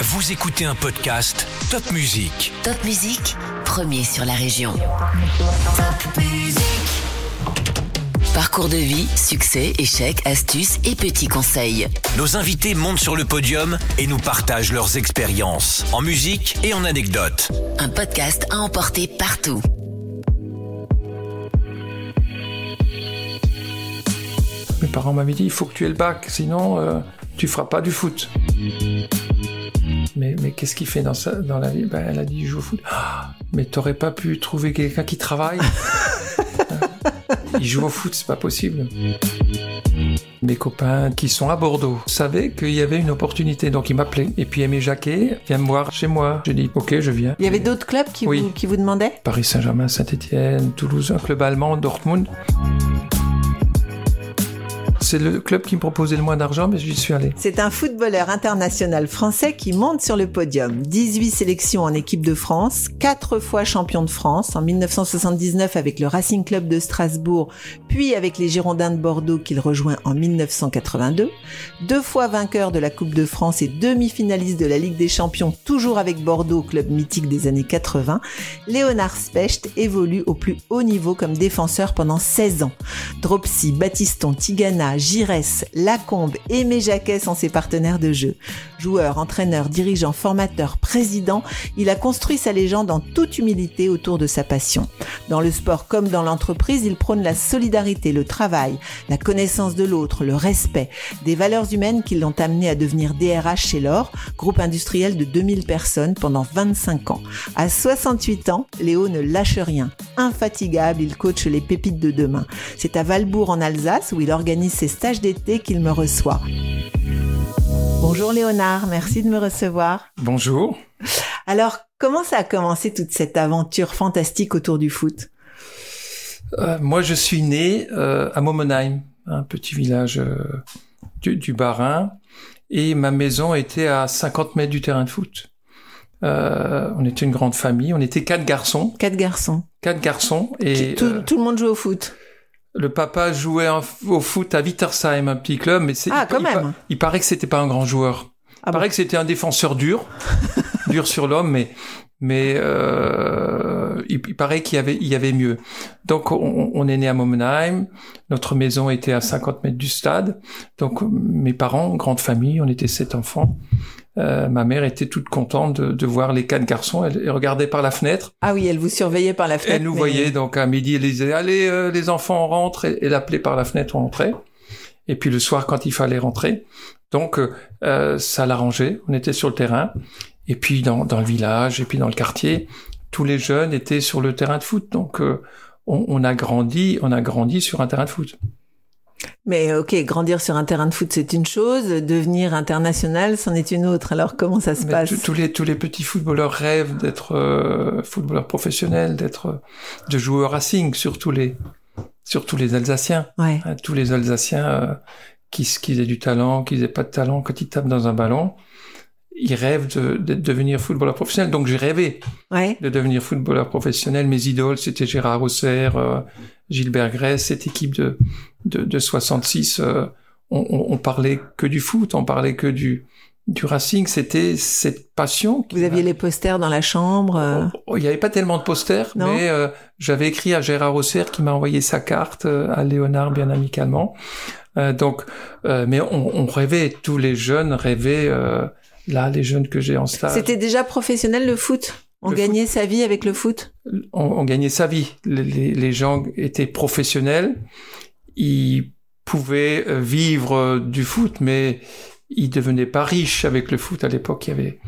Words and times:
Vous 0.00 0.30
écoutez 0.30 0.66
un 0.66 0.74
podcast 0.74 1.46
Top 1.70 1.90
Music. 1.90 2.52
Top 2.62 2.84
Musique, 2.84 3.34
premier 3.64 4.04
sur 4.04 4.26
la 4.26 4.34
région. 4.34 4.74
Parcours 8.34 8.68
de 8.68 8.76
vie, 8.76 9.08
succès, 9.16 9.72
échecs, 9.78 10.20
astuces 10.26 10.80
et 10.84 10.96
petits 10.96 11.28
conseils. 11.28 11.88
Nos 12.18 12.36
invités 12.36 12.74
montent 12.74 12.98
sur 12.98 13.16
le 13.16 13.24
podium 13.24 13.78
et 13.96 14.06
nous 14.06 14.18
partagent 14.18 14.70
leurs 14.70 14.98
expériences 14.98 15.86
en 15.94 16.02
musique 16.02 16.58
et 16.62 16.74
en 16.74 16.84
anecdotes. 16.84 17.50
Un 17.78 17.88
podcast 17.88 18.46
à 18.50 18.58
emporter 18.58 19.08
partout. 19.08 19.62
Mes 24.82 24.88
parents 24.88 25.14
m'avaient 25.14 25.32
dit 25.32 25.44
il 25.44 25.50
faut 25.50 25.64
que 25.64 25.72
tu 25.72 25.86
aies 25.86 25.88
le 25.88 25.94
bac, 25.94 26.26
sinon 26.28 26.78
euh, 26.78 27.00
tu 27.38 27.48
feras 27.48 27.64
pas 27.64 27.80
du 27.80 27.90
foot. 27.90 28.28
Mais, 30.16 30.34
mais 30.40 30.50
qu'est-ce 30.52 30.74
qu'il 30.74 30.86
fait 30.86 31.02
dans, 31.02 31.14
sa, 31.14 31.32
dans 31.34 31.58
la 31.58 31.68
vie? 31.70 31.84
Ben, 31.84 32.04
Elle 32.08 32.18
a 32.18 32.24
dit 32.24 32.38
il 32.40 32.46
joue 32.46 32.58
au 32.58 32.62
foot. 32.62 32.80
Ah, 32.90 33.32
mais 33.52 33.64
t'aurais 33.64 33.94
pas 33.94 34.10
pu 34.10 34.38
trouver 34.40 34.72
quelqu'un 34.72 35.02
qui 35.04 35.16
travaille? 35.18 35.58
Il 37.58 37.66
joue 37.66 37.86
au 37.86 37.88
foot, 37.88 38.14
c'est 38.14 38.26
pas 38.26 38.36
possible. 38.36 38.86
Mes 40.42 40.56
copains 40.56 41.10
qui 41.10 41.30
sont 41.30 41.48
à 41.48 41.56
Bordeaux 41.56 41.98
savaient 42.06 42.50
qu'il 42.50 42.70
y 42.72 42.82
avait 42.82 42.98
une 42.98 43.08
opportunité, 43.10 43.70
donc 43.70 43.88
ils 43.88 43.94
m'appelaient. 43.96 44.28
Et 44.36 44.44
puis 44.44 44.60
Aimé 44.60 44.80
Jacquet 44.82 45.38
vient 45.46 45.56
me 45.56 45.66
voir 45.66 45.90
chez 45.90 46.06
moi. 46.06 46.42
Je 46.46 46.52
dis 46.52 46.70
ok, 46.74 47.00
je 47.00 47.10
viens. 47.10 47.34
Il 47.38 47.46
y 47.46 47.48
avait 47.48 47.58
d'autres 47.60 47.86
clubs 47.86 48.06
qui, 48.12 48.26
Oui. 48.26 48.40
vous, 48.40 48.50
qui 48.50 48.66
vous 48.66 48.76
demandaient? 48.76 49.12
Paris 49.24 49.44
Saint-Germain, 49.44 49.88
Saint-Étienne, 49.88 50.72
Toulouse, 50.72 51.12
un 51.12 51.18
club 51.18 51.40
allemand, 51.40 51.78
Dortmund. 51.78 52.26
C'est 55.08 55.20
le 55.20 55.38
club 55.38 55.62
qui 55.62 55.76
me 55.76 55.80
proposait 55.80 56.16
le 56.16 56.24
moins 56.24 56.36
d'argent, 56.36 56.66
mais 56.66 56.78
j'y 56.78 56.96
suis 56.96 57.14
allé. 57.14 57.32
C'est 57.36 57.60
un 57.60 57.70
footballeur 57.70 58.28
international 58.28 59.06
français 59.06 59.54
qui 59.54 59.72
monte 59.72 60.02
sur 60.02 60.16
le 60.16 60.26
podium. 60.26 60.82
18 60.82 61.30
sélections 61.30 61.84
en 61.84 61.94
équipe 61.94 62.26
de 62.26 62.34
France, 62.34 62.88
4 62.98 63.38
fois 63.38 63.62
champion 63.62 64.02
de 64.02 64.10
France, 64.10 64.56
en 64.56 64.62
1979 64.62 65.76
avec 65.76 66.00
le 66.00 66.08
Racing 66.08 66.42
Club 66.42 66.66
de 66.66 66.80
Strasbourg, 66.80 67.52
puis 67.86 68.16
avec 68.16 68.36
les 68.38 68.48
Girondins 68.48 68.90
de 68.90 68.96
Bordeaux 68.96 69.38
qu'il 69.38 69.60
rejoint 69.60 69.94
en 70.02 70.12
1982, 70.14 71.30
deux 71.86 72.02
fois 72.02 72.26
vainqueur 72.26 72.72
de 72.72 72.80
la 72.80 72.90
Coupe 72.90 73.14
de 73.14 73.26
France 73.26 73.62
et 73.62 73.68
demi-finaliste 73.68 74.58
de 74.58 74.66
la 74.66 74.76
Ligue 74.76 74.96
des 74.96 75.06
Champions, 75.06 75.54
toujours 75.64 75.98
avec 75.98 76.18
Bordeaux, 76.24 76.62
club 76.62 76.90
mythique 76.90 77.28
des 77.28 77.46
années 77.46 77.62
80, 77.62 78.20
Léonard 78.66 79.16
Specht 79.16 79.70
évolue 79.76 80.24
au 80.26 80.34
plus 80.34 80.56
haut 80.68 80.82
niveau 80.82 81.14
comme 81.14 81.34
défenseur 81.34 81.94
pendant 81.94 82.18
16 82.18 82.64
ans. 82.64 82.72
Dropsy, 83.22 83.70
Baptiston, 83.70 84.34
Tigana, 84.34 84.95
Giresse, 84.96 85.64
Lacombe, 85.74 86.36
Aimé 86.48 86.80
Jacquet 86.80 87.18
sont 87.18 87.34
ses 87.34 87.48
partenaires 87.48 87.98
de 87.98 88.12
jeu. 88.12 88.36
Joueur, 88.78 89.18
entraîneur, 89.18 89.68
dirigeant, 89.68 90.12
formateur, 90.12 90.76
président, 90.76 91.42
il 91.76 91.88
a 91.88 91.94
construit 91.94 92.38
sa 92.38 92.52
légende 92.52 92.90
en 92.90 93.00
toute 93.00 93.38
humilité 93.38 93.88
autour 93.88 94.18
de 94.18 94.26
sa 94.26 94.44
passion. 94.44 94.88
Dans 95.28 95.40
le 95.40 95.50
sport 95.50 95.88
comme 95.88 96.08
dans 96.08 96.22
l'entreprise, 96.22 96.84
il 96.84 96.96
prône 96.96 97.22
la 97.22 97.34
solidarité, 97.34 98.12
le 98.12 98.24
travail, 98.24 98.78
la 99.08 99.18
connaissance 99.18 99.74
de 99.74 99.84
l'autre, 99.84 100.24
le 100.24 100.34
respect, 100.34 100.90
des 101.24 101.34
valeurs 101.34 101.72
humaines 101.72 102.02
qui 102.02 102.16
l'ont 102.16 102.34
amené 102.38 102.68
à 102.68 102.74
devenir 102.74 103.14
DRH 103.14 103.66
chez 103.66 103.80
l'OR, 103.80 104.12
groupe 104.36 104.60
industriel 104.60 105.16
de 105.16 105.24
2000 105.24 105.64
personnes 105.64 106.14
pendant 106.14 106.46
25 106.54 107.10
ans. 107.10 107.22
À 107.54 107.68
68 107.68 108.48
ans, 108.50 108.66
Léo 108.80 109.08
ne 109.08 109.20
lâche 109.20 109.58
rien. 109.58 109.90
Infatigable, 110.16 111.02
il 111.02 111.16
coach 111.16 111.46
les 111.46 111.60
pépites 111.60 111.98
de 111.98 112.10
demain. 112.10 112.46
C'est 112.76 112.96
à 112.96 113.02
Valbourg 113.02 113.50
en 113.50 113.60
Alsace 113.60 114.12
où 114.12 114.20
il 114.20 114.30
organise 114.30 114.72
ses 114.72 114.85
stages 114.88 115.20
d'été 115.20 115.58
qu'il 115.58 115.80
me 115.80 115.90
reçoit. 115.90 116.40
Bonjour 118.00 118.32
Léonard, 118.32 118.86
merci 118.86 119.22
de 119.22 119.28
me 119.28 119.38
recevoir. 119.38 120.06
Bonjour. 120.18 120.78
Alors, 121.46 121.78
comment 121.98 122.24
ça 122.24 122.38
a 122.38 122.44
commencé 122.44 122.92
toute 122.92 123.12
cette 123.12 123.36
aventure 123.36 123.94
fantastique 123.94 124.54
autour 124.54 124.78
du 124.78 124.90
foot? 124.90 125.30
Euh, 126.58 126.78
moi, 126.80 127.02
je 127.02 127.14
suis 127.14 127.42
né 127.42 127.88
euh, 127.92 128.30
à 128.34 128.40
Momenheim, 128.40 129.00
un 129.26 129.42
petit 129.42 129.74
village 129.74 130.18
euh, 130.18 130.36
du, 131.20 131.36
du 131.36 131.52
Bas-Rhin, 131.52 132.12
et 132.70 132.94
ma 132.94 133.10
maison 133.10 133.54
était 133.54 133.88
à 133.88 134.06
50 134.08 134.56
mètres 134.56 134.70
du 134.70 134.80
terrain 134.80 135.04
de 135.04 135.10
foot. 135.10 135.50
Euh, 136.22 136.90
on 136.98 137.04
était 137.04 137.26
une 137.26 137.32
grande 137.32 137.54
famille, 137.54 137.92
on 137.92 138.00
était 138.00 138.24
quatre 138.24 138.44
garçons, 138.44 138.94
Quatre 138.98 139.16
garçons. 139.16 139.64
quatre 139.82 140.00
garçons, 140.00 140.52
et 140.60 140.94
tout, 140.94 141.04
euh, 141.04 141.22
tout 141.26 141.36
le 141.36 141.42
monde 141.44 141.58
joue 141.58 141.66
au 141.66 141.74
foot. 141.74 142.14
Le 142.76 142.88
papa 142.90 143.32
jouait 143.32 143.68
au 144.06 144.20
foot 144.20 144.54
à 144.54 144.60
Wittersheim, 144.60 145.28
un 145.28 145.36
petit 145.36 145.58
club, 145.58 145.82
mais 145.82 145.94
c'est 145.94 146.10
Ah, 146.12 146.26
il, 146.28 146.32
quand 146.32 146.38
il 146.40 146.44
pa- 146.44 146.54
même. 146.62 146.72
il 146.88 146.98
paraît 146.98 147.18
que 147.20 147.24
c'était 147.24 147.46
pas 147.46 147.60
un 147.60 147.66
grand 147.66 147.84
joueur. 147.84 148.30
Ah 148.62 148.70
il 148.70 148.72
paraît 148.72 148.88
que 148.88 148.94
c'était 148.94 149.16
un 149.16 149.24
défenseur 149.24 149.76
dur, 149.76 150.04
dur 150.88 151.06
sur 151.06 151.28
l'homme, 151.28 151.50
mais 151.50 151.70
mais 152.20 152.54
euh, 152.56 154.02
il, 154.08 154.20
il 154.26 154.34
paraît 154.36 154.62
qu'il 154.62 154.76
y 154.76 154.78
avait 154.78 154.96
il 154.96 155.06
y 155.06 155.14
avait 155.14 155.32
mieux. 155.32 155.58
Donc 156.04 156.32
on, 156.32 156.70
on 156.74 156.88
est 156.88 156.96
né 156.96 157.08
à 157.08 157.14
Momenheim, 157.14 157.86
notre 158.30 158.54
maison 158.54 158.88
était 158.90 159.12
à 159.12 159.20
50 159.20 159.62
mètres 159.64 159.76
du 159.76 159.88
stade. 159.88 160.40
Donc 160.78 161.02
mes 161.02 161.52
parents, 161.52 161.94
grande 161.96 162.20
famille, 162.20 162.60
on 162.60 162.68
était 162.68 162.88
sept 162.88 163.14
enfants. 163.14 163.56
Euh, 164.18 164.48
ma 164.48 164.64
mère 164.64 164.82
était 164.84 165.06
toute 165.06 165.28
contente 165.28 165.80
de, 165.80 165.92
de 165.92 166.06
voir 166.06 166.32
les 166.32 166.46
quatre 166.46 166.64
garçons. 166.64 167.04
Elle, 167.04 167.20
elle 167.22 167.30
regardait 167.30 167.66
par 167.66 167.82
la 167.82 167.90
fenêtre. 167.90 168.32
Ah 168.40 168.54
oui, 168.54 168.66
elle 168.66 168.78
vous 168.78 168.88
surveillait 168.88 169.34
par 169.34 169.46
la 169.46 169.58
fenêtre. 169.58 169.76
Elle 169.76 169.82
nous 169.82 169.92
mais- 169.92 169.98
voyait 169.98 170.30
donc 170.30 170.56
à 170.56 170.66
midi, 170.66 170.94
elle 170.94 171.02
disait 171.02 171.32
allez 171.32 171.66
euh, 171.68 171.90
les 171.90 172.08
enfants 172.08 172.44
on 172.44 172.48
rentre. 172.48 172.86
Et 172.86 172.98
elle 173.02 173.14
appelait 173.14 173.38
par 173.38 173.56
la 173.56 173.64
fenêtre, 173.64 173.94
on 173.96 174.00
rentrait. 174.00 174.34
Et 175.08 175.16
puis 175.16 175.28
le 175.30 175.38
soir 175.38 175.66
quand 175.66 175.84
il 175.86 175.92
fallait 175.92 176.18
rentrer, 176.18 176.64
donc 177.12 177.38
euh, 177.38 177.52
euh, 177.84 178.18
ça 178.18 178.46
l'arrangeait. 178.46 179.00
On 179.08 179.12
était 179.12 179.32
sur 179.34 179.48
le 179.48 179.54
terrain. 179.54 179.90
Et 180.48 180.56
puis 180.56 180.80
dans, 180.82 181.04
dans 181.04 181.18
le 181.20 181.26
village 181.26 181.80
et 181.80 181.84
puis 181.84 181.98
dans 181.98 182.08
le 182.08 182.14
quartier, 182.14 182.68
tous 183.10 183.24
les 183.24 183.38
jeunes 183.38 183.72
étaient 183.74 184.00
sur 184.00 184.20
le 184.20 184.34
terrain 184.34 184.58
de 184.58 184.62
foot. 184.64 184.90
Donc 184.92 185.20
euh, 185.20 185.42
on, 185.86 186.04
on 186.08 186.24
a 186.24 186.34
grandi, 186.34 186.98
on 187.02 187.12
a 187.12 187.20
grandi 187.20 187.60
sur 187.60 187.80
un 187.82 187.86
terrain 187.86 188.04
de 188.06 188.10
foot. 188.10 188.36
Mais 189.46 189.74
ok, 189.74 189.94
grandir 190.04 190.40
sur 190.40 190.56
un 190.56 190.64
terrain 190.64 190.86
de 190.86 190.94
foot, 190.94 191.12
c'est 191.12 191.32
une 191.32 191.46
chose. 191.46 191.88
Devenir 191.88 192.52
international, 192.54 193.36
c'en 193.38 193.54
est 193.54 193.70
une 193.70 193.86
autre. 193.86 194.12
Alors 194.12 194.36
comment 194.36 194.60
ça 194.60 194.74
se 194.74 194.84
Mais 194.84 194.92
passe? 194.92 195.22
tous- 195.22 195.32
les 195.32 195.52
tous 195.52 195.64
les 195.64 195.74
petits 195.74 196.02
footballeurs 196.02 196.52
rêvent 196.52 196.96
d'être 196.98 197.32
euh, 197.34 198.02
footballeurs 198.02 198.46
professionnels, 198.46 199.16
d'être 199.16 199.46
euh, 199.46 199.60
de 200.10 200.18
jouer 200.18 200.44
au 200.44 200.48
Racing, 200.48 200.92
surtout 200.94 201.30
les 201.30 201.56
surtout 202.24 202.56
les 202.56 202.74
Alsaciens. 202.74 203.26
Ouais. 203.38 203.60
Hein, 203.64 203.76
tous 203.82 203.94
les 203.94 204.12
Alsaciens 204.12 204.66
euh, 204.66 204.94
qui, 205.50 205.64
qui 205.80 206.00
aient 206.00 206.06
du 206.06 206.18
talent, 206.18 206.62
qui 206.64 206.82
aient 206.82 206.88
pas 206.88 207.04
de 207.04 207.10
talent, 207.10 207.40
quand 207.40 207.60
ils 207.60 207.68
tapent 207.68 207.88
dans 207.88 208.08
un 208.08 208.12
ballon, 208.12 208.52
ils 209.38 209.54
rêvent 209.54 209.86
de, 209.94 210.16
de 210.16 210.34
devenir 210.34 210.80
footballeur 210.80 211.14
professionnel. 211.14 211.50
Donc 211.50 211.66
j'ai 211.68 211.76
rêvé 211.76 212.20
Ouais. 212.50 212.76
de 212.80 212.88
devenir 212.90 213.22
footballeur 213.22 213.68
professionnel. 213.70 214.26
Mes 214.26 214.46
idoles, 214.48 214.76
c'était 214.78 215.06
Gérard 215.06 215.42
Auxerre, 215.42 215.96
euh, 215.96 216.20
Gilbert 216.70 217.10
Grèce, 217.10 217.46
cette 217.46 217.66
équipe 217.66 217.94
de, 217.94 218.18
de, 218.64 218.82
de 218.84 218.98
66. 218.98 219.80
euh, 219.80 220.06
on, 220.50 220.64
on, 220.70 220.92
on 220.94 220.98
parlait 220.98 221.40
que 221.56 221.66
du 221.66 221.80
foot, 221.80 222.14
on 222.14 222.24
parlait 222.24 222.54
que 222.56 222.66
du, 222.66 223.06
du 223.48 223.64
Racing. 223.66 224.06
C'était 224.06 224.56
cette 224.56 225.12
passion. 225.14 225.64
Vous 225.72 225.82
aviez 225.82 226.02
les 226.02 226.14
posters 226.14 226.58
dans 226.58 226.68
la 226.68 226.80
chambre. 226.80 227.36
euh, 227.36 227.64
Oh, 227.86 227.96
Il 227.96 228.02
n'y 228.02 228.08
avait 228.08 228.16
pas 228.16 228.30
tellement 228.30 228.58
de 228.58 228.62
posters, 228.62 229.12
Non. 229.16 229.32
mais 229.34 229.48
euh, 229.48 229.68
j'avais 229.98 230.28
écrit 230.28 230.54
à 230.54 230.60
Gérard 230.60 230.94
Auxerre 230.94 231.30
qui 231.30 231.42
m'a 231.42 231.52
envoyé 231.52 231.80
sa 231.80 232.00
carte 232.00 232.46
euh, 232.46 232.68
à 232.74 232.84
Léonard 232.84 233.30
bien 233.32 233.50
amicalement. 233.50 234.14
Euh, 234.76 234.92
donc, 234.92 235.22
euh, 235.64 235.86
mais 235.88 236.00
on, 236.00 236.36
on 236.36 236.46
rêvait, 236.46 236.94
tous 237.02 237.18
les 237.18 237.34
jeunes 237.34 237.72
rêvaient. 237.72 238.28
euh, 238.28 238.66
là, 239.08 239.30
les 239.30 239.42
jeunes 239.42 239.68
que 239.68 239.80
j'ai 239.80 239.96
en 239.96 240.06
stage, 240.06 240.32
C'était 240.32 240.56
déjà 240.56 240.84
professionnel 240.84 241.46
le 241.46 241.56
foot? 241.56 241.94
On 242.22 242.30
Le 242.30 242.36
gagnait 242.36 242.66
sa 242.66 242.86
vie 242.86 243.02
avec 243.02 243.24
le 243.24 243.32
foot? 243.32 243.74
on, 244.12 244.24
on 244.24 244.44
gagnait 244.44 244.68
sa 244.68 244.86
vie. 244.86 245.14
Les, 245.24 245.92
gens 245.92 246.24
étaient 246.36 246.66
professionnels, 246.66 247.62
ils 248.36 248.92
pouvaient 249.24 249.84
euh, 249.86 250.00
vivre 250.00 250.52
euh, 250.56 250.80
du 250.80 251.04
foot, 251.04 251.40
mais 251.40 251.80
ils 252.30 252.50
devenaient 252.50 252.86
pas 252.86 253.04
riches 253.04 253.44
avec 253.44 253.70
le 253.70 253.78
foot 253.78 254.02
à 254.02 254.08
l'époque. 254.08 254.46
Il 254.46 254.50
y 254.50 254.52
avait, 254.54 254.78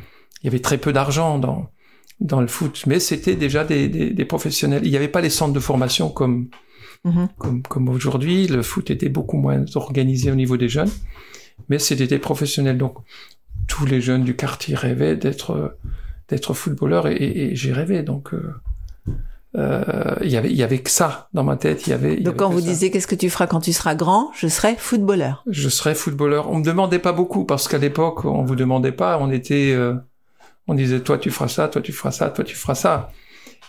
il 0.42 0.46
y 0.46 0.48
avait 0.48 0.60
très 0.60 0.78
peu 0.78 0.92
d'argent 0.92 1.38
dans 1.38 1.70
dans 2.20 2.40
le 2.40 2.48
foot, 2.48 2.82
mais 2.88 2.98
c'était 2.98 3.36
déjà 3.36 3.62
des, 3.64 3.88
des, 3.88 4.10
des 4.10 4.24
professionnels. 4.24 4.82
Il 4.84 4.90
n'y 4.90 4.96
avait 4.96 5.06
pas 5.06 5.20
les 5.20 5.30
centres 5.30 5.52
de 5.52 5.60
formation 5.60 6.10
comme 6.10 6.48
Mhm. 7.04 7.28
comme, 7.38 7.62
comme 7.62 7.88
aujourd'hui. 7.88 8.46
Le 8.48 8.62
foot 8.62 8.90
était 8.90 9.08
beaucoup 9.08 9.36
moins 9.36 9.64
organisé 9.76 10.30
au 10.30 10.34
niveau 10.34 10.56
des 10.56 10.68
jeunes, 10.68 10.90
mais 11.68 11.78
c'était 11.78 12.06
des 12.06 12.18
professionnels. 12.18 12.78
Donc 12.78 12.98
tous 13.68 13.86
les 13.86 14.00
jeunes 14.00 14.24
du 14.24 14.34
quartier 14.34 14.74
rêvaient 14.74 15.16
d'être 15.16 15.50
euh, 15.52 15.68
d'être 16.28 16.54
footballeurs 16.54 17.06
et, 17.08 17.14
et- 17.14 17.52
et 17.52 17.56
j'ai 17.56 17.72
rêvé. 17.72 18.02
Donc 18.02 18.34
euh, 18.34 18.54
euh, 19.56 20.14
il 20.22 20.28
y 20.30 20.36
avait 20.36 20.50
il 20.50 20.56
y 20.56 20.62
avait 20.62 20.78
que 20.80 20.90
ça 20.90 21.28
dans 21.32 21.42
ma 21.44 21.56
tête. 21.56 21.86
Il 21.86 21.90
y 21.90 21.92
avait. 21.92 22.14
il 22.14 22.20
y 22.20 22.22
Donc 22.22 22.32
avait 22.34 22.38
quand 22.38 22.50
vous 22.50 22.60
ça. 22.60 22.66
disiez 22.66 22.90
qu'est-ce 22.90 23.06
que 23.06 23.14
tu 23.14 23.30
feras 23.30 23.46
quand 23.46 23.60
tu 23.60 23.72
seras 23.72 23.94
grand, 23.94 24.30
je 24.34 24.46
serai 24.46 24.74
footballeur. 24.76 25.42
je 25.48 25.68
serais 25.68 25.94
footballeur. 25.94 26.50
On 26.50 26.58
me 26.58 26.64
demandait 26.64 26.98
pas 26.98 27.12
beaucoup 27.12 27.44
parce 27.44 27.66
qu'à 27.68 27.78
l'époque, 27.78 28.24
on 28.24 28.44
vous 28.44 28.56
demandait 28.56 28.92
pas. 28.92 29.18
On 29.20 29.30
était, 29.30 29.72
euh, 29.74 29.94
on 30.66 30.74
disait 30.74 31.00
toi 31.00 31.16
tu 31.18 31.30
feras 31.30 31.48
ça, 31.48 31.68
toi 31.68 31.80
tu 31.80 31.92
feras 31.92 32.10
ça, 32.12 32.28
toi 32.28 32.44
tu 32.44 32.54
feras 32.56 32.74
ça. 32.74 33.10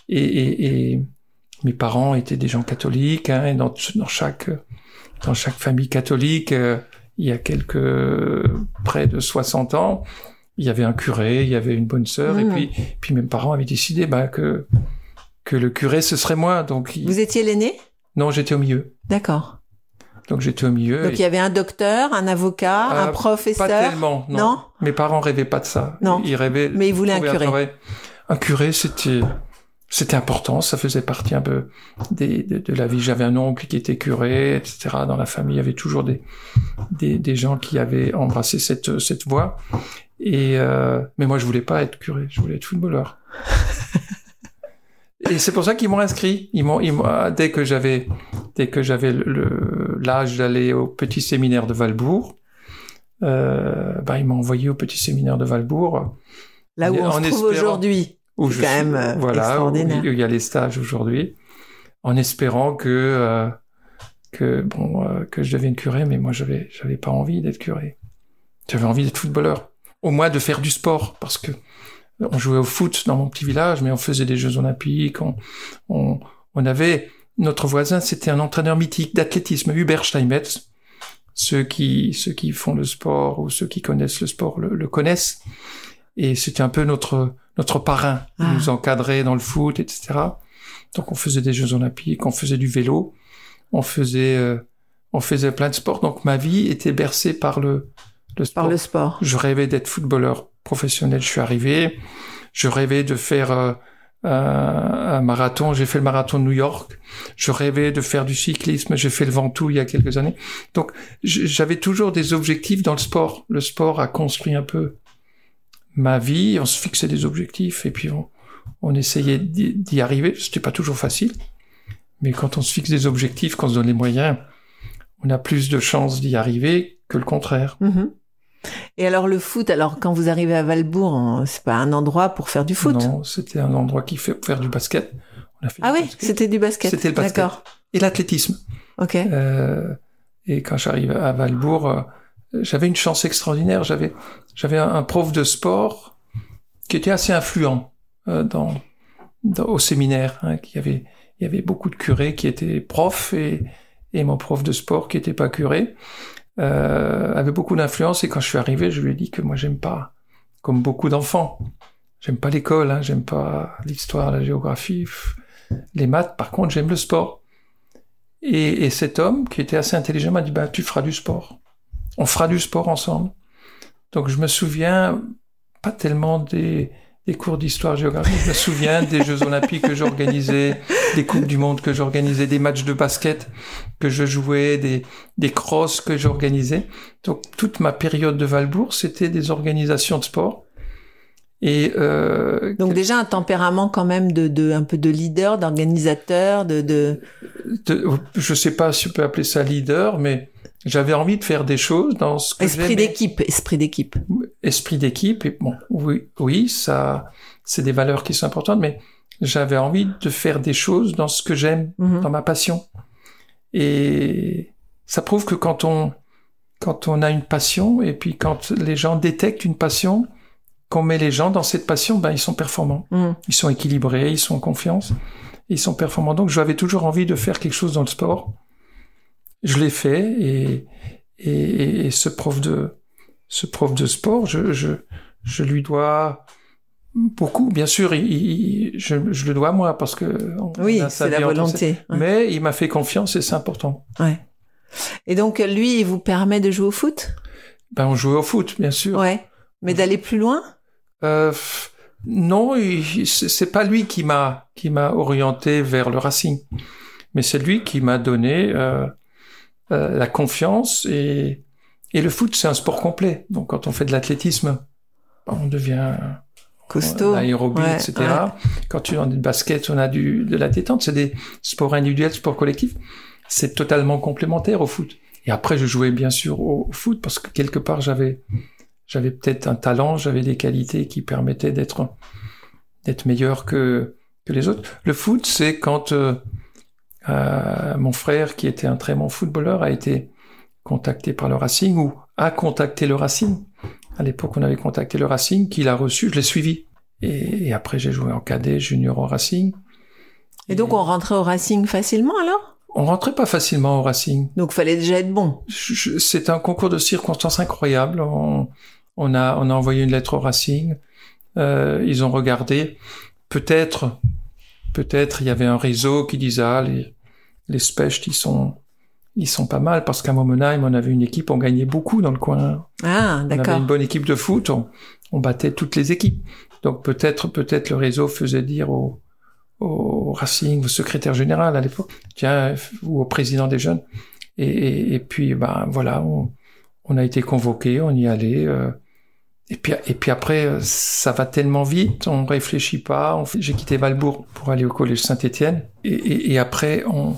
Et, 0.08 0.22
et, 0.22 0.92
et 0.92 1.02
mes 1.64 1.72
parents 1.72 2.14
étaient 2.14 2.36
des 2.36 2.48
gens 2.48 2.62
catholiques. 2.62 3.30
Hein, 3.30 3.46
et 3.46 3.54
dans, 3.54 3.72
dans 3.94 4.06
chaque 4.06 4.50
dans 5.24 5.34
chaque 5.34 5.54
famille 5.54 5.88
catholique, 5.88 6.52
euh, 6.52 6.78
il 7.18 7.26
y 7.26 7.32
a 7.32 7.38
quelques 7.38 7.78
près 8.84 9.06
de 9.06 9.20
60 9.20 9.74
ans, 9.74 10.04
il 10.60 10.66
y 10.66 10.68
avait 10.68 10.84
un 10.84 10.92
curé, 10.92 11.42
il 11.42 11.48
y 11.48 11.54
avait 11.56 11.74
une 11.74 11.86
bonne 11.86 12.04
sœur, 12.06 12.38
et 12.38 12.44
Mhm. 12.44 12.52
puis, 12.52 12.70
puis 13.00 13.14
mes 13.14 13.22
parents 13.22 13.52
avaient 13.52 13.64
décidé 13.64 14.04
bah, 14.06 14.28
que, 14.28 14.66
que 15.44 15.56
le 15.56 15.70
curé, 15.70 16.02
ce 16.02 16.16
serait 16.16 16.36
moi. 16.36 16.62
Donc, 16.62 16.96
il- 16.96 17.06
Vous 17.06 17.18
étiez 17.18 17.42
l'aîné? 17.42 17.72
Non, 18.14 18.30
j'étais 18.30 18.54
au 18.54 18.58
milieu. 18.58 18.94
D'accord. 19.08 19.56
Donc, 20.28 20.42
j'étais 20.42 20.66
au 20.66 20.70
milieu. 20.70 21.02
Donc 21.02 21.12
et 21.12 21.14
il 21.14 21.20
y 21.20 21.24
avait 21.24 21.38
un 21.38 21.48
docteur, 21.48 22.12
un 22.12 22.26
avocat, 22.28 22.88
un 22.90 23.06
Pas 23.06 23.12
professeur. 23.12 23.66
tellement, 23.68 24.26
non. 24.28 24.38
Non? 24.38 24.58
Mes 24.82 24.92
parents 24.92 25.20
rêvaient 25.20 25.46
pas 25.46 25.60
de 25.60 25.64
ça. 25.64 25.96
Non. 26.02 26.20
Ils 26.26 26.36
rêvaient. 26.36 26.68
Mais 26.68 26.88
ils 26.88 26.94
voulaient 26.94 27.14
un 27.14 27.20
curé. 27.20 27.38
travail. 27.46 27.70
Un 28.28 28.36
curé, 28.36 28.70
c'était, 28.72 29.20
c'était 29.88 30.14
important. 30.16 30.60
Ça 30.60 30.76
faisait 30.76 31.00
partie 31.02 31.34
un 31.34 31.40
peu 31.40 31.68
des, 32.10 32.42
de, 32.44 32.58
de 32.58 32.74
la 32.74 32.86
vie. 32.86 33.00
J'avais 33.00 33.24
un 33.24 33.36
oncle 33.36 33.66
qui 33.66 33.76
était 33.76 33.96
curé, 33.96 34.54
etc. 34.56 34.90
Dans 35.08 35.16
la 35.16 35.26
famille, 35.26 35.54
il 35.54 35.58
y 35.58 35.60
avait 35.60 35.72
toujours 35.72 36.04
des, 36.04 36.20
des, 36.92 37.18
des 37.18 37.34
gens 37.34 37.56
qui 37.56 37.78
avaient 37.78 38.12
embrassé 38.14 38.58
cette, 38.58 38.98
cette 39.00 39.26
voie. 39.26 39.56
Et, 40.22 40.58
euh, 40.58 41.00
mais 41.18 41.26
moi, 41.26 41.38
je 41.38 41.46
voulais 41.46 41.62
pas 41.62 41.82
être 41.82 41.98
curé. 41.98 42.26
Je 42.28 42.40
voulais 42.40 42.56
être 42.56 42.64
footballeur. 42.64 43.18
Et 45.30 45.38
c'est 45.38 45.52
pour 45.52 45.64
ça 45.64 45.74
qu'ils 45.74 45.88
m'ont 45.88 45.98
inscrit. 46.00 46.48
Ils 46.52 46.64
m'ont, 46.64 46.80
ils 46.80 46.92
m'ont, 46.92 47.04
ah, 47.04 47.30
dès 47.30 47.50
que 47.50 47.62
j'avais, 47.64 48.06
dès 48.56 48.68
que 48.68 48.82
j'avais 48.82 49.12
le- 49.12 49.24
le- 49.24 49.98
l'âge 50.04 50.38
d'aller 50.38 50.72
au 50.72 50.86
petit 50.86 51.20
séminaire 51.20 51.66
de 51.66 51.74
Valbourg, 51.74 52.36
euh, 53.22 54.00
bah, 54.02 54.18
ils 54.18 54.24
m'ont 54.26 54.38
envoyé 54.38 54.68
au 54.70 54.74
petit 54.74 54.98
séminaire 54.98 55.36
de 55.38 55.44
Valbourg, 55.44 56.16
Là 56.76 56.90
où 56.90 56.96
on 56.96 57.06
En 57.06 57.22
se 57.22 57.28
trouve 57.28 57.44
aujourd'hui. 57.44 58.18
où 58.38 58.50
C'est 58.50 58.56
je 58.58 58.62
quand 58.62 58.68
suis- 58.68 58.84
même, 58.84 58.94
euh, 58.94 59.14
voilà, 59.18 59.42
où, 59.42 59.46
extraordinaire. 59.46 60.02
où 60.02 60.06
il 60.06 60.18
y 60.18 60.22
a 60.22 60.26
les 60.26 60.38
stages 60.40 60.78
aujourd'hui, 60.78 61.36
en 62.02 62.16
espérant 62.16 62.74
que, 62.74 62.88
euh, 62.88 63.50
que 64.32 64.62
bon, 64.62 65.04
euh, 65.06 65.24
que 65.26 65.42
je 65.42 65.52
devienne 65.54 65.76
curé, 65.76 66.06
mais 66.06 66.16
moi, 66.16 66.32
j'avais, 66.32 66.68
j'avais 66.70 66.96
pas 66.96 67.10
envie 67.10 67.42
d'être 67.42 67.58
curé. 67.58 67.98
J'avais 68.70 68.84
envie 68.86 69.04
d'être 69.04 69.18
footballeur. 69.18 69.69
Au 70.02 70.10
moins 70.10 70.30
de 70.30 70.38
faire 70.38 70.60
du 70.60 70.70
sport, 70.70 71.16
parce 71.20 71.36
que 71.38 71.52
on 72.20 72.38
jouait 72.38 72.58
au 72.58 72.64
foot 72.64 73.04
dans 73.06 73.16
mon 73.16 73.28
petit 73.28 73.44
village, 73.44 73.82
mais 73.82 73.90
on 73.90 73.96
faisait 73.96 74.26
des 74.26 74.36
Jeux 74.36 74.56
Olympiques, 74.58 75.22
on, 75.22 75.36
on, 75.88 76.20
on 76.54 76.66
avait, 76.66 77.10
notre 77.38 77.66
voisin, 77.66 78.00
c'était 78.00 78.30
un 78.30 78.40
entraîneur 78.40 78.76
mythique 78.76 79.14
d'athlétisme, 79.14 79.72
Hubert 79.74 80.04
Steinmetz. 80.04 80.66
Ceux 81.34 81.62
qui, 81.62 82.12
ceux 82.12 82.32
qui 82.32 82.52
font 82.52 82.74
le 82.74 82.84
sport 82.84 83.38
ou 83.38 83.48
ceux 83.48 83.66
qui 83.66 83.80
connaissent 83.80 84.20
le 84.20 84.26
sport 84.26 84.60
le, 84.60 84.68
le 84.74 84.88
connaissent. 84.88 85.40
Et 86.18 86.34
c'était 86.34 86.62
un 86.62 86.68
peu 86.68 86.84
notre, 86.84 87.34
notre 87.56 87.78
parrain. 87.78 88.26
Il 88.38 88.44
Ah. 88.46 88.52
nous 88.54 88.68
encadrait 88.68 89.24
dans 89.24 89.32
le 89.34 89.40
foot, 89.40 89.80
etc. 89.80 90.12
Donc 90.94 91.12
on 91.12 91.14
faisait 91.14 91.40
des 91.40 91.54
Jeux 91.54 91.72
Olympiques, 91.72 92.26
on 92.26 92.30
faisait 92.32 92.58
du 92.58 92.66
vélo, 92.66 93.14
on 93.72 93.80
faisait, 93.80 94.36
euh, 94.36 94.58
on 95.14 95.20
faisait 95.20 95.52
plein 95.52 95.70
de 95.70 95.74
sports. 95.74 96.00
Donc 96.00 96.26
ma 96.26 96.36
vie 96.36 96.66
était 96.68 96.92
bercée 96.92 97.32
par 97.32 97.60
le, 97.60 97.90
le 98.38 98.44
sport. 98.44 98.62
Par 98.62 98.70
le 98.70 98.76
sport. 98.76 99.18
Je 99.22 99.36
rêvais 99.36 99.66
d'être 99.66 99.88
footballeur 99.88 100.48
professionnel. 100.64 101.20
Je 101.20 101.28
suis 101.28 101.40
arrivé. 101.40 101.98
Je 102.52 102.68
rêvais 102.68 103.04
de 103.04 103.14
faire 103.14 103.50
euh, 103.50 103.72
un, 104.24 104.30
un 104.30 105.20
marathon. 105.20 105.72
J'ai 105.72 105.86
fait 105.86 105.98
le 105.98 106.04
marathon 106.04 106.38
de 106.38 106.44
New 106.44 106.52
York. 106.52 106.98
Je 107.36 107.50
rêvais 107.50 107.92
de 107.92 108.00
faire 108.00 108.24
du 108.24 108.34
cyclisme. 108.34 108.96
J'ai 108.96 109.10
fait 109.10 109.24
le 109.24 109.30
Ventoux 109.30 109.70
il 109.70 109.76
y 109.76 109.80
a 109.80 109.84
quelques 109.84 110.16
années. 110.16 110.34
Donc 110.74 110.92
j'avais 111.22 111.76
toujours 111.76 112.12
des 112.12 112.32
objectifs 112.32 112.82
dans 112.82 112.92
le 112.92 112.98
sport. 112.98 113.44
Le 113.48 113.60
sport 113.60 114.00
a 114.00 114.08
construit 114.08 114.54
un 114.54 114.62
peu 114.62 114.96
ma 115.94 116.18
vie. 116.18 116.58
On 116.60 116.66
se 116.66 116.78
fixait 116.78 117.08
des 117.08 117.24
objectifs 117.24 117.86
et 117.86 117.90
puis 117.90 118.10
on, 118.10 118.28
on 118.82 118.94
essayait 118.94 119.38
d'y 119.38 120.00
arriver. 120.00 120.34
C'était 120.38 120.60
pas 120.60 120.72
toujours 120.72 120.96
facile. 120.96 121.32
Mais 122.22 122.32
quand 122.32 122.58
on 122.58 122.62
se 122.62 122.72
fixe 122.72 122.90
des 122.90 123.06
objectifs, 123.06 123.56
qu'on 123.56 123.68
se 123.68 123.74
donne 123.74 123.86
les 123.86 123.92
moyens, 123.92 124.36
on 125.22 125.30
a 125.30 125.38
plus 125.38 125.68
de 125.68 125.78
chances 125.80 126.20
d'y 126.20 126.36
arriver 126.36 127.00
que 127.08 127.18
le 127.18 127.24
contraire. 127.24 127.76
Mhm. 127.80 128.12
Et 128.98 129.06
alors 129.06 129.26
le 129.26 129.38
foot, 129.38 129.70
alors 129.70 129.98
quand 130.00 130.12
vous 130.12 130.28
arrivez 130.28 130.54
à 130.54 130.62
Valbourg, 130.62 131.12
on- 131.12 131.46
c'est 131.46 131.62
pas 131.64 131.74
un 131.76 131.92
endroit 131.92 132.30
pour 132.30 132.48
faire 132.50 132.64
du 132.64 132.74
foot? 132.74 132.94
Non, 132.96 133.24
c'était 133.24 133.58
un 133.60 133.72
endroit 133.74 134.02
qui 134.02 134.16
fait 134.16 134.36
faire 134.44 134.60
du 134.60 134.68
basket. 134.68 135.12
On 135.62 135.66
a 135.66 135.70
fait 135.70 135.82
Ah 135.84 135.92
oui, 135.94 136.10
c'était 136.18 136.48
du 136.48 136.58
basket. 136.58 136.90
C'était 136.90 137.08
le 137.08 137.14
basket. 137.14 137.36
D'accord. 137.36 137.64
Et 137.92 137.98
l'athlétisme. 137.98 138.58
Ok. 138.98 139.14
Euh, 139.16 139.94
et 140.46 140.62
quand 140.62 140.76
j'arrive 140.76 141.10
à 141.12 141.32
Valbourg, 141.32 141.88
euh, 141.88 142.02
j'avais 142.62 142.86
une 142.86 142.96
chance 142.96 143.24
extraordinaire. 143.24 143.82
J'avais, 143.84 144.12
j'avais 144.54 144.78
un, 144.78 144.94
un 144.94 145.02
prof 145.02 145.32
de 145.32 145.44
sport 145.44 146.18
qui 146.88 146.96
était 146.96 147.10
assez 147.10 147.32
influent 147.32 147.92
euh, 148.28 148.42
dans, 148.42 148.74
dans- 149.44 149.64
au 149.66 149.78
séminaire. 149.78 150.38
Hein, 150.42 150.56
qui 150.58 150.78
avait, 150.78 151.04
il 151.38 151.44
y 151.44 151.46
avait 151.46 151.62
beaucoup 151.62 151.88
de 151.90 151.96
curés 151.96 152.34
qui 152.34 152.46
étaient 152.46 152.80
profs 152.80 153.32
et, 153.32 153.64
et 154.12 154.24
mon 154.24 154.36
prof 154.36 154.62
de 154.62 154.72
sport 154.72 155.08
qui 155.08 155.16
était 155.16 155.34
pas 155.34 155.48
curé 155.48 155.94
euh, 156.60 157.34
avait 157.34 157.52
beaucoup 157.52 157.76
d'influence. 157.76 158.22
Et 158.24 158.28
quand 158.28 158.40
je 158.40 158.48
suis 158.48 158.58
arrivé, 158.58 158.90
je 158.90 159.00
lui 159.00 159.12
ai 159.12 159.14
dit 159.14 159.30
que 159.30 159.42
moi 159.42 159.56
j'aime 159.56 159.78
pas, 159.78 160.14
comme 160.62 160.82
beaucoup 160.82 161.08
d'enfants, 161.08 161.58
j'aime 162.20 162.36
pas 162.36 162.50
l'école, 162.50 162.90
hein, 162.90 163.02
j'aime 163.02 163.24
pas 163.24 163.76
l'histoire, 163.84 164.30
la 164.30 164.44
géographie, 164.44 165.06
les 165.94 166.06
maths. 166.06 166.36
Par 166.36 166.50
contre, 166.50 166.70
j'aime 166.70 166.88
le 166.88 166.96
sport. 166.96 167.42
Et, 168.42 168.84
et 168.84 168.90
cet 168.90 169.18
homme, 169.18 169.48
qui 169.48 169.60
était 169.60 169.76
assez 169.76 169.96
intelligent, 169.96 170.32
m'a 170.32 170.42
dit, 170.42 170.50
bah, 170.50 170.68
tu 170.68 170.82
feras 170.82 171.02
du 171.02 171.12
sport. 171.12 171.58
On 172.16 172.26
fera 172.26 172.48
du 172.48 172.58
sport 172.58 172.88
ensemble. 172.88 173.30
Donc, 174.12 174.28
je 174.28 174.38
me 174.38 174.46
souviens 174.46 175.22
pas 175.82 175.92
tellement 175.92 176.38
des, 176.38 176.90
des 177.30 177.36
cours 177.36 177.58
d'histoire 177.58 177.94
géographie. 177.94 178.36
Je 178.42 178.48
me 178.48 178.52
souviens 178.52 179.04
des 179.04 179.22
Jeux 179.22 179.44
Olympiques 179.44 179.82
que 179.82 179.94
j'organisais, 179.94 180.80
des 181.14 181.24
Coupes 181.24 181.46
du 181.46 181.58
Monde 181.58 181.80
que 181.80 181.92
j'organisais, 181.92 182.48
des 182.48 182.58
matchs 182.58 182.82
de 182.82 182.92
basket 182.92 183.48
que 184.00 184.08
je 184.08 184.26
jouais, 184.26 184.78
des, 184.78 185.02
des 185.38 185.50
crosses 185.50 186.00
que 186.00 186.16
j'organisais. 186.16 186.88
Donc, 187.22 187.42
toute 187.56 187.78
ma 187.78 187.92
période 187.92 188.36
de 188.36 188.44
Valbourg, 188.44 188.94
c'était 188.94 189.28
des 189.28 189.52
organisations 189.52 190.18
de 190.18 190.24
sport. 190.24 190.64
Et, 191.62 191.92
euh, 191.98 192.74
Donc 192.78 192.94
déjà 192.94 193.18
un 193.18 193.24
tempérament 193.24 193.88
quand 193.90 194.06
même 194.06 194.32
de, 194.32 194.48
de 194.48 194.72
un 194.72 194.82
peu 194.82 194.96
de 194.96 195.10
leader, 195.10 195.58
d'organisateur, 195.58 196.64
de, 196.64 196.80
de... 196.80 197.20
de- 197.86 198.06
je 198.34 198.54
sais 198.54 198.74
pas 198.76 198.92
si 198.92 199.08
on 199.08 199.10
peut 199.10 199.22
appeler 199.22 199.44
ça 199.44 199.62
leader, 199.62 200.18
mais 200.18 200.50
j'avais 200.86 201.12
envie 201.12 201.36
de 201.36 201.44
faire 201.44 201.64
des 201.66 201.76
choses 201.76 202.14
dans 202.14 202.38
ce 202.38 202.54
que 202.54 202.64
esprit 202.64 202.96
d'équipe, 202.96 203.40
esprit 203.42 203.76
d'équipe. 203.76 204.16
esprit 204.62 204.96
d'équipe. 204.96 205.44
Et 205.44 205.58
bon, 205.60 205.74
oui, 205.90 206.28
oui, 206.38 206.68
ça, 206.70 207.30
c'est 207.64 207.82
des 207.82 207.92
valeurs 207.92 208.22
qui 208.24 208.32
sont 208.32 208.46
importantes, 208.46 208.80
mais 208.80 208.98
j'avais 209.42 209.76
envie 209.76 210.06
de 210.20 210.30
faire 210.30 210.60
des 210.60 210.72
choses 210.72 211.14
dans 211.14 211.28
ce 211.28 211.42
que 211.42 211.54
j'aime, 211.54 211.92
Mhm. 211.98 212.20
dans 212.22 212.30
ma 212.30 212.40
passion. 212.40 212.84
Et 213.72 214.70
ça 215.06 215.22
prouve 215.22 215.44
que 215.44 215.54
quand 215.54 215.84
on, 215.84 216.12
quand 216.78 217.08
on 217.08 217.20
a 217.22 217.30
une 217.30 217.42
passion, 217.42 218.00
et 218.02 218.12
puis 218.14 218.36
quand 218.36 218.70
les 218.70 218.96
gens 218.96 219.16
détectent 219.16 219.64
une 219.66 219.76
passion, 219.76 220.26
qu'on 220.90 221.02
met 221.02 221.16
les 221.18 221.30
gens 221.30 221.50
dans 221.50 221.62
cette 221.62 221.86
passion, 221.86 222.18
ben 222.18 222.32
ils 222.32 222.38
sont 222.38 222.52
performants. 222.54 223.06
Mhm. 223.10 223.36
Ils 223.48 223.54
sont 223.54 223.70
équilibrés, 223.70 224.30
ils 224.30 224.38
sont 224.38 224.56
en 224.56 224.60
confiance, 224.60 225.12
ils 225.70 225.78
sont 225.78 225.94
performants. 225.94 226.34
Donc 226.34 226.50
j'avais 226.50 226.74
toujours 226.76 227.04
envie 227.06 227.24
de 227.26 227.34
faire 227.36 227.58
quelque 227.60 227.72
chose 227.72 227.94
dans 227.94 228.02
le 228.02 228.08
sport. 228.08 228.52
Je 229.62 229.78
l'ai 229.78 229.90
fait 229.90 230.20
et, 230.40 230.86
et, 231.38 232.06
et 232.06 232.10
ce 232.10 232.28
prof 232.28 232.60
de 232.60 232.96
ce 233.48 233.66
prof 233.66 233.94
de 233.94 234.06
sport, 234.06 234.46
je, 234.46 234.72
je, 234.72 234.90
je 235.42 235.62
lui 235.64 235.82
dois 235.82 236.44
beaucoup. 237.14 237.68
Bien 237.68 237.86
sûr, 237.86 238.14
il, 238.14 238.24
il- 238.32 238.92
je, 238.98 239.32
je 239.32 239.46
le 239.46 239.54
dois 239.54 239.68
à 239.68 239.72
moi 239.72 239.96
parce 239.98 240.14
que 240.14 240.56
on 240.60 240.72
Oui, 240.78 241.00
c'est 241.08 241.28
la 241.30 241.40
volonté. 241.40 241.96
Ouais. 242.08 242.16
Mais 242.18 242.52
il 242.54 242.60
m'a 242.60 242.72
fait 242.72 242.88
confiance 242.88 243.36
et 243.36 243.42
c'est 243.42 243.54
important. 243.54 244.06
Ouais. 244.18 244.38
Et 245.26 245.34
donc 245.36 245.58
lui, 245.60 246.00
il 246.00 246.04
vous 246.06 246.18
permet 246.18 246.60
de 246.60 246.70
jouer 246.70 246.86
au 246.88 246.90
foot? 246.92 247.32
Ben 247.92 248.06
on 248.06 248.14
jouait 248.16 248.36
au 248.38 248.42
foot, 248.42 248.76
bien 248.80 248.90
sûr. 248.90 249.18
Ouais. 249.18 249.46
Mais 249.82 249.94
d'aller 249.94 250.18
plus 250.18 250.38
loin? 250.38 250.62
Euh, 251.24 251.52
non, 252.26 252.74
c'est 253.24 253.48
c'est 253.48 253.72
pas 253.72 253.84
lui 253.84 254.06
qui 254.06 254.24
m'a 254.24 254.68
qui 254.74 254.90
m'a 254.90 255.12
orienté 255.12 255.82
vers 255.82 256.10
le 256.10 256.18
Racing, 256.18 256.58
mais 257.34 257.42
c'est 257.42 257.58
lui 257.58 257.82
qui 257.84 258.00
m'a 258.00 258.18
donné 258.18 258.72
euh, 258.74 259.06
euh, 259.92 260.16
la 260.16 260.26
confiance 260.26 261.06
et 261.06 261.64
et 262.12 262.22
le 262.22 262.30
foot 262.30 262.54
c'est 262.56 262.68
un 262.68 262.74
sport 262.74 263.00
complet. 263.00 263.46
Donc 263.50 263.68
quand 263.68 263.86
on 263.86 263.92
fait 263.92 264.04
de 264.04 264.12
l'athlétisme, 264.12 264.78
on 265.46 265.66
devient 265.66 266.14
Costaud. 266.88 267.34
aérobie, 267.34 267.82
Ouais, 267.82 267.94
etc. 267.94 268.12
ouais. 268.18 268.50
Quand 268.88 269.00
tu 269.00 269.16
as 269.16 269.24
du 269.26 269.36
basket, 269.36 269.88
on 269.90 269.98
a 269.98 270.08
du 270.08 270.44
de 270.44 270.56
la 270.56 270.68
détente. 270.68 271.02
C'est 271.02 271.12
des 271.12 271.32
sports 271.62 271.94
individuels, 271.94 272.32
sports 272.32 272.56
collectifs. 272.56 272.94
C'est 273.48 273.74
totalement 273.74 274.18
complémentaire 274.18 274.80
au 274.80 274.86
foot. 274.86 275.16
Et 275.46 275.50
après, 275.52 275.78
je 275.78 275.86
jouais 275.86 276.10
bien 276.10 276.30
sûr 276.30 276.60
au, 276.60 276.86
au 276.88 276.92
foot 276.92 277.20
parce 277.22 277.38
que 277.38 277.48
quelque 277.50 277.78
part 277.78 278.00
j'avais 278.00 278.40
j'avais 279.10 279.32
peut-être 279.32 279.66
un 279.66 279.74
talent, 279.74 280.16
j'avais 280.16 280.42
des 280.42 280.56
qualités 280.56 281.08
qui 281.08 281.20
permettaient 281.20 281.72
d'être 281.72 282.10
d'être 283.04 283.26
meilleur 283.26 283.64
que 283.64 284.16
que 284.46 284.52
les 284.52 284.68
autres. 284.68 284.88
Le 285.02 285.12
foot, 285.12 285.44
c'est 285.46 285.80
quand 285.80 286.12
euh, 286.12 286.34
euh, 287.28 287.96
mon 287.98 288.12
frère, 288.12 288.54
qui 288.54 288.68
était 288.68 288.86
un 288.86 288.96
très 288.96 289.16
bon 289.16 289.28
footballeur, 289.28 289.82
a 289.82 289.90
été 289.90 290.30
contacté 290.84 291.32
par 291.32 291.48
le 291.48 291.56
Racing 291.56 291.96
ou 291.96 292.14
a 292.36 292.52
contacté 292.52 293.08
le 293.08 293.16
Racing. 293.16 293.64
À 294.16 294.22
l'époque, 294.22 294.56
on 294.56 294.62
avait 294.62 294.76
contacté 294.76 295.18
le 295.18 295.26
Racing, 295.26 295.68
qu'il 295.68 295.88
a 295.88 295.96
reçu, 295.96 296.30
je 296.30 296.36
l'ai 296.36 296.42
suivi. 296.42 296.86
Et, 297.20 297.66
et 297.66 297.72
après, 297.72 297.98
j'ai 297.98 298.12
joué 298.12 298.32
en 298.32 298.40
cadet, 298.40 298.78
junior 298.78 299.18
au 299.18 299.26
Racing. 299.26 299.74
Et 300.68 300.76
donc 300.76 300.92
on 300.92 301.02
rentrait 301.02 301.34
au 301.34 301.42
Racing 301.42 301.84
facilement 301.86 302.38
alors? 302.40 302.78
On 302.94 303.04
rentrait 303.04 303.34
pas 303.34 303.46
facilement 303.46 303.98
au 303.98 304.02
Racing. 304.02 304.50
Donc 304.56 304.72
fallait 304.72 304.96
déjà 304.96 305.18
être 305.18 305.32
bon. 305.32 305.64
C'est 305.68 306.48
un 306.48 306.60
concours 306.60 306.90
de 306.90 306.98
circonstances 306.98 307.58
incroyable. 307.58 308.20
On, 308.20 308.68
On 309.22 309.34
a, 309.34 309.56
on 309.60 309.68
a 309.70 309.74
envoyé 309.74 310.02
une 310.04 310.12
lettre 310.12 310.32
au 310.34 310.40
Racing. 310.40 310.96
Euh, 311.58 312.02
ils 312.06 312.24
ont 312.24 312.30
regardé. 312.30 312.96
Peut-être, 313.48 314.18
peut-être 314.94 315.42
il 315.42 315.46
y 315.48 315.50
avait 315.50 315.66
un 315.66 315.76
réseau 315.76 316.24
qui 316.24 316.38
disait 316.38 316.62
ah 316.62 316.82
les 316.82 317.14
les 317.68 317.78
Specht 317.78 318.26
ils 318.26 318.34
sont 318.44 318.76
ils 319.36 319.46
sont 319.56 319.66
pas 319.66 319.78
mal 319.80 320.04
parce 320.04 320.22
qu'à 320.22 320.32
Momenheim 320.32 320.82
on 320.84 320.94
avait 320.94 321.12
une 321.12 321.22
équipe, 321.22 321.50
on 321.50 321.58
gagnait 321.58 321.84
beaucoup 321.84 322.22
dans 322.22 322.30
le 322.30 322.38
coin. 322.38 322.86
Ah, 323.02 323.42
On 323.42 323.46
avait 323.46 323.56
d'accord. 323.56 323.76
une 323.78 323.86
bonne 323.86 324.02
équipe 324.02 324.26
de 324.26 324.34
foot, 324.34 324.70
on, 324.70 324.88
on 325.32 325.40
battait 325.40 325.72
toutes 325.72 325.96
les 325.96 326.12
équipes. 326.12 326.40
Donc 326.82 327.04
peut-être 327.04 327.48
peut-être 327.48 327.90
le 327.90 327.96
réseau 327.96 328.26
faisait 328.28 328.62
dire 328.62 328.88
au, 328.90 329.20
au 329.80 330.32
Racing, 330.32 330.84
au 330.84 330.88
secrétaire 330.88 331.34
général 331.34 331.76
à 331.76 331.80
l'époque, 331.80 332.10
tiens, 332.36 332.74
ou 333.02 333.20
au 333.20 333.24
président 333.26 333.66
des 333.68 333.78
jeunes. 333.78 334.02
Et, 334.56 334.68
et, 334.68 335.14
et 335.14 335.18
puis 335.20 335.54
ben 335.54 335.86
voilà, 335.88 336.22
on, 336.22 336.52
on 337.04 337.16
a 337.16 337.24
été 337.24 337.42
convoqué, 337.42 338.00
on 338.00 338.10
y 338.14 338.26
allait. 338.26 338.66
euh, 338.66 338.90
et 339.70 339.76
puis 339.76 339.92
et 340.06 340.14
puis 340.14 340.30
après 340.30 340.66
euh, 340.66 340.78
ça 340.82 341.32
va 341.32 341.46
tellement 341.46 341.84
vite, 341.84 342.26
on 342.28 342.44
réfléchit 342.44 342.98
pas. 342.98 343.36
on 343.36 343.44
fait- 343.44 343.60
J'ai 343.62 343.72
quitté 343.74 343.96
Valbourg 343.96 344.44
pour 344.54 344.70
aller 344.70 344.84
au 344.84 344.88
collège 344.92 345.22
Saint-Étienne. 345.22 345.82
Et, 346.04 346.10
et, 346.14 346.52
et 346.52 346.58
après 346.58 347.04
on 347.06 347.36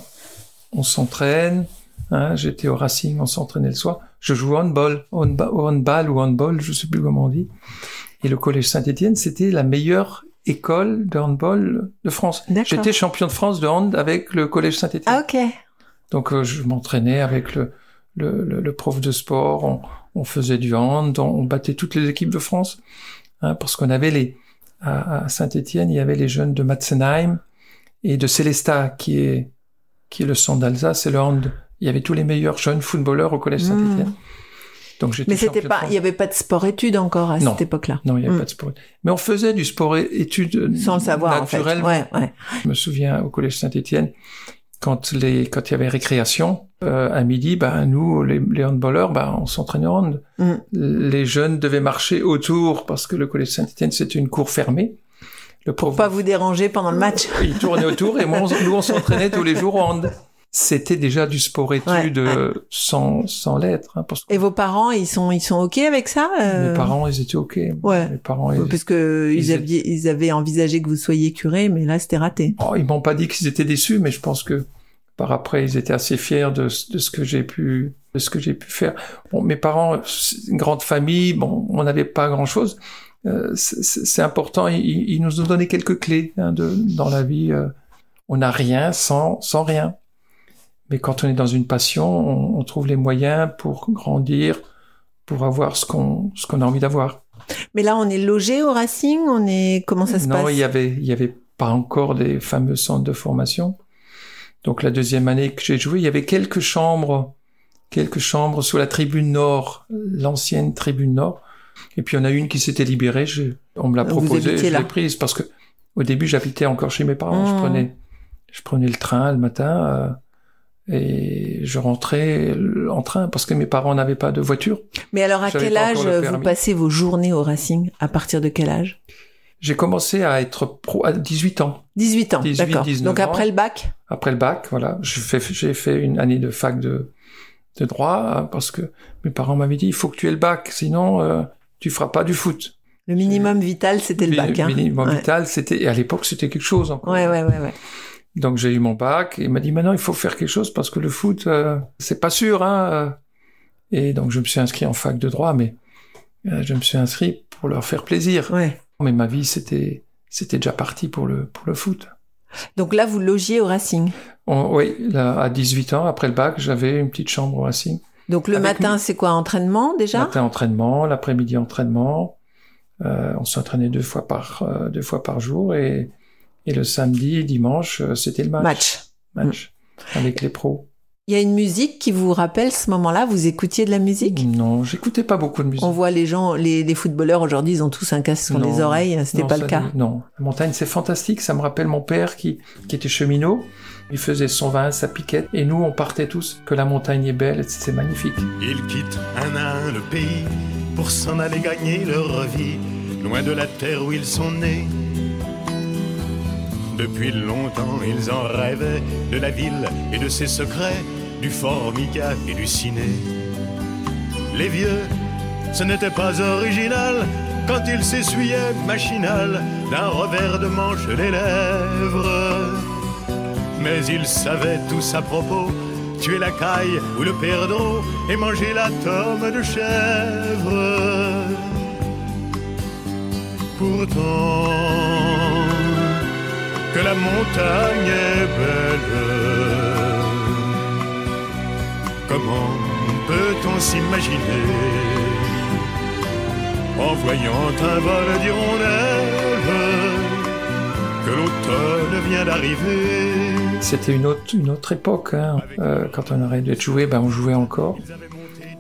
on 0.73 0.83
s'entraîne. 0.83 1.67
Hein, 2.11 2.37
J'étais 2.37 2.69
au 2.69 2.77
Racing, 2.77 3.21
on 3.21 3.27
s'entraînait 3.27 3.69
le 3.71 3.75
soir. 3.75 4.01
Je 4.21 4.35
jouais 4.35 4.57
au 4.57 4.59
handball, 4.61 5.05
au 5.13 5.25
handba- 5.25 5.49
au 5.51 5.67
handball 5.69 6.11
ou 6.11 6.21
handball, 6.21 6.61
je 6.61 6.73
sais 6.73 6.87
plus 6.87 7.01
comment 7.03 7.25
on 7.25 7.29
dit. 7.29 7.49
Et 8.23 8.29
le 8.29 8.37
collège 8.37 8.69
Saint-Étienne, 8.69 9.17
c'était 9.17 9.51
la 9.51 9.63
meilleure 9.63 10.25
école 10.47 11.07
de 11.09 11.19
handball 11.19 11.91
de 12.05 12.11
France. 12.11 12.45
J'étais 12.67 12.93
champion 12.93 13.27
de 13.29 13.33
France 13.33 13.61
de 13.61 13.67
hand 13.67 13.95
avec 13.95 14.35
le 14.35 14.47
collège 14.47 14.77
Saint-Étienne. 14.79 15.15
Ah, 15.19 15.23
ok. 15.27 15.37
Donc 16.11 16.33
euh, 16.33 16.45
je 16.45 16.63
m'entraînais 16.63 17.21
avec 17.21 17.55
le, 17.55 17.73
le, 18.17 18.45
le, 18.45 18.61
le 18.61 18.73
prof 18.75 19.01
de 19.01 19.11
sport, 19.13 19.65
on, 19.65 19.81
on 20.15 20.25
faisait 20.25 20.59
du 20.59 20.75
hand, 20.75 21.19
on, 21.19 21.25
on 21.25 21.45
battait 21.45 21.75
toutes 21.75 21.95
les 21.95 22.09
équipes 22.09 22.31
de 22.31 22.39
France, 22.39 22.81
hein, 23.41 23.55
parce 23.55 23.77
qu'on 23.77 23.91
avait 23.91 24.11
les 24.11 24.37
à, 24.81 25.25
à 25.25 25.29
Saint-Étienne, 25.29 25.91
il 25.91 25.95
y 25.97 26.01
avait 26.01 26.17
les 26.17 26.29
jeunes 26.29 26.55
de 26.55 26.63
Matzenheim 26.63 27.39
et 28.03 28.17
de 28.17 28.27
Célestat 28.27 28.91
qui 28.99 29.19
est 29.21 29.51
qui 30.11 30.25
est 30.25 30.27
le 30.27 30.35
centre 30.35 30.61
d'Alsace, 30.61 31.07
et 31.07 31.11
le 31.11 31.21
hand. 31.21 31.53
Il 31.81 31.87
y 31.87 31.89
avait 31.89 32.03
tous 32.03 32.13
les 32.15 32.23
meilleurs 32.25 32.59
jeunes 32.59 32.83
footballeurs 32.83 33.33
au 33.33 33.39
collège 33.39 33.63
Mm. 33.65 33.67
Saint-Étienne. 33.69 34.13
Donc 35.01 35.15
j'étais 35.15 35.31
Mais 35.33 35.37
c'était 35.37 35.63
pas, 35.63 35.81
il 35.89 35.95
y 35.95 35.97
avait 35.97 36.13
pas 36.13 36.27
de 36.29 36.33
sport-études 36.35 36.97
encore 36.97 37.31
à 37.31 37.39
Non. 37.41 37.53
cette 37.53 37.63
époque-là. 37.63 38.01
Non, 38.05 38.17
il 38.19 38.21
n'y 38.21 38.27
avait 38.27 38.37
Mm. 38.37 38.39
pas 38.41 38.45
de 38.45 38.51
sport. 38.51 38.73
Mais 39.05 39.11
on 39.11 39.17
faisait 39.17 39.53
du 39.55 39.65
sport 39.65 39.97
et 39.97 40.07
études 40.13 40.77
Sans 40.77 40.95
le 40.95 41.01
savoir, 41.01 41.43
en 41.43 41.47
fait. 41.47 41.57
naturellement. 41.57 41.87
Ouais, 41.89 42.05
ouais. 42.13 42.33
Je 42.63 42.69
me 42.69 42.75
souviens 42.75 43.21
au 43.23 43.31
collège 43.31 43.59
Saint-Étienne, 43.59 44.13
quand 44.83 45.13
les 45.13 45.47
quand 45.47 45.71
il 45.71 45.73
y 45.73 45.75
avait 45.75 45.89
récréation 45.89 46.67
euh, 46.85 47.09
à 47.13 47.23
midi, 47.25 47.57
ben 47.57 47.87
nous 47.87 48.23
les, 48.25 48.41
les 48.51 48.65
handballeurs, 48.65 49.11
ben 49.13 49.39
on 49.41 49.47
s'entraînait 49.47 49.87
au 49.87 49.93
hand. 49.93 50.23
Mm. 50.39 50.53
Les 50.73 51.25
jeunes 51.25 51.59
devaient 51.59 51.81
marcher 51.81 52.23
autour 52.23 52.85
parce 52.85 53.07
que 53.07 53.17
le 53.17 53.27
collège 53.27 53.49
Saint-Étienne 53.53 53.93
c'était 53.93 54.19
une 54.19 54.29
cour 54.29 54.51
fermée. 54.51 54.97
Le 55.65 55.73
Pour 55.73 55.95
pas 55.95 56.09
vous 56.09 56.23
déranger 56.23 56.69
pendant 56.69 56.91
le 56.91 56.99
match. 56.99 57.29
il 57.43 57.57
tournait 57.57 57.85
autour 57.85 58.19
et 58.21 58.27
moi, 58.27 58.41
on- 58.43 58.65
nous 58.65 58.75
on 58.75 58.83
s'entraînait 58.83 59.31
tous 59.31 59.45
les 59.45 59.55
jours 59.55 59.77
au 59.77 59.81
hand. 59.81 60.11
C'était 60.55 60.97
déjà 60.97 61.27
du 61.27 61.39
sport 61.39 61.73
études 61.73 62.19
Ouais, 62.19 62.37
euh, 62.37 62.53
sans 62.69 63.27
sans 63.27 63.57
lettres, 63.57 63.93
hein, 63.97 64.05
parce 64.07 64.25
que 64.25 64.35
Et 64.35 64.37
vos 64.37 64.51
parents, 64.51 64.91
ils 64.91 65.07
sont, 65.07 65.33
ils 65.33 65.41
sont 65.41 65.59
ok 65.59 65.79
avec 65.79 66.09
ça 66.09 66.31
euh, 66.43 66.71
mes 66.73 66.77
parents 66.77 67.07
ils 67.07 67.23
étaient 67.23 67.37
ok. 67.37 67.59
Ouais. 67.83 68.11
Mes 68.11 68.19
parents 68.19 68.53
ils, 68.53 68.61
Parce 68.69 68.85
que 68.85 69.33
ils, 69.35 69.47
ils 69.47 69.53
avaient, 69.53 69.65
ils 69.67 70.09
avaient 70.09 70.31
envisagé 70.31 70.83
que 70.83 70.91
vous 70.91 70.97
soyez 70.97 71.33
curé, 71.33 71.71
mais 71.71 71.87
là 71.87 71.99
c'était 71.99 72.19
raté. 72.19 72.55
Oh, 72.61 72.75
ils 72.77 72.85
m'ont 72.85 73.01
pas 73.01 73.15
dit 73.15 73.29
qu'ils 73.29 73.47
étaient 73.47 73.65
déçus, 73.65 73.99
mais 73.99 74.11
je 74.11 74.21
pense 74.21 74.43
que 74.43 74.67
par 75.17 75.33
après, 75.33 75.65
ils 75.65 75.77
étaient 75.79 75.93
assez 75.95 76.17
fiers 76.19 76.51
de, 76.55 76.65
de 76.65 76.99
ce 76.99 77.11
que 77.11 77.25
j'ai 77.25 77.45
pu, 77.45 77.95
de 78.13 78.19
ce 78.19 78.29
que 78.29 78.39
j'ai 78.39 78.55
pu 78.55 78.71
faire. 78.71 78.95
Bon, 79.31 79.41
mes 79.43 79.57
parents, 79.57 80.01
c'est 80.05 80.49
une 80.49 80.57
grande 80.59 80.83
famille, 80.83 81.33
bon, 81.33 81.67
on 81.71 81.83
n'avait 81.85 82.05
pas 82.05 82.29
grand 82.29 82.47
chose. 82.47 82.79
Euh, 83.25 83.53
c'est 83.55 83.83
c'est 83.83 84.23
important. 84.23 84.69
Ils, 84.69 84.81
ils 85.09 85.21
nous 85.23 85.41
ont 85.41 85.45
donné 85.45 85.67
quelques 85.67 85.99
clés 85.99 86.35
hein, 86.37 86.53
de, 86.53 86.75
dans 86.97 87.09
la 87.09 87.23
vie. 87.23 87.53
euh, 87.53 87.69
on 88.29 88.37
n'a 88.39 88.51
rien 88.51 88.93
sans, 88.93 89.41
sans 89.41 89.65
rien. 89.65 89.95
Mais 90.93 90.99
quand 91.01 91.25
on 91.25 91.29
est 91.29 91.33
dans 91.35 91.47
une 91.47 91.67
passion, 91.67 92.07
on, 92.07 92.59
on 92.61 92.65
trouve 92.65 92.87
les 92.87 92.97
moyens 92.97 93.51
pour 93.59 93.91
grandir, 93.91 94.61
pour 95.27 95.43
avoir 95.45 95.77
ce 95.77 95.85
qu'on, 95.87 96.31
ce 96.37 96.47
qu'on 96.47 96.61
a 96.61 96.67
envie 96.67 96.81
d'avoir. 96.81 97.23
Mais 97.75 97.83
là, 97.83 97.97
on 97.97 98.09
est 98.09 98.19
logé 98.19 98.63
au 98.63 98.73
Racing. 98.73 99.19
On 99.27 99.47
est 99.49 99.85
comment 99.87 100.07
ça 100.07 100.19
se 100.21 100.29
non, 100.29 100.45
passe? 100.45 100.53
il 100.53 100.59
y 100.59 100.63
avait, 100.63 100.89
il 100.89 101.05
y 101.05 101.13
avait 101.13 101.35
pas 101.57 101.71
encore 101.71 102.15
des 102.15 102.39
fameux 102.41 102.77
centres 102.77 103.05
de 103.05 103.13
formation. 103.13 103.77
Donc 104.65 104.83
la 104.83 104.91
deuxième 104.93 105.27
année 105.29 105.53
que 105.55 105.63
j'ai 105.65 105.79
joué, 105.79 105.99
il 105.99 106.03
y 106.03 106.09
avait 106.09 106.25
quelques 106.25 106.61
chambres, 106.61 107.35
quelques 107.91 108.19
chambres 108.21 108.63
sous 108.63 108.77
la 108.79 108.87
tribune 108.87 109.33
nord, 109.33 109.87
l'ancienne 109.91 110.75
tribune 110.75 111.15
nord. 111.15 111.41
Et 111.97 112.03
puis 112.03 112.17
en 112.17 112.25
a 112.25 112.31
une 112.31 112.49
qui 112.49 112.59
s'était 112.61 112.85
libérée. 112.85 113.27
je- 113.27 113.55
on 113.77 113.89
me 113.89 113.97
l'a 113.97 114.05
proposée, 114.05 114.59
je 114.59 114.67
l'ai 114.67 114.85
prise 114.85 115.17
parce 115.17 115.33
que 115.35 115.43
au 115.97 116.03
début 116.03 116.27
j'habitais 116.27 116.67
encore 116.67 116.91
chez 116.91 117.05
mes 117.05 117.15
parents. 117.15 117.47
Je 117.47 117.55
Mmh. 117.55 117.57
prenais, 117.59 117.97
je 118.53 118.63
prenais 118.63 118.87
le 118.87 118.95
train 118.95 119.33
le 119.33 119.39
matin 119.39 119.87
euh, 119.87 120.09
et 120.89 121.61
je 121.63 121.79
rentrais 121.79 122.55
en 122.91 123.03
train 123.03 123.29
parce 123.29 123.47
que 123.47 123.55
mes 123.55 123.67
parents 123.67 123.95
n'avaient 123.95 124.17
pas 124.17 124.33
de 124.33 124.41
voiture. 124.41 124.81
Mais 125.13 125.23
alors, 125.23 125.43
à 125.43 125.51
quel 125.51 125.77
âge 125.77 126.05
le 126.05 126.21
vous 126.21 126.39
passez 126.41 126.75
vos 126.75 126.91
journées 126.91 127.33
au 127.33 127.43
Racing? 127.43 127.91
À 128.01 128.09
partir 128.09 128.41
de 128.41 128.49
quel 128.49 128.69
âge? 128.69 129.01
J'ai 129.61 129.77
commencé 129.77 130.25
à 130.25 130.41
être 130.41 130.67
pro 130.67 131.07
à 131.07 131.13
18 131.13 131.61
ans. 131.61 131.85
18 131.95 132.35
ans, 132.35 132.41
18, 132.41 132.67
d'accord. 132.67 132.85
19 132.85 133.05
Donc 133.05 133.21
ans. 133.21 133.31
après 133.31 133.47
le 133.47 133.53
bac? 133.53 133.93
Après 134.09 134.33
le 134.33 134.37
bac, 134.37 134.67
voilà, 134.71 134.99
j'ai 135.03 135.21
fait, 135.73 136.01
une 136.03 136.19
année 136.19 136.41
de 136.41 136.51
fac 136.51 136.81
de, 136.81 137.13
de 137.79 137.85
droit 137.85 138.35
hein, 138.37 138.45
parce 138.51 138.73
que 138.73 138.91
mes 139.25 139.31
parents 139.31 139.55
m'avaient 139.55 139.77
dit 139.77 139.87
il 139.87 139.93
faut 139.93 140.09
que 140.09 140.17
tu 140.17 140.27
aies 140.27 140.33
le 140.33 140.37
bac, 140.37 140.69
sinon 140.73 141.23
euh, 141.23 141.43
tu 141.79 141.91
feras 141.91 142.09
pas 142.09 142.25
du 142.25 142.35
foot. 142.35 142.77
Le 143.07 143.15
minimum 143.15 143.61
vital, 143.61 144.01
c'était 144.01 144.27
le 144.27 144.37
bac. 144.37 144.59
Hein. 144.59 144.67
minimum 144.67 145.09
Ouais. 145.09 145.17
vital, 145.17 145.47
c'était 145.47 145.81
et 145.81 145.87
à 145.87 145.93
l'époque 145.93 146.25
c'était 146.25 146.49
quelque 146.49 146.63
chose 146.63 146.91
encore. 146.91 147.13
Ouais, 147.13 147.29
ouais, 147.29 147.45
ouais, 147.45 147.59
ouais. 147.59 147.75
Donc 148.37 148.57
j'ai 148.57 148.73
eu 148.73 148.79
mon 148.79 148.95
bac 148.95 149.39
et 149.39 149.45
il 149.45 149.51
m'a 149.51 149.61
dit 149.61 149.73
maintenant 149.73 149.93
il 149.93 149.99
faut 149.99 150.15
faire 150.15 150.37
quelque 150.37 150.49
chose 150.49 150.73
parce 150.73 150.89
que 150.91 150.99
le 151.01 151.09
foot 151.11 151.47
euh, 151.47 151.79
c'est 151.99 152.19
pas 152.21 152.31
sûr 152.31 152.63
hein. 152.63 152.91
euh. 152.93 153.11
Et 153.91 154.15
donc 154.15 154.31
je 154.31 154.41
me 154.41 154.45
suis 154.45 154.59
inscrit 154.61 154.87
en 154.87 154.95
fac 154.95 155.19
de 155.19 155.29
droit, 155.29 155.53
mais 155.53 155.75
euh, 156.47 156.63
je 156.63 156.73
me 156.75 156.81
suis 156.81 156.97
inscrit 156.97 157.45
pour 157.61 157.69
leur 157.69 157.85
faire 157.85 158.05
plaisir. 158.05 158.51
ouais. 158.53 158.81
Mais 159.01 159.13
ma 159.13 159.27
vie 159.27 159.45
c'était 159.45 160.05
c'était 160.31 160.57
déjà 160.57 160.73
parti 160.73 161.09
pour 161.09 161.27
le 161.27 161.47
pour 161.47 161.65
le 161.67 161.75
foot. 161.75 162.09
Donc 162.77 162.93
là, 162.95 163.07
vous 163.07 163.19
logiez 163.19 163.61
au 163.63 163.67
Racing. 163.67 164.11
On- 164.47 164.75
oui, 164.77 164.95
là, 164.99 165.41
à 165.41 165.49
18 165.49 165.95
ans, 165.95 166.05
après 166.07 166.29
le 166.29 166.35
bac, 166.35 166.57
j'avais 166.59 166.99
une 167.01 167.09
petite 167.11 167.31
chambre 167.31 167.57
au 167.57 167.63
Racing. 167.63 167.99
Donc 168.29 168.47
le 168.47 168.59
matin, 168.61 168.99
c'est 168.99 169.15
quoi 169.17 169.31
Entraînement 169.33 169.97
déjà? 169.97 170.19
Matin 170.19 170.43
entraînement, 170.43 171.07
l'après-midi 171.07 171.57
entraînement. 171.57 172.37
Euh, 173.05 173.33
on 173.41 173.45
s'entraînait 173.45 173.89
deux 173.89 174.03
fois 174.03 174.29
par 174.29 174.63
deux 174.91 175.01
fois 175.03 175.23
par 175.23 175.41
jour 175.41 175.75
et 175.75 176.11
et 176.67 176.73
le 176.73 176.85
samedi 176.85 177.37
et 177.37 177.45
dimanche 177.45 178.01
euh, 178.01 178.15
c'était 178.15 178.45
le 178.45 178.51
match. 178.51 178.65
Match. 178.65 179.01
Match 179.35 179.73
avec 180.15 180.41
les 180.41 180.49
pros. 180.49 180.89
Il 181.29 181.35
y 181.35 181.37
a 181.37 181.41
une 181.41 181.55
musique 181.55 182.01
qui 182.01 182.11
vous 182.11 182.33
rappelle 182.33 182.73
ce 182.73 182.91
moment-là? 182.91 183.27
Vous 183.27 183.47
écoutiez 183.47 183.85
de 183.85 183.93
la 183.93 184.01
musique? 184.01 184.45
Non, 184.45 184.83
j'écoutais 184.83 185.23
pas 185.23 185.37
beaucoup 185.37 185.63
de 185.63 185.69
musique. 185.69 185.85
On 185.85 185.93
voit 185.93 186.11
les 186.11 186.27
gens, 186.27 186.55
les, 186.55 186.83
les 186.83 186.95
footballeurs 186.97 187.43
aujourd'hui, 187.43 187.75
ils 187.75 187.83
ont 187.85 187.91
tous 187.91 188.13
un 188.13 188.23
casque 188.23 188.47
sur 188.47 188.59
Non. 188.59 188.67
les 188.69 188.81
oreilles. 188.81 189.17
C'était 189.25 189.43
Non, 189.43 189.47
pas 189.49 189.57
le 189.57 189.67
cas. 189.69 189.85
Non, 189.95 190.23
la 190.37 190.45
montagne 190.45 190.71
c'est 190.73 190.85
fantastique. 190.87 191.41
Ça 191.41 191.55
me 191.55 191.61
rappelle 191.61 191.87
mon 191.87 192.01
père 192.01 192.35
qui 192.37 192.59
qui 192.89 192.97
était 192.97 193.09
cheminot. 193.09 193.63
Il 194.11 194.19
faisait 194.19 194.49
son 194.49 194.69
vin, 194.69 194.91
sa 194.91 195.07
piquette, 195.09 195.49
et 195.55 195.65
nous 195.65 195.77
on 195.83 195.93
partait 195.93 196.27
tous. 196.27 196.61
Que 196.67 196.75
la 196.75 196.85
montagne 196.85 197.25
est 197.27 197.33
belle, 197.33 197.65
c'est 197.69 197.93
magnifique. 197.93 198.35
Ils 198.61 198.85
quittent 198.89 199.19
un 199.37 199.55
à 199.57 199.75
un 199.77 199.93
le 199.93 200.01
pays 200.11 200.45
pour 200.97 201.11
s'en 201.11 201.39
aller 201.39 201.61
gagner 201.61 202.05
leur 202.05 202.43
vie, 202.49 202.79
loin 203.23 203.43
de 203.43 203.53
la 203.53 203.67
terre 203.67 204.05
où 204.05 204.13
ils 204.13 204.25
sont 204.27 204.51
nés. 204.51 204.87
Depuis 206.97 207.33
longtemps, 207.33 208.01
ils 208.07 208.31
en 208.31 208.43
rêvaient 208.43 209.03
de 209.31 209.39
la 209.39 209.51
ville 209.51 209.89
et 210.13 210.19
de 210.19 210.29
ses 210.29 210.47
secrets, 210.47 211.03
du 211.41 211.51
formica 211.51 212.33
et 212.49 212.55
du 212.55 212.67
ciné. 212.67 213.09
Les 214.57 214.69
vieux, 214.69 215.01
ce 215.73 215.85
n'était 215.85 216.11
pas 216.11 216.41
original 216.41 217.27
quand 217.67 217.83
ils 217.87 218.05
s'essuyaient 218.05 218.75
machinal 218.87 219.61
d'un 219.91 220.09
revers 220.09 220.59
de 220.59 220.67
manche 220.67 221.07
les 221.09 221.31
lèvres. 221.31 222.81
Mais 223.81 224.05
ils 224.07 224.27
savaient 224.27 224.81
tous 224.89 225.15
à 225.15 225.23
propos 225.23 225.71
tuer 226.23 226.39
la 226.39 226.53
caille 226.53 227.01
ou 227.19 227.23
le 227.23 227.33
perdreau 227.33 228.03
et 228.31 228.37
manger 228.37 228.73
la 228.73 228.89
tome 229.05 229.51
de 229.51 229.63
chèvre. 229.63 230.73
Pourtant, 233.79 235.72
que 236.95 236.99
la 237.01 237.15
montagne 237.15 238.07
est 238.07 238.47
belle, 238.59 239.11
comment 242.29 242.71
peut-on 243.29 243.81
s'imaginer 243.81 244.67
en 246.99 247.15
voyant 247.15 247.69
un 247.81 247.99
vol 247.99 248.41
d'hirondelles 248.43 249.63
que 251.25 251.31
l'automne 251.31 252.29
vient 252.29 252.45
d'arriver? 252.45 253.53
C'était 253.81 254.15
une 254.15 254.27
autre, 254.27 254.43
une 254.55 254.71
autre 254.71 254.93
époque. 254.93 255.35
Hein. 255.35 255.61
Euh, 255.79 256.07
quand 256.13 256.31
on 256.31 256.43
arrêtait 256.43 256.75
de 256.75 256.81
jouer, 256.81 257.07
ben 257.07 257.21
on 257.21 257.31
jouait 257.31 257.55
encore. 257.55 257.99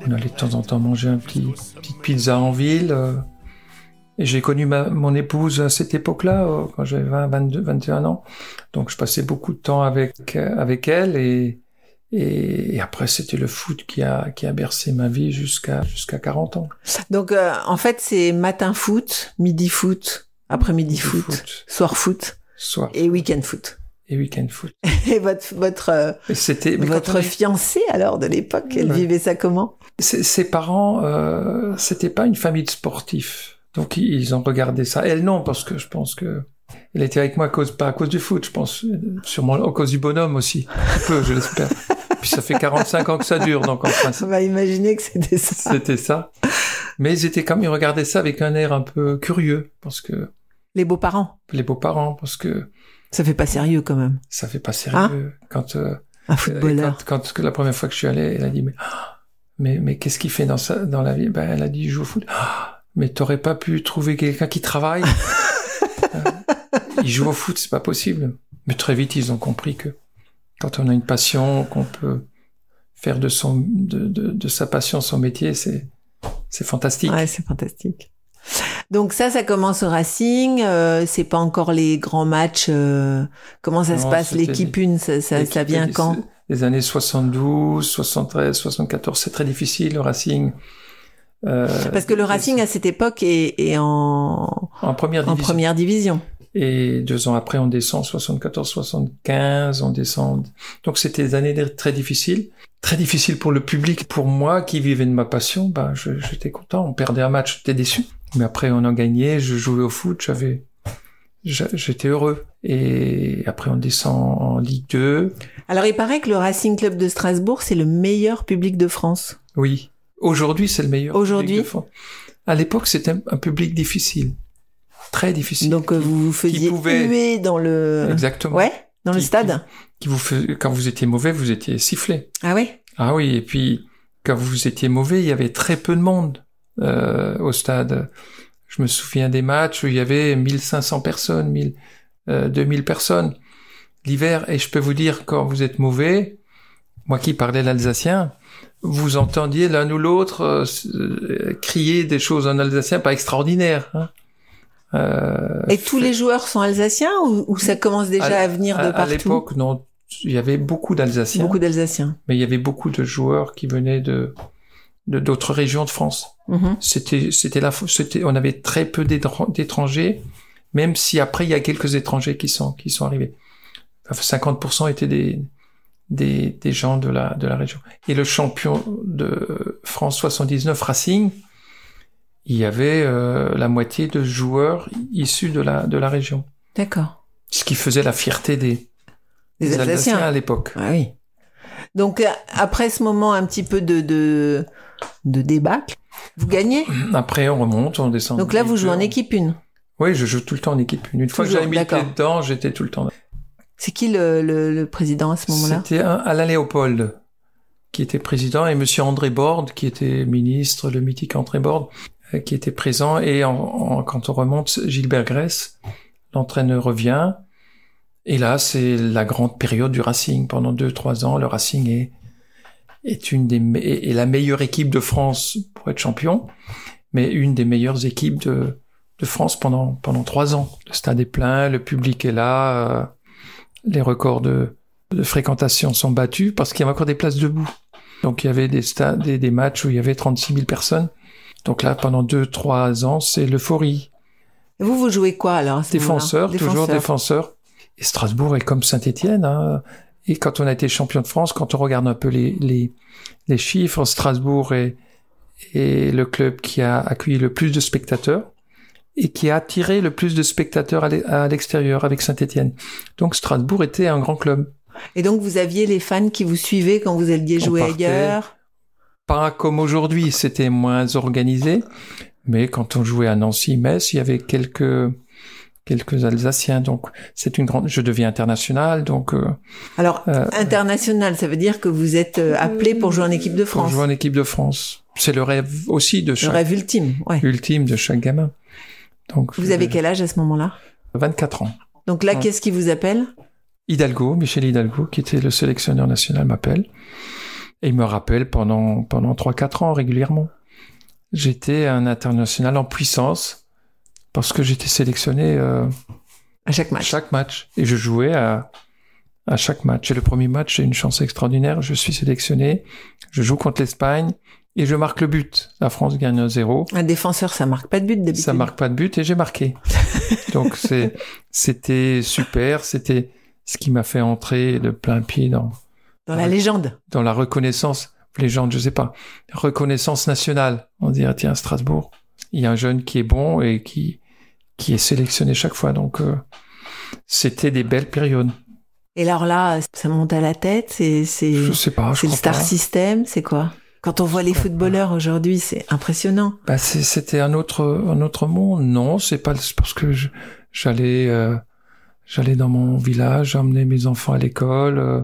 On 0.07 0.12
allait 0.12 0.25
de 0.25 0.28
temps 0.28 0.54
en 0.54 0.62
temps 0.62 0.78
manger 0.78 1.09
un 1.09 1.19
petit 1.19 1.52
petite 1.76 2.00
pizza 2.02 2.38
en 2.38 2.50
ville. 2.50 2.95
Et 4.19 4.26
j'ai 4.26 4.40
connu 4.42 4.66
ma, 4.66 4.90
mon 4.90 5.14
épouse 5.14 5.61
à 5.61 5.69
cette 5.71 5.95
époque-là, 5.95 6.45
euh, 6.45 6.64
quand 6.76 6.85
j'avais 6.85 7.09
20, 7.09 7.28
22, 7.28 7.61
21 7.62 8.04
ans. 8.04 8.23
Donc 8.73 8.90
je 8.90 8.97
passais 8.97 9.23
beaucoup 9.23 9.52
de 9.52 9.59
temps 9.59 9.83
avec 9.83 10.37
euh, 10.37 10.54
avec 10.59 10.87
elle 10.88 11.16
et 11.16 11.59
et, 12.14 12.75
et 12.76 12.81
après 12.83 13.07
c'était 13.07 13.38
le 13.38 13.47
foot 13.47 13.85
qui 13.87 14.02
a 14.02 14.31
qui 14.37 14.47
a 14.47 14.52
bercé 14.52 14.92
ma 14.92 15.09
vie 15.09 15.33
jusqu'à 15.33 15.81
jusqu'à 15.83 16.19
40 16.19 16.59
ans. 16.59 16.69
Donc 17.11 17.33
euh, 17.33 17.54
en 17.66 17.78
fait, 17.78 18.00
c'est 18.00 18.33
matin 18.33 18.75
foot, 18.75 19.35
midi 19.38 19.71
foot, 19.71 20.28
après-midi 20.50 20.99
foot, 20.99 21.64
soir 21.66 21.97
foot 21.97 22.38
soir 22.59 22.90
et 22.92 23.09
week-end 23.09 23.40
foot. 23.42 23.78
et 24.09 24.19
week-end 24.19 24.47
foot. 24.50 24.73
Et 25.07 25.19
votre 25.21 25.54
votre 25.54 25.88
euh, 25.88 26.12
c'était 26.35 26.76
votre 26.76 27.16
est- 27.16 27.23
fiancée 27.23 27.83
alors 27.90 28.19
de 28.19 28.26
l'époque, 28.26 28.76
elle 28.76 28.90
Ouais. 28.90 28.99
vivait 28.99 29.19
ça 29.19 29.35
comment? 29.35 29.78
Ses, 29.99 30.23
ses 30.23 30.45
parents, 30.45 31.02
euh, 31.02 31.75
c'était 31.78 32.11
pas 32.11 32.26
une 32.26 32.37
famille 32.37 32.62
de 32.64 32.71
sportifs. 32.71 33.59
Donc 33.75 33.97
ils- 33.97 34.35
ont 34.35 34.43
regardé 34.43 34.85
ça. 34.85 35.07
Elle 35.07 35.25
non, 35.25 35.43
parce 35.43 35.64
que 35.64 35.79
je 35.79 35.88
pense 35.88 36.14
que 36.14 36.43
elle 36.95 37.02
était 37.02 37.21
avec 37.21 37.37
moi 37.37 37.47
à 37.47 37.49
cause, 37.49 37.71
pas 37.71 37.88
à 37.88 37.93
cause 37.93 38.09
du 38.09 38.19
foot, 38.19 38.45
je 38.47 38.50
pense, 38.50 38.85
euh, 38.85 39.17
sûrement 39.25 39.55
à 39.55 39.73
cause 39.73 39.91
du 39.91 39.99
bonhomme 39.99 40.37
aussi. 40.37 40.67
Un 40.71 41.07
peu, 41.07 41.23
je 41.23 41.35
l'espère. 41.35 41.69
Puis 42.21 42.31
ça 42.31 42.41
fait 42.41 42.55
45 42.59 43.09
ans 43.09 43.19
que 43.19 43.25
ça 43.25 43.38
dure, 43.38 43.61
donc 43.62 43.85
en 43.85 43.88
On 43.88 43.91
principe, 43.91 44.29
va 44.29 44.41
imaginer 44.41 44.95
que 44.97 45.02
c'était 45.02 45.37
ça. 45.38 45.73
c'était 45.73 45.97
ça. 45.97 46.31
Mais 46.99 47.12
ils 47.19 47.26
étaient 47.26 47.45
comme, 47.45 47.62
ils 47.62 47.69
regardaient 47.69 48.05
ça 48.05 48.21
avec 48.21 48.41
un 48.43 48.55
air 48.55 48.73
un 48.73 48.83
peu 48.83 49.19
curieux, 49.19 49.73
parce 49.81 50.00
que 50.00 50.31
Les 50.75 50.85
beaux-parents. 50.85 51.41
les 51.52 51.62
beaux-parents, 51.62 52.14
parce 52.14 52.37
que 52.37 52.71
Ça 53.11 53.25
fait 53.25 53.35
pas 53.35 53.47
sérieux 53.47 53.83
quand 53.83 53.97
même. 53.97 54.21
ça 54.31 54.47
fait 54.47 54.61
pas 54.61 54.73
sérieux. 54.73 55.33
quand, 55.50 55.75
euh, 55.76 55.95
Un 56.29 56.37
footballeur. 56.37 56.97
quand, 57.05 57.19
quand 57.19 57.33
que 57.33 57.43
la 57.43 57.50
première 57.50 57.75
fois 57.75 57.88
que 57.88 57.93
je 57.95 57.99
suis 57.99 58.07
allé, 58.07 58.21
elle 58.38 58.45
a 58.45 58.50
dit 58.50 58.62
mais 58.62 58.75
mais, 59.59 59.79
mais 59.81 59.99
qu'est-ce 59.99 60.19
qu'il 60.19 60.31
fait 60.31 60.47
dans 60.47 60.57
sa, 60.57 60.76
dans 60.87 61.02
la 61.02 61.12
vie? 61.14 61.29
Ben 61.29 61.49
elle 61.50 61.62
a 61.62 61.69
dit 61.69 61.81
il 61.81 61.88
joue 61.91 62.02
au 62.02 62.05
foot. 62.05 62.25
Mais 62.96 63.08
t'aurais 63.08 63.38
pas 63.38 63.54
pu 63.54 63.82
trouver 63.82 64.16
quelqu'un 64.16 64.46
qui 64.46 64.61
travaille 64.61 65.02
Euh, 66.14 66.20
Il 67.02 67.08
joue 67.08 67.26
au 67.28 67.32
foot, 67.32 67.56
c'est 67.58 67.70
pas 67.70 67.80
possible. 67.80 68.37
Mais 68.66 68.75
très 68.75 68.94
vite 68.94 69.16
ils 69.16 69.32
ont 69.32 69.38
compris 69.38 69.76
que 69.76 69.96
quand 70.61 70.78
on 70.78 70.88
a 70.88 70.92
une 70.92 71.02
passion, 71.04 71.64
qu'on 71.64 71.84
peut 71.84 72.25
faire 72.94 73.18
de 73.18 73.28
son 73.28 73.64
de, 73.66 73.99
de, 74.00 74.30
de 74.30 74.49
sa 74.49 74.66
passion 74.66 75.00
son 75.00 75.18
métier, 75.18 75.54
c'est 75.54 75.88
c'est 76.50 76.64
fantastique. 76.66 77.11
Ouais, 77.12 77.26
c'est 77.26 77.44
fantastique. 77.46 78.12
Donc 78.90 79.12
ça, 79.12 79.30
ça 79.30 79.42
commence 79.42 79.82
au 79.82 79.88
Racing. 79.88 80.61
euh, 80.62 81.04
c'est 81.06 81.25
pas 81.25 81.38
encore 81.38 81.72
les 81.72 81.99
grands 81.99 82.26
matchs. 82.26 82.66
euh, 82.68 83.25
comment 83.62 83.84
ça 83.84 83.96
se 83.99 84.06
passe? 84.06 84.32
L'équipe 84.32 84.76
une, 84.76 84.99
ça, 84.99 85.20
ça, 85.22 85.64
vient 85.64 85.87
des- 85.87 85.92
quand? 85.92 86.16
Les 86.49 86.62
années 86.64 86.80
72, 86.82 87.88
73, 87.88 88.54
74, 88.56 89.18
c'est 89.18 89.30
très 89.30 89.44
difficile 89.44 89.94
le 89.94 90.00
Racing. 90.00 90.52
Euh, 91.46 91.68
Parce 91.92 92.04
que 92.04 92.14
le 92.14 92.25
Racing 92.25 92.61
à 92.61 92.66
cette 92.66 92.87
époque 92.87 93.22
est, 93.22 93.54
est 93.58 93.76
en, 93.78 94.70
en 94.80 94.94
première 94.94 95.22
en 95.28 95.32
division. 95.32 95.44
première 95.44 95.75
division. 95.75 96.20
Et 96.54 97.00
deux 97.00 97.28
ans 97.28 97.34
après, 97.34 97.58
on 97.58 97.66
descend 97.66 98.04
74, 98.04 98.68
75, 98.68 99.82
on 99.82 99.90
descend. 99.90 100.46
Donc 100.84 100.99
c'était 100.99 101.22
des 101.22 101.34
années 101.34 101.54
très 101.76 101.92
difficiles, 101.92 102.50
très 102.80 102.96
difficiles 102.96 103.38
pour 103.38 103.52
le 103.52 103.61
public, 103.61 104.06
pour 104.06 104.26
moi 104.26 104.62
qui 104.62 104.78
vivais 104.80 105.06
de 105.06 105.11
ma 105.11 105.25
passion. 105.25 105.68
Ben, 105.68 105.94
j'étais 105.94 106.50
content. 106.50 106.87
On 106.87 106.92
perdait 106.92 107.22
un 107.22 107.28
match, 107.30 107.58
j'étais 107.58 107.75
déçu. 107.75 108.04
Mais 108.37 108.44
après, 108.44 108.70
on 108.70 108.84
en 108.84 108.92
gagnait. 108.92 109.40
Je 109.40 109.56
jouais 109.56 109.82
au 109.82 109.88
foot, 109.88 110.22
j'avais, 110.25 110.64
j'a- 111.44 111.68
j'étais 111.72 112.08
heureux. 112.08 112.44
Et 112.62 113.42
après, 113.46 113.70
on 113.70 113.76
descend 113.76 114.37
en 114.40 114.58
Ligue 114.58 114.84
2. 114.90 115.34
Alors 115.68 115.87
il 115.87 115.94
paraît 115.94 116.20
que 116.20 116.28
le 116.28 116.37
Racing 116.37 116.76
Club 116.76 116.96
de 116.96 117.08
Strasbourg, 117.08 117.62
c'est 117.62 117.75
le 117.75 117.87
meilleur 117.87 118.44
public 118.44 118.76
de 118.76 118.88
France. 118.88 119.40
Oui. 119.56 119.90
Aujourd'hui, 120.23 120.69
c'est 120.69 120.83
le 120.83 120.88
meilleur. 120.88 121.17
Aujourd'hui 121.17 121.59
de. 121.59 121.64
À 122.47 122.55
l'époque, 122.55 122.87
c'était 122.87 123.14
un 123.31 123.37
public 123.37 123.75
difficile, 123.75 124.33
très 125.12 125.33
difficile. 125.33 125.71
Donc 125.71 125.93
euh, 125.93 125.97
vous 125.99 126.26
vous 126.26 126.33
faisiez 126.33 126.69
pouvait- 126.71 127.07
huer 127.07 127.38
dans 127.38 127.59
le... 127.59 128.09
Exactement. 128.11 128.57
Ouais, 128.57 128.73
dans 129.05 129.12
le 129.12 129.20
stade. 129.20 129.64
Qui 130.01 130.09
vous 130.09 130.18
fais- 130.18 130.57
quand 130.59 130.70
vous 130.70 130.88
étiez 130.88 131.07
mauvais, 131.07 131.31
vous 131.33 131.51
étiez 131.51 131.79
sifflé. 131.79 132.31
Ah 132.42 132.55
ouais? 132.55 132.83
Ah 132.96 133.14
oui, 133.14 133.37
et 133.37 133.42
puis 133.42 133.87
quand 134.25 134.35
vous 134.35 134.66
étiez 134.66 134.88
mauvais, 134.88 135.20
il 135.20 135.27
y 135.27 135.33
avait 135.33 135.51
très 135.53 135.77
peu 135.77 135.94
de 135.94 136.01
monde 136.01 136.44
euh, 136.81 137.38
au 137.38 137.53
stade. 137.53 138.11
Je 138.66 138.83
me 138.83 138.87
souviens 138.87 139.29
des 139.29 139.42
matchs 139.42 139.85
où 139.85 139.87
il 139.87 139.94
y 139.94 140.01
avait 140.01 140.35
1500 140.35 141.01
personnes, 141.03 141.51
1000, 141.51 141.75
euh, 142.29 142.49
2000 142.49 142.85
personnes 142.85 143.35
l'hiver. 144.05 144.49
Et 144.51 144.59
je 144.59 144.68
peux 144.68 144.79
vous 144.81 144.94
dire, 144.94 145.25
quand 145.27 145.44
vous 145.44 145.62
êtes 145.62 145.79
mauvais, 145.79 146.38
moi 147.07 147.18
qui 147.20 147.35
parlais 147.35 147.62
l'alsacien, 147.62 148.33
vous 148.83 149.16
entendiez 149.16 149.68
l'un 149.68 149.88
ou 149.90 149.99
l'autre 149.99 150.40
euh, 150.42 150.64
euh, 150.95 151.55
crier 151.62 152.05
des 152.05 152.18
choses 152.18 152.47
en 152.47 152.59
alsacien 152.59 152.99
pas 153.01 153.12
extraordinaires. 153.12 153.90
Hein. 153.95 154.09
Euh, 154.95 155.62
Et 155.68 155.79
tous 155.79 155.99
les 155.99 156.12
joueurs 156.12 156.47
sont 156.49 156.61
alsaciens 156.61 157.12
ou, 157.25 157.45
ou 157.49 157.57
ça 157.57 157.77
commence 157.77 158.09
déjà 158.11 158.40
à, 158.40 158.49
venir 158.49 158.77
de 158.77 158.83
à, 158.83 158.87
à 158.88 158.92
partout 158.92 159.11
l'époque, 159.12 159.57
non, 159.57 159.85
il 160.25 160.33
y 160.33 160.38
avait 160.38 160.59
beaucoup 160.59 160.95
d'Alsaciens 160.95 161.42
Beaucoup 161.45 161.59
d'Alsaciens. 161.59 162.18
mais 162.29 162.37
il 162.37 162.40
y 162.40 162.45
avait 162.45 162.59
beaucoup 162.59 162.90
de 162.90 163.03
joueurs 163.03 163.55
qui 163.55 163.66
venaient 163.66 164.01
de 164.01 164.35
de 165.09 165.18
d'autres 165.18 165.53
régions 165.53 165.85
de 165.85 165.90
France. 165.90 166.37
Mhm. 166.49 166.77
C'était 166.79 167.31
c'était 167.31 167.61
la 167.61 167.71
c'était 167.73 168.23
on 168.25 168.37
avait 168.37 168.61
très 168.61 168.85
peu 168.85 169.05
d'étran- 169.05 169.51
d'étrangers, 169.51 170.21
même 170.75 170.95
si 170.95 171.18
après 171.21 171.45
il 171.45 171.51
y 171.51 171.55
a 171.55 171.61
quelques 171.61 171.95
étrangers 171.95 172.37
qui 172.37 172.49
sont 172.49 172.73
qui 172.73 172.90
sont 172.90 173.07
arrivés. 173.07 173.33
Enfin, 174.11 174.37
50% 174.37 174.90
étaient 174.90 175.07
des 175.07 175.40
des 176.12 176.51
des 176.61 176.72
gens 176.72 176.98
de 176.98 177.09
la 177.09 177.35
de 177.35 177.46
la 177.48 177.57
région. 177.57 177.79
Et 178.09 178.14
le 178.14 178.25
champion 178.25 178.83
de 179.05 179.81
France 179.85 180.16
79 180.18 180.81
Racing, 180.81 181.31
il 182.44 182.57
y 182.57 182.64
avait 182.64 183.03
euh, 183.05 183.57
la 183.57 183.68
moitié 183.68 184.07
de 184.09 184.22
joueurs 184.22 184.88
issus 185.12 185.51
de 185.51 185.61
la 185.61 185.87
de 185.87 185.96
la 185.98 186.09
région, 186.09 186.44
D'accord. 186.77 187.27
ce 187.51 187.64
qui 187.64 187.75
faisait 187.75 188.03
la 188.03 188.12
fierté 188.12 188.57
des, 188.57 188.88
Les 189.61 189.68
des 189.70 189.81
Alsaciens. 189.81 190.18
à 190.18 190.31
l'époque. 190.31 190.72
Ah 190.77 190.90
oui. 190.90 191.09
Donc 191.94 192.20
euh, 192.20 192.27
après 192.55 192.90
ce 192.90 193.03
moment 193.03 193.33
un 193.33 193.44
petit 193.46 193.62
peu 193.62 193.81
de 193.81 194.01
de, 194.01 194.66
de 195.25 195.42
débâcle, 195.42 195.96
vous 196.37 196.46
gagnez? 196.46 196.85
Après 197.14 197.48
on 197.48 197.59
remonte, 197.61 197.98
on 198.01 198.09
descend. 198.09 198.38
Donc 198.38 198.53
là 198.53 198.62
vous 198.62 198.77
jouez 198.77 198.90
en 198.90 199.01
équipe 199.01 199.33
une. 199.33 199.55
Oui, 199.98 200.14
je 200.14 200.27
joue 200.27 200.40
tout 200.40 200.55
le 200.55 200.61
temps 200.61 200.72
en 200.72 200.79
équipe. 200.79 201.07
Une 201.12 201.29
fois 201.29 201.44
Toujours, 201.44 201.61
que 201.61 201.64
j'avais 201.64 201.70
mis 201.70 201.79
le 201.79 201.85
pied 201.85 201.96
d'accord. 201.96 202.11
dedans, 202.12 202.42
j'étais 202.42 202.72
tout 202.72 202.83
le 202.83 202.90
temps. 202.90 203.09
C'est 203.85 203.90
qui 203.90 204.12
le, 204.12 204.42
le, 204.42 204.73
le 204.73 204.87
président 204.87 205.33
à 205.33 205.37
ce 205.37 205.51
moment-là? 205.51 205.83
C'était 205.83 205.99
Alain 205.99 206.45
Léopold 206.45 207.18
qui 207.90 208.03
était 208.03 208.21
président 208.21 208.64
et 208.64 208.77
Monsieur 208.77 209.03
André 209.03 209.29
Borde 209.29 209.73
qui 209.73 209.88
était 209.88 210.25
ministre, 210.25 210.88
le 210.88 211.01
mythique 211.01 211.35
André 211.35 211.59
Borde 211.59 211.88
euh, 212.33 212.38
qui 212.38 212.55
était 212.55 212.71
présent. 212.71 213.18
Et 213.18 213.42
en, 213.42 213.57
en- 213.57 214.05
quand 214.05 214.29
on 214.29 214.35
remonte, 214.35 214.79
Gilbert 214.87 215.25
Grèce, 215.25 215.81
l'entraîneur 216.33 216.85
revient. 216.85 217.33
Et 218.25 218.38
là, 218.38 218.57
c'est 218.59 218.97
la 218.97 219.25
grande 219.25 219.59
période 219.59 219.90
du 219.90 220.01
Racing. 220.01 220.47
Pendant 220.47 220.73
deux, 220.73 220.92
trois 220.92 221.25
ans, 221.25 221.37
le 221.37 221.47
Racing 221.47 221.88
est 221.88 222.12
est 223.03 223.33
une 223.33 223.49
des 223.49 223.61
est 223.81 224.14
la 224.14 224.27
meilleure 224.27 224.62
équipe 224.62 224.90
de 224.90 225.01
France 225.01 225.59
pour 225.75 225.88
être 225.90 225.99
champion, 225.99 226.47
mais 227.12 227.33
une 227.33 227.57
des 227.57 227.64
meilleures 227.64 228.07
équipes 228.07 228.40
de 228.42 228.79
de 229.18 229.27
France 229.27 229.59
pendant 229.59 229.95
pendant 230.03 230.23
trois 230.23 230.55
ans. 230.55 230.71
Le 230.87 230.92
stade 230.92 231.18
est 231.18 231.25
plein, 231.25 231.68
le 231.68 231.83
public 231.83 232.25
est 232.25 232.31
là, 232.31 233.01
euh, 233.01 233.05
les 233.85 234.01
records 234.01 234.40
de 234.40 234.77
de 235.14 235.23
fréquentation 235.23 235.95
sont 235.95 236.11
battus 236.11 236.53
parce 236.55 236.73
qu'il 236.73 236.81
y 236.81 236.83
avait 236.85 236.92
encore 236.92 237.07
des 237.07 237.14
places 237.14 237.37
debout. 237.37 237.68
Donc 238.23 238.45
il 238.45 238.47
y 238.47 238.51
avait 238.51 238.68
des 238.68 238.83
stades, 238.83 239.23
des, 239.23 239.38
des 239.38 239.51
matchs 239.51 239.85
où 239.85 239.90
il 239.90 239.97
y 239.97 239.99
avait 239.99 240.14
36 240.14 240.55
000 240.55 240.66
personnes. 240.66 241.09
Donc 241.64 241.83
là, 241.83 241.95
pendant 241.95 242.23
deux, 242.23 242.47
trois 242.47 243.05
ans, 243.05 243.21
c'est 243.21 243.47
l'euphorie. 243.47 244.11
Vous 244.79 244.99
vous 244.99 245.11
jouez 245.11 245.37
quoi 245.37 245.55
alors 245.55 245.79
à 245.79 245.83
ce 245.83 245.92
Défenseur, 245.92 246.51
toujours 246.51 246.88
défenseur. 246.88 247.53
Et 247.99 248.05
Strasbourg 248.05 248.57
est 248.57 248.61
comme 248.61 248.83
Saint-Étienne. 248.83 249.45
Hein. 249.45 249.83
Et 250.27 250.37
quand 250.37 250.61
on 250.61 250.66
a 250.66 250.73
été 250.73 250.88
champion 250.88 251.21
de 251.21 251.27
France, 251.27 251.53
quand 251.53 251.75
on 251.75 251.79
regarde 251.79 252.07
un 252.09 252.14
peu 252.14 252.29
les, 252.29 252.57
les, 252.61 252.92
les 253.49 253.59
chiffres, 253.59 254.05
Strasbourg 254.05 254.73
est, 254.73 254.97
est 255.75 256.12
le 256.14 256.25
club 256.25 256.61
qui 256.61 256.81
a 256.83 256.99
accueilli 256.99 257.38
le 257.38 257.53
plus 257.53 257.71
de 257.71 257.81
spectateurs 257.81 258.52
et 259.16 259.31
qui 259.31 259.51
a 259.51 259.57
attiré 259.57 260.01
le 260.01 260.11
plus 260.11 260.35
de 260.35 260.42
spectateurs 260.42 261.05
à 261.05 261.09
l'e- 261.09 261.48
l'extérieur 261.51 262.05
avec 262.05 262.22
Saint-Étienne. 262.22 262.72
Donc 263.18 263.35
Strasbourg 263.35 263.85
était 263.85 264.07
un 264.07 264.18
grand 264.20 264.37
club. 264.37 264.72
Et 265.16 265.22
donc 265.22 265.40
vous 265.40 265.57
aviez 265.59 265.87
les 265.87 266.01
fans 266.01 266.29
qui 266.31 266.44
vous 266.44 266.57
suivaient 266.57 267.01
quand 267.01 267.14
vous 267.16 267.31
alliez 267.31 267.61
jouer 267.61 267.83
ailleurs? 267.83 268.57
Pas 269.27 269.51
comme 269.51 269.79
aujourd'hui, 269.79 270.33
c'était 270.33 270.68
moins 270.70 271.14
organisé, 271.16 271.83
mais 272.46 272.68
quand 272.68 272.96
on 272.96 273.05
jouait 273.05 273.29
à 273.29 273.37
Nancy-Metz, 273.37 274.12
il 274.12 274.16
y 274.16 274.20
avait 274.20 274.38
quelques 274.38 275.12
quelques 275.85 276.25
Alsaciens. 276.25 276.81
Donc 276.81 277.07
c'est 277.35 277.59
une 277.59 277.64
grande. 277.66 277.88
Je 277.88 278.01
deviens 278.01 278.29
international, 278.29 279.05
donc 279.05 279.35
euh, 279.35 279.46
Alors 279.98 280.22
Euh, 280.29 280.46
international, 280.53 281.37
ça 281.37 281.48
veut 281.48 281.57
dire 281.57 281.81
que 281.81 281.88
vous 281.88 282.16
êtes 282.16 282.38
euh, 282.38 282.55
appelé 282.59 282.94
pour 282.94 283.12
jouer 283.12 283.25
en 283.25 283.31
équipe 283.31 283.55
de 283.55 283.64
pour 283.64 283.70
France. 283.70 283.92
jouer 283.92 284.03
en 284.05 284.09
équipe 284.11 284.33
de 284.35 284.42
France, 284.42 285.05
c'est 285.16 285.33
le 285.35 285.42
rêve 285.42 285.70
aussi 285.88 286.22
de 286.22 286.31
Le 286.33 286.37
chaque 286.37 286.53
rêve 286.53 286.72
ultime. 286.72 287.14
Ouais. 287.27 287.40
ultime 287.42 287.85
de 287.85 287.96
chaque 287.96 288.20
gamin. 288.20 288.51
Donc 289.35 289.54
Vous 289.56 289.66
je- 289.66 289.72
avez 289.72 289.88
quel 289.88 290.06
âge 290.06 290.20
à 290.20 290.26
ce 290.26 290.38
moment-là? 290.40 290.74
24 291.14 291.62
ans. 291.62 291.72
Donc 292.06 292.22
là, 292.24 292.32
Ouais. 292.35 292.38
qu'est-ce 292.40 292.61
qui 292.61 292.70
vous 292.70 292.88
appelle? 292.88 293.26
Hidalgo, 293.88 294.35
Michel 294.37 294.64
Hidalgo, 294.64 295.06
qui 295.06 295.20
était 295.20 295.40
le 295.40 295.50
sélectionneur 295.50 296.06
national, 296.06 296.44
m'appelle 296.46 296.87
Et 297.82 297.88
il 297.88 297.94
me 297.94 298.04
rappelle 298.04 298.48
pendant 298.48 299.02
pendant 299.02 299.35
trois 299.35 299.52
quatre 299.54 299.82
ans 299.82 299.92
régulièrement. 299.92 300.48
J'étais 301.32 301.87
un 301.87 302.06
international 302.06 302.76
en 302.76 302.85
puissance 302.85 303.66
parce 304.32 304.52
que 304.52 304.62
j'étais 304.62 304.87
sélectionné 304.88 305.56
euh, 305.56 305.87
À 306.66 306.72
chaque 306.72 306.92
match. 306.92 307.06
chaque 307.08 307.32
match 307.32 307.68
et 307.76 307.85
je 307.85 307.96
jouais 307.96 308.32
à 308.35 308.70
à 309.48 309.56
chaque 309.56 309.85
match. 309.85 310.08
Et 310.12 310.14
le 310.14 310.20
premier 310.20 310.46
match, 310.46 310.76
j'ai 310.76 310.85
une 310.85 310.94
chance 310.94 311.20
extraordinaire. 311.20 311.82
Je 311.82 311.94
suis 311.94 312.12
sélectionné, 312.12 312.85
je 313.32 313.42
joue 313.42 313.56
contre 313.56 313.82
l'Espagne 313.82 314.30
et 314.76 314.87
je 314.87 314.94
marque 314.96 315.20
le 315.20 315.26
but. 315.26 315.70
La 315.80 315.90
France 315.90 316.16
gagne 316.18 316.40
1-0. 316.40 316.94
Un 316.94 317.02
défenseur, 317.02 317.52
ça 317.52 317.66
marque 317.66 317.88
pas 317.88 318.00
de 318.00 318.06
but 318.06 318.16
d'habitude. 318.16 318.44
Ça 318.44 318.52
marque 318.54 318.78
pas 318.78 318.88
de 318.88 318.94
but 318.94 319.18
et 319.18 319.24
j'ai 319.24 319.35
marqué. 319.35 319.74
Donc 320.54 320.76
c'est 320.76 321.14
c'était 321.50 322.20
super. 322.22 322.85
C'était 322.85 323.30
ce 323.64 323.78
qui 323.78 323.90
m'a 323.90 324.02
fait 324.02 324.20
entrer 324.20 324.78
de 324.80 324.90
plein 324.90 325.20
pied 325.22 325.48
dans 325.48 325.70
Dans 326.26 326.35
la 326.37 326.48
légende. 326.48 326.98
dans 327.08 327.22
la 327.22 327.32
reconnaissance, 327.32 328.14
légende, 328.38 328.72
je 328.72 328.78
sais 328.78 328.90
pas, 328.90 329.12
reconnaissance 329.52 330.26
nationale. 330.26 330.88
On 331.00 331.11
dirait 331.11 331.35
tiens 331.35 331.54
Strasbourg, 331.54 332.11
il 332.52 332.61
y 332.61 332.66
a 332.66 332.70
un 332.70 332.76
jeune 332.76 333.04
qui 333.04 333.18
est 333.18 333.22
bon 333.24 333.61
et 333.61 333.82
qui 333.82 334.20
qui 334.78 334.94
est 334.94 334.98
sélectionné 334.98 335.54
chaque 335.54 335.74
fois. 335.74 335.92
Donc 335.92 336.20
euh, 336.20 336.35
c'était 337.26 337.70
des 337.70 337.85
belles 337.85 338.08
périodes. 338.11 338.50
Et 339.14 339.28
alors 339.28 339.44
là, 339.44 339.78
ça 339.92 340.08
monte 340.08 340.32
à 340.32 340.40
la 340.40 340.54
tête, 340.54 340.87
c'est 340.88 341.24
c'est 341.26 341.52
Je 341.52 341.72
sais 341.72 341.90
pas, 341.90 342.14
je 342.14 342.20
c'est 342.22 342.26
le 342.28 342.32
star 342.32 342.54
pas. 342.54 342.61
system, 342.61 343.26
c'est 343.26 343.42
quoi? 343.42 343.72
Quand 344.03 344.21
on 344.21 344.25
voit 344.25 344.43
les 344.43 344.53
footballeurs 344.53 345.12
aujourd'hui, 345.12 345.59
c'est 345.59 345.87
impressionnant. 345.88 346.55
Bah 346.67 346.77
c'était 346.77 347.41
un 347.41 347.55
autre 347.55 348.05
un 348.09 348.21
autre 348.21 348.47
monde. 348.47 348.85
Non, 348.85 349.19
c'est 349.19 349.38
pas 349.38 349.55
parce 349.77 349.95
que 349.95 350.12
j'allais 350.73 351.29
euh, 351.29 351.57
j'allais 352.27 352.57
dans 352.57 352.69
mon 352.69 352.99
village, 352.99 353.53
j'emmenais 353.53 353.85
mes 353.85 354.07
enfants 354.07 354.33
à 354.33 354.38
l'école, 354.38 354.99
euh, 354.99 355.21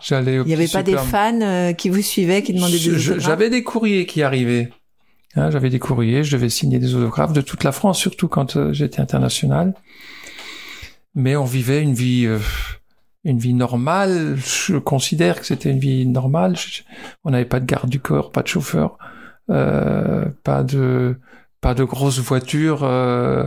j'allais. 0.00 0.36
Il 0.36 0.44
n'y 0.44 0.54
avait 0.54 0.66
pas 0.66 0.82
des 0.82 0.96
fans 0.96 1.40
euh, 1.40 1.72
qui 1.72 1.90
vous 1.90 2.02
suivaient, 2.02 2.42
qui 2.42 2.54
demandaient 2.54 2.78
des 2.78 2.88
autographes 2.88 3.24
J'avais 3.24 3.50
des 3.50 3.62
courriers 3.62 4.06
qui 4.06 4.22
arrivaient. 4.22 4.70
Hein, 5.36 5.50
j'avais 5.50 5.68
des 5.68 5.78
courriers, 5.78 6.24
je 6.24 6.32
devais 6.32 6.48
signer 6.48 6.78
des 6.78 6.94
autographes 6.94 7.34
de 7.34 7.42
toute 7.42 7.62
la 7.62 7.72
France, 7.72 7.98
surtout 7.98 8.26
quand 8.26 8.56
euh, 8.56 8.72
j'étais 8.72 9.00
international. 9.00 9.74
Mais 11.14 11.36
on 11.36 11.44
vivait 11.44 11.82
une 11.82 11.94
vie, 11.94 12.24
euh, 12.26 12.38
une 13.30 13.38
vie 13.38 13.54
normale. 13.54 14.36
Je 14.36 14.76
considère 14.78 15.40
que 15.40 15.46
c'était 15.46 15.70
une 15.70 15.78
vie 15.78 16.06
normale. 16.06 16.56
Je- 16.56 16.82
on 17.24 17.30
n'avait 17.30 17.44
pas 17.44 17.60
de 17.60 17.66
garde 17.66 17.90
du 17.90 18.00
corps, 18.00 18.30
pas 18.32 18.42
de 18.42 18.48
chauffeur, 18.48 18.98
euh, 19.50 20.24
pas 20.44 20.62
de, 20.62 21.16
pas 21.60 21.74
de 21.74 21.84
grosses 21.84 22.18
voitures. 22.20 22.80
euh, 22.84 23.46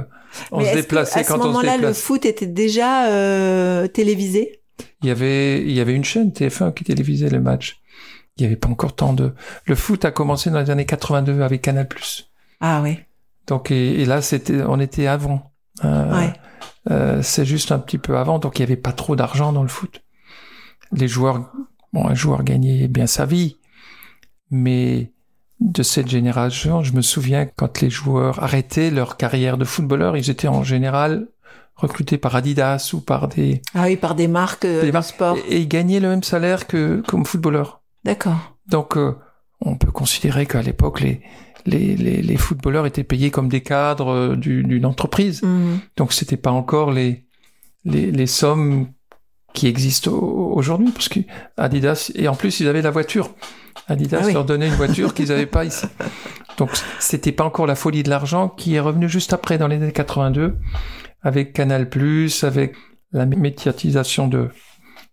on 0.52 0.60
Mais 0.60 0.66
se 0.66 0.72
que, 0.72 0.76
déplaçait 0.78 1.20
à 1.20 1.24
ce 1.24 1.30
quand 1.30 1.40
on 1.40 1.42
se 1.42 1.48
moment-là, 1.48 1.74
le 1.78 1.82
déplaçait. 1.82 2.02
foot 2.02 2.26
était 2.26 2.46
déjà 2.48 3.08
euh, 3.10 3.88
télévisé? 3.88 4.62
Il 5.02 5.08
y 5.08 5.12
avait, 5.12 5.62
il 5.62 5.72
y 5.72 5.80
avait 5.80 5.96
une 5.96 6.04
chaîne 6.04 6.32
TF1 6.32 6.74
qui 6.74 6.84
télévisait 6.84 7.30
le 7.30 7.40
match. 7.42 7.80
Il 8.38 8.42
n'y 8.44 8.48
avait 8.48 8.56
pas 8.56 8.70
encore 8.70 8.96
tant 8.96 9.14
de. 9.14 9.34
Le 9.66 9.76
foot 9.76 10.06
a 10.06 10.12
commencé 10.12 10.50
dans 10.50 10.60
les 10.62 10.70
années 10.70 10.86
82 10.86 11.42
avec 11.42 11.62
Canal+. 11.62 11.88
Ah 12.62 12.82
oui. 12.84 13.00
Donc 13.48 13.72
et, 13.72 14.02
et 14.02 14.06
là 14.06 14.22
c'était, 14.22 14.62
on 14.62 14.80
était 14.80 15.08
avant. 15.08 15.52
Euh, 15.84 16.16
Ouais. 16.18 16.34
Euh, 16.90 17.22
c'est 17.22 17.46
juste 17.46 17.72
un 17.72 17.80
petit 17.80 17.98
peu 17.98 18.18
avant, 18.18 18.40
donc 18.40 18.60
il 18.60 18.62
y 18.62 18.64
avait 18.64 18.76
pas 18.76 18.92
trop 18.94 19.16
d'argent 19.16 19.52
dans 19.52 19.64
le 19.64 19.68
foot. 19.70 20.02
Les 20.92 21.08
joueurs, 21.08 21.52
bon, 21.94 22.08
un 22.08 22.16
joueur 22.16 22.44
gagnait 22.44 22.88
bien 22.88 23.08
sa 23.08 23.26
vie, 23.26 23.58
mais 24.52 25.12
de 25.60 25.84
cette 25.84 26.08
génération, 26.08 26.84
je 26.84 26.94
me 26.94 27.02
souviens 27.02 27.46
quand 27.46 27.82
les 27.82 27.90
joueurs 27.90 28.42
arrêtaient 28.42 28.92
leur 28.92 29.18
carrière 29.18 29.58
de 29.58 29.66
footballeur, 29.66 30.16
ils 30.18 30.30
étaient 30.30 30.48
en 30.48 30.64
général 30.64 31.28
recrutés 31.76 32.18
par 32.18 32.36
Adidas 32.36 32.92
ou 32.94 33.02
par 33.02 33.28
des, 33.28 33.62
Ah 33.74 33.84
oui, 33.86 33.96
par 33.98 34.16
des 34.16 34.28
marques 34.28 34.66
euh, 34.66 34.82
des 34.82 34.88
de 34.88 34.92
marques. 34.92 35.06
sport. 35.10 35.38
et 35.48 35.60
ils 35.60 35.68
gagnaient 35.68 36.00
le 36.00 36.10
même 36.10 36.24
salaire 36.24 36.68
que 36.68 37.02
comme 37.08 37.26
footballeur. 37.26 37.82
D'accord. 38.04 38.58
Donc, 38.68 38.98
euh, 38.98 39.16
on 39.62 39.76
peut 39.78 39.92
considérer 39.92 40.46
qu'à 40.46 40.62
l'époque, 40.62 41.02
les, 41.02 41.22
les, 41.66 41.96
les, 41.96 42.22
les 42.22 42.38
footballeurs 42.38 42.86
étaient 42.86 43.04
payés 43.04 43.32
comme 43.32 43.50
des 43.50 43.62
cadres 43.62 44.10
euh, 44.10 44.36
du- 44.36 44.64
d'une 44.64 44.86
entreprise. 44.86 45.42
Mhm. 45.44 45.80
Donc, 45.98 46.14
c'était 46.14 46.38
pas 46.38 46.52
encore 46.52 46.92
les, 46.92 47.26
les, 47.86 48.12
les 48.12 48.28
sommes 48.28 48.88
qui 49.54 49.68
existent 49.68 50.12
au- 50.12 50.54
aujourd'hui, 50.56 50.92
parce 50.92 51.10
que 51.10 51.20
Adidas, 51.58 52.12
et 52.16 52.28
en 52.28 52.36
plus, 52.36 52.60
ils 52.60 52.68
avaient 52.68 52.82
la 52.82 52.92
voiture. 52.92 53.34
Adidas 53.88 54.20
Ah 54.22 54.26
oui. 54.28 54.34
leur 54.34 54.46
donnait 54.46 54.68
une 54.68 54.74
voiture 54.76 55.14
qu'ils 55.14 55.30
n'avaient 55.30 55.46
pas 55.46 55.66
ici. 55.66 55.86
Donc, 56.58 56.70
c'était 57.00 57.32
pas 57.32 57.44
encore 57.46 57.66
la 57.68 57.76
folie 57.76 58.04
de 58.04 58.10
l'argent 58.10 58.50
qui 58.50 58.76
est 58.76 58.80
revenue 58.80 59.10
juste 59.10 59.34
après, 59.34 59.58
dans 59.58 59.68
les 59.68 59.78
années 59.78 59.92
82, 59.92 60.56
avec 61.22 61.54
Canal+, 61.54 61.90
avec 62.44 62.76
la 63.12 63.26
médiatisation 63.26 64.28
de, 64.28 64.50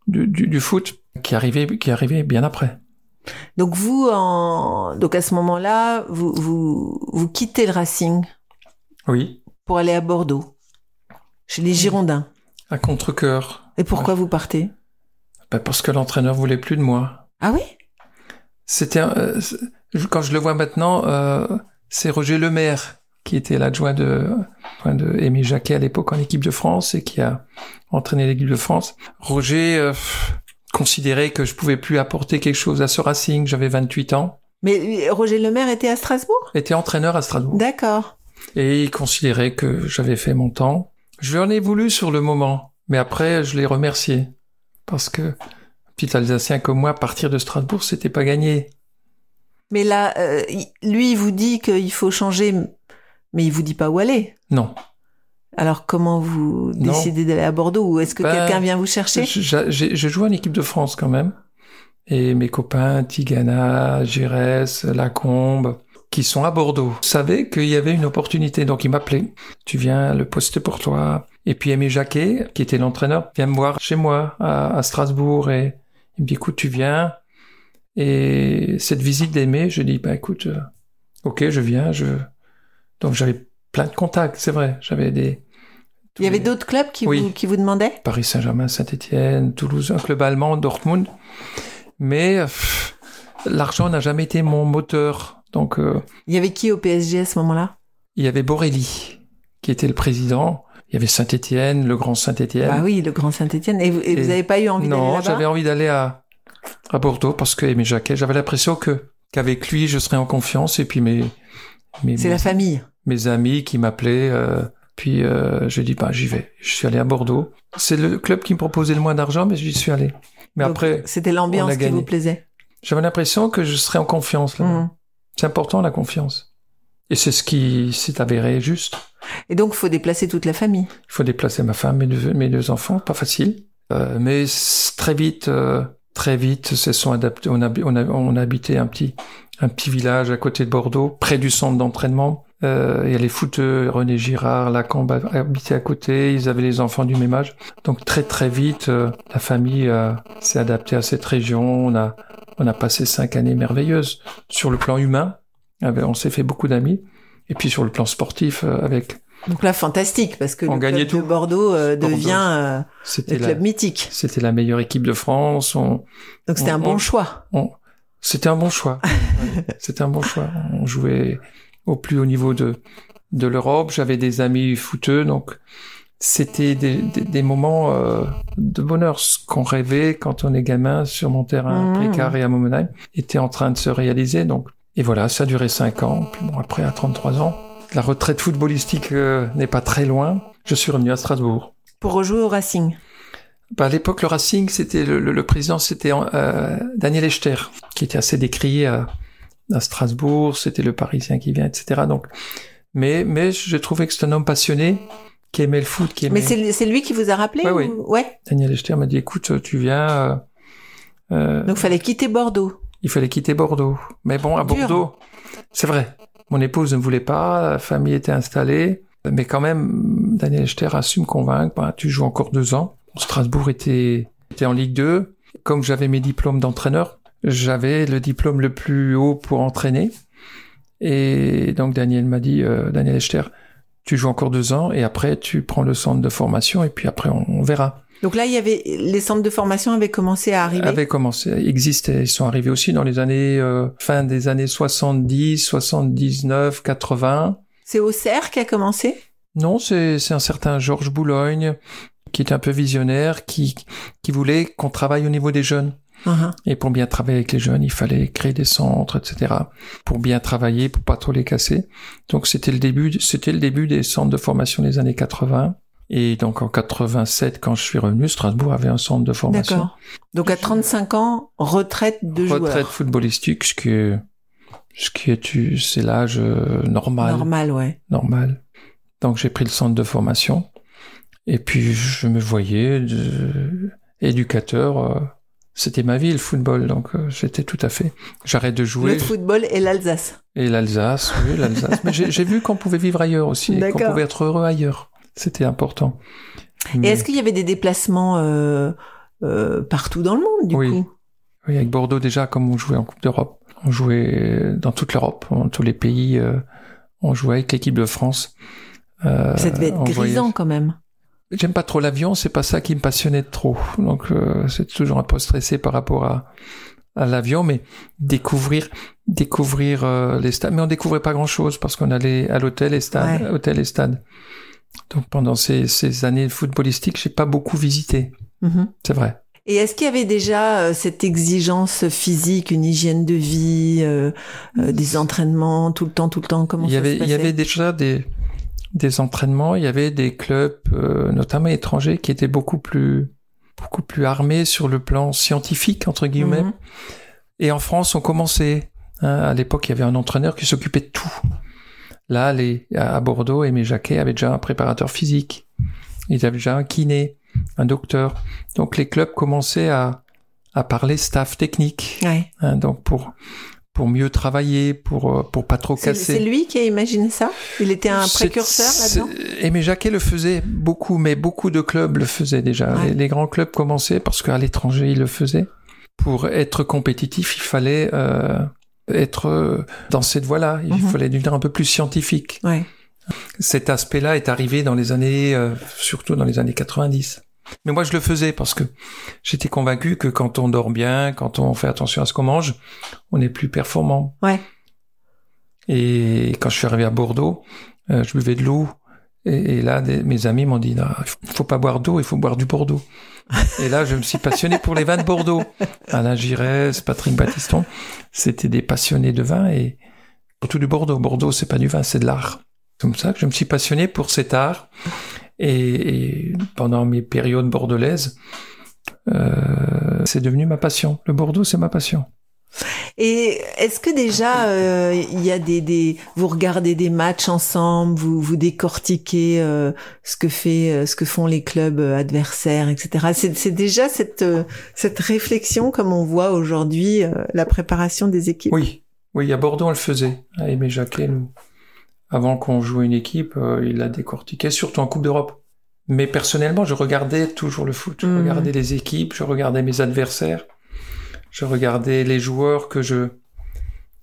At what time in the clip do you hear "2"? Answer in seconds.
224.93-225.35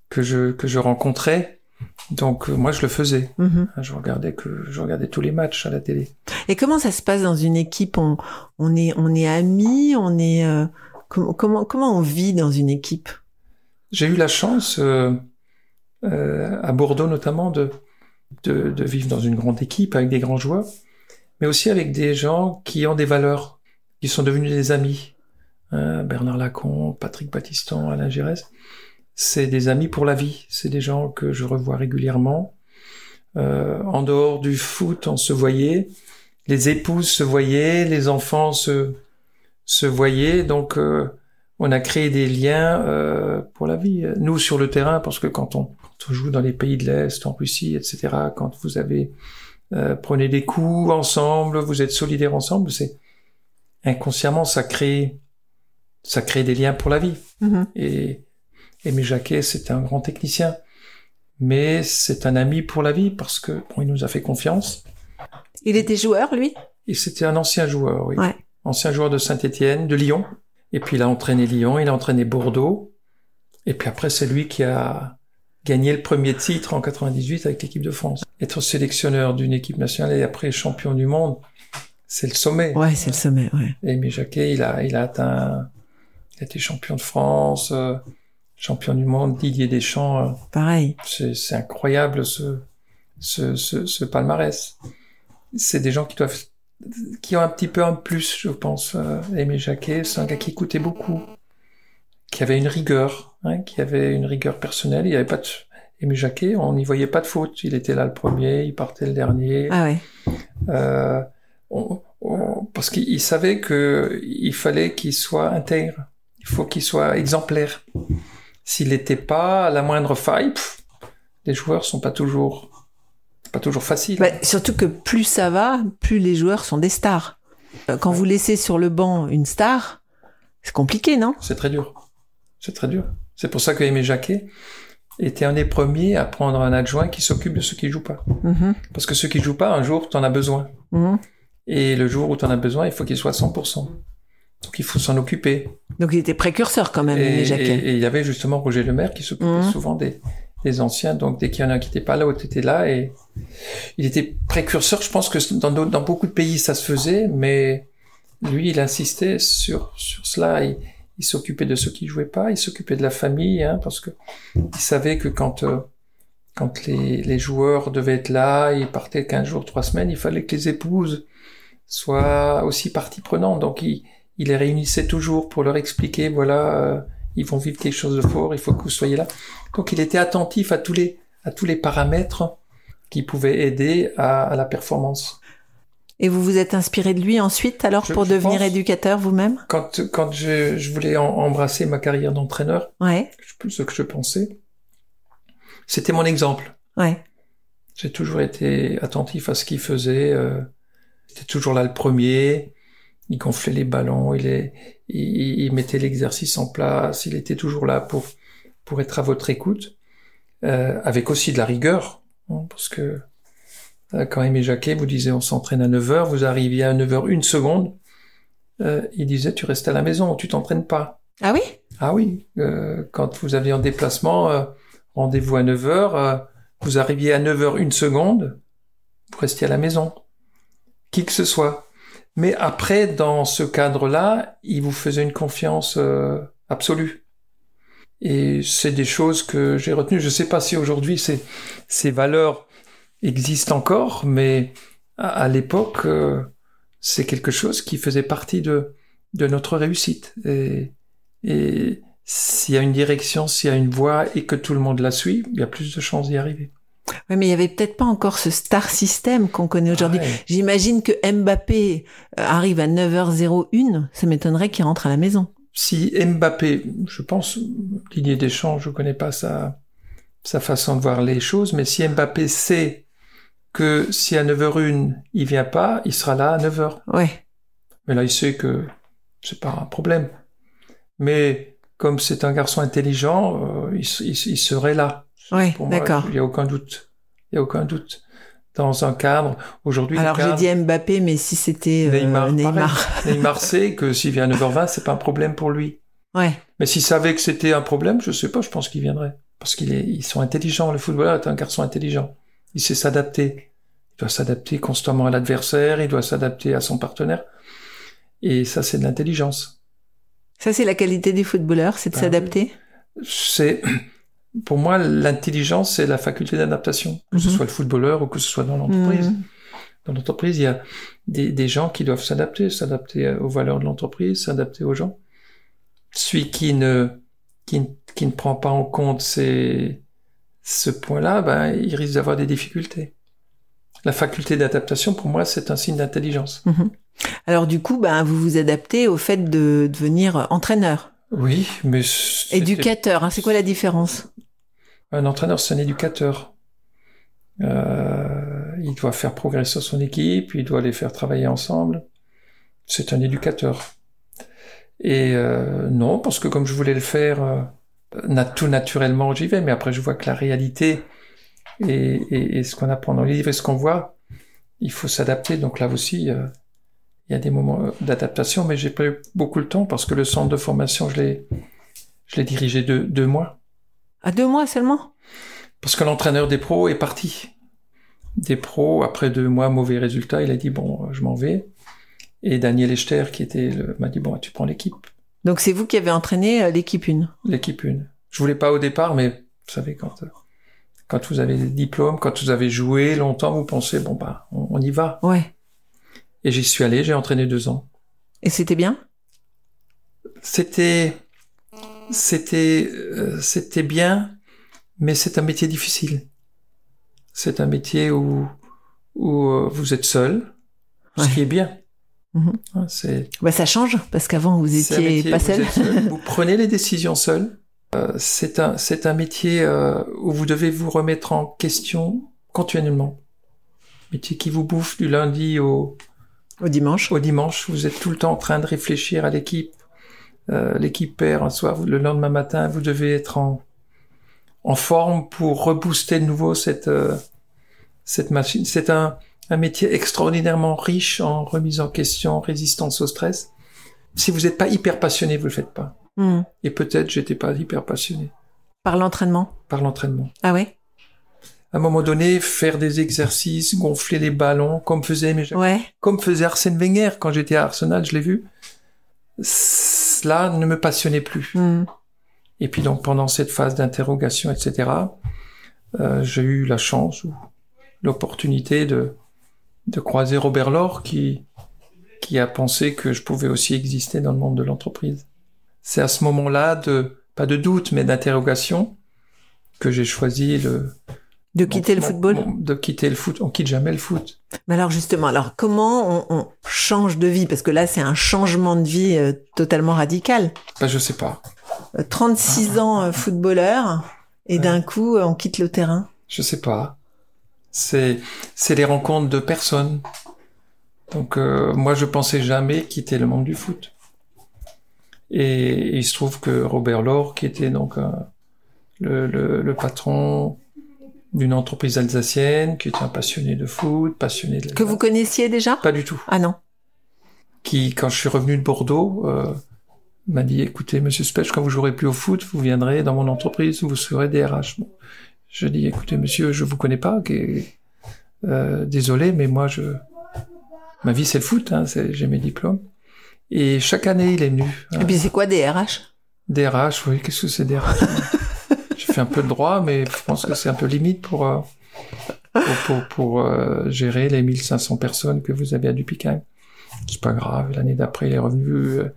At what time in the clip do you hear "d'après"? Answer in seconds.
547.93-548.27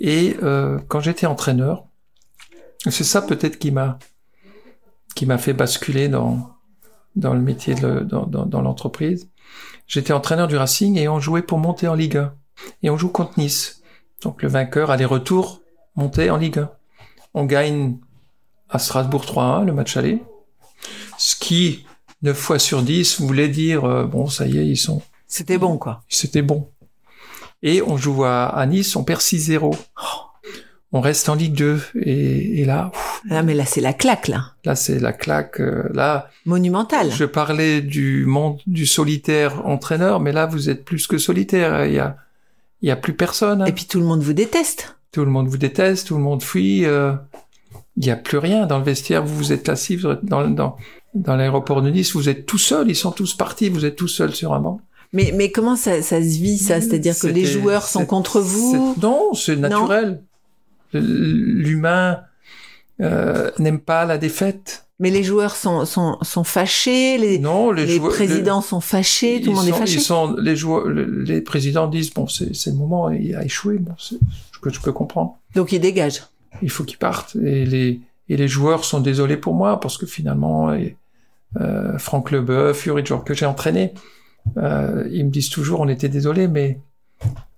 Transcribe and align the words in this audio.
Et 0.00 0.36
euh, 0.42 0.78
quand 0.88 1.00
j'étais 1.00 1.26
entraîneur, 1.26 1.86
c'est 2.88 3.04
ça 3.04 3.20
peut-être 3.22 3.58
qui 3.58 3.70
m'a 3.72 3.98
qui 5.16 5.26
m'a 5.26 5.38
fait 5.38 5.52
basculer 5.52 6.06
dans 6.08 6.50
dans 7.16 7.32
le 7.34 7.40
métier 7.40 7.74
de 7.74 7.86
le- 7.86 8.00
dans, 8.04 8.26
dans, 8.26 8.46
dans 8.46 8.60
l'entreprise. 8.60 9.30
J'étais 9.88 10.12
entraîneur 10.12 10.46
du 10.48 10.56
Racing 10.56 10.96
et 10.98 11.08
on 11.08 11.18
jouait 11.18 11.42
pour 11.42 11.58
monter 11.58 11.88
en 11.88 11.94
Ligue 11.94 12.18
1. 12.18 12.34
Et 12.82 12.90
on 12.90 12.96
joue 12.98 13.08
contre 13.08 13.38
Nice. 13.38 13.82
Donc 14.22 14.42
le 14.42 14.48
vainqueur 14.48 14.90
aller-retour 14.90 15.62
montait 15.96 16.28
en 16.30 16.36
Ligue 16.36 16.58
1. 16.58 16.70
On 17.34 17.44
gagne 17.46 17.96
à 18.68 18.78
Strasbourg 18.78 19.24
3-1 19.24 19.64
le 19.64 19.72
match 19.72 19.96
aller. 19.96 20.22
Ce 21.18 21.34
qui, 21.36 21.86
9 22.22 22.36
fois 22.36 22.58
sur 22.58 22.82
10, 22.82 23.20
voulait 23.22 23.48
dire, 23.48 23.84
euh, 23.84 24.04
bon, 24.04 24.26
ça 24.26 24.46
y 24.46 24.58
est, 24.58 24.66
ils 24.66 24.76
sont, 24.76 25.00
C'était 25.26 25.56
bon, 25.58 25.78
quoi. 25.78 26.02
c'était 26.08 26.42
bon. 26.42 26.70
Et 27.62 27.80
on 27.80 27.96
joue 27.96 28.24
à, 28.24 28.44
à 28.46 28.66
Nice, 28.66 28.94
on 28.96 29.04
perd 29.04 29.20
6-0. 29.22 29.74
On 30.92 31.00
reste 31.00 31.28
en 31.30 31.34
Ligue 31.34 31.54
2. 31.54 31.80
Et, 32.02 32.60
et 32.60 32.64
là, 32.66 32.92
ouf, 33.24 33.30
Ah, 33.30 33.42
mais 33.42 33.54
là, 33.54 33.64
c'est 33.64 33.80
la 33.80 33.92
claque, 33.92 34.28
là. 34.28 34.52
là, 34.64 34.74
c'est 34.76 34.98
la 34.98 35.12
claque. 35.12 35.60
euh, 35.60 35.88
là, 35.94 36.28
Monumentale. 36.44 37.10
je 37.12 37.24
parlais 37.24 37.80
du 37.80 38.24
monde 38.26 38.58
du 38.66 38.86
solitaire 38.86 39.66
entraîneur, 39.66 40.20
mais 40.20 40.32
là, 40.32 40.46
vous 40.46 40.68
êtes 40.70 40.84
plus 40.84 41.06
que 41.06 41.18
solitaire. 41.18 41.84
Il 41.86 41.94
y 41.94 41.98
a, 41.98 42.16
il 42.82 42.88
y 42.88 42.90
a 42.92 42.96
plus 42.96 43.14
personne. 43.14 43.62
hein. 43.62 43.66
Et 43.66 43.72
puis 43.72 43.86
tout 43.86 43.98
le 44.00 44.06
monde 44.06 44.22
vous 44.22 44.32
déteste. 44.34 44.96
tout 45.12 45.24
le 45.24 45.30
monde 45.30 45.48
vous 45.48 45.58
déteste, 45.58 46.08
tout 46.08 46.16
le 46.16 46.22
monde 46.22 46.42
fuit. 46.42 46.84
euh, 46.84 47.14
Il 47.96 48.04
n'y 48.04 48.10
a 48.10 48.16
plus 48.16 48.38
rien 48.38 48.66
dans 48.66 48.78
le 48.78 48.84
vestiaire. 48.84 49.24
Vous 49.24 49.34
vous 49.36 49.52
êtes 49.52 49.68
assis 49.68 49.96
vous 49.96 50.08
êtes 50.10 50.24
dans, 50.24 50.46
dans, 50.48 50.76
dans 51.14 51.36
l'aéroport 51.36 51.80
de 51.82 51.90
Nice. 51.90 52.12
Vous 52.14 52.28
êtes 52.28 52.44
tout 52.46 52.58
seul. 52.58 52.88
Ils 52.90 52.94
sont 52.96 53.12
tous 53.12 53.34
partis. 53.34 53.70
Vous 53.70 53.84
êtes 53.86 53.96
tout 53.96 54.08
seul 54.08 54.34
sur 54.34 54.52
un 54.52 54.60
banc. 54.60 54.80
Mais, 55.12 55.32
mais 55.34 55.50
comment 55.50 55.76
ça, 55.76 56.02
ça 56.02 56.18
se 56.20 56.38
vit, 56.38 56.58
ça? 56.58 56.80
C'est-à-dire 56.82 57.18
que 57.18 57.28
les 57.28 57.46
joueurs 57.46 57.86
sont 57.86 58.04
contre 58.04 58.40
vous? 58.40 58.94
Non, 59.00 59.32
c'est 59.32 59.56
naturel. 59.56 60.20
L'humain 60.92 62.20
euh, 63.00 63.50
n'aime 63.58 63.78
pas 63.80 64.04
la 64.04 64.18
défaite. 64.18 64.82
Mais 64.98 65.10
les 65.10 65.22
joueurs 65.22 65.56
sont, 65.56 65.84
sont, 65.84 66.16
sont 66.22 66.44
fâchés, 66.44 67.18
les, 67.18 67.38
Non, 67.38 67.70
les, 67.70 67.84
les 67.84 67.96
joueurs- 67.96 68.12
présidents 68.12 68.62
sont 68.62 68.80
fâchés, 68.80 69.42
tout 69.42 69.50
le 69.50 69.56
monde 69.56 69.68
est 69.68 69.72
fâché. 69.72 69.96
Ils 69.96 70.00
sont, 70.00 70.34
les 70.38 70.56
joueurs, 70.56 70.86
le- 70.86 71.22
les 71.22 71.42
présidents 71.42 71.86
disent 71.86 72.12
bon, 72.14 72.26
c'est 72.28 72.50
le 72.66 72.72
moment, 72.76 73.10
il 73.10 73.34
a 73.36 73.44
échoué, 73.44 73.76
bon, 73.78 73.92
c'est 73.98 74.16
ce 74.54 74.58
que 74.58 74.70
je 74.70 74.80
peux 74.80 74.92
comprendre. 74.92 75.36
Donc 75.54 75.72
ils 75.72 75.80
dégagent. 75.80 76.22
Il 76.62 76.70
faut 76.70 76.84
qu'ils 76.84 76.96
partent. 76.98 77.36
Et 77.36 77.66
les 77.66 78.00
et 78.30 78.36
les 78.38 78.48
joueurs 78.48 78.84
sont 78.84 79.00
désolés 79.00 79.36
pour 79.36 79.52
moi 79.54 79.78
parce 79.78 79.98
que 79.98 80.06
finalement, 80.06 80.74
euh, 81.60 81.98
Franck 81.98 82.30
Leboeuf, 82.30 82.86
Yuri 82.86 83.04
Djor, 83.04 83.22
que 83.22 83.34
j'ai 83.34 83.46
entraîné, 83.46 83.92
euh, 84.56 85.06
ils 85.12 85.24
me 85.26 85.30
disent 85.30 85.50
toujours 85.50 85.80
on 85.80 85.88
était 85.88 86.08
désolés, 86.08 86.48
mais 86.48 86.80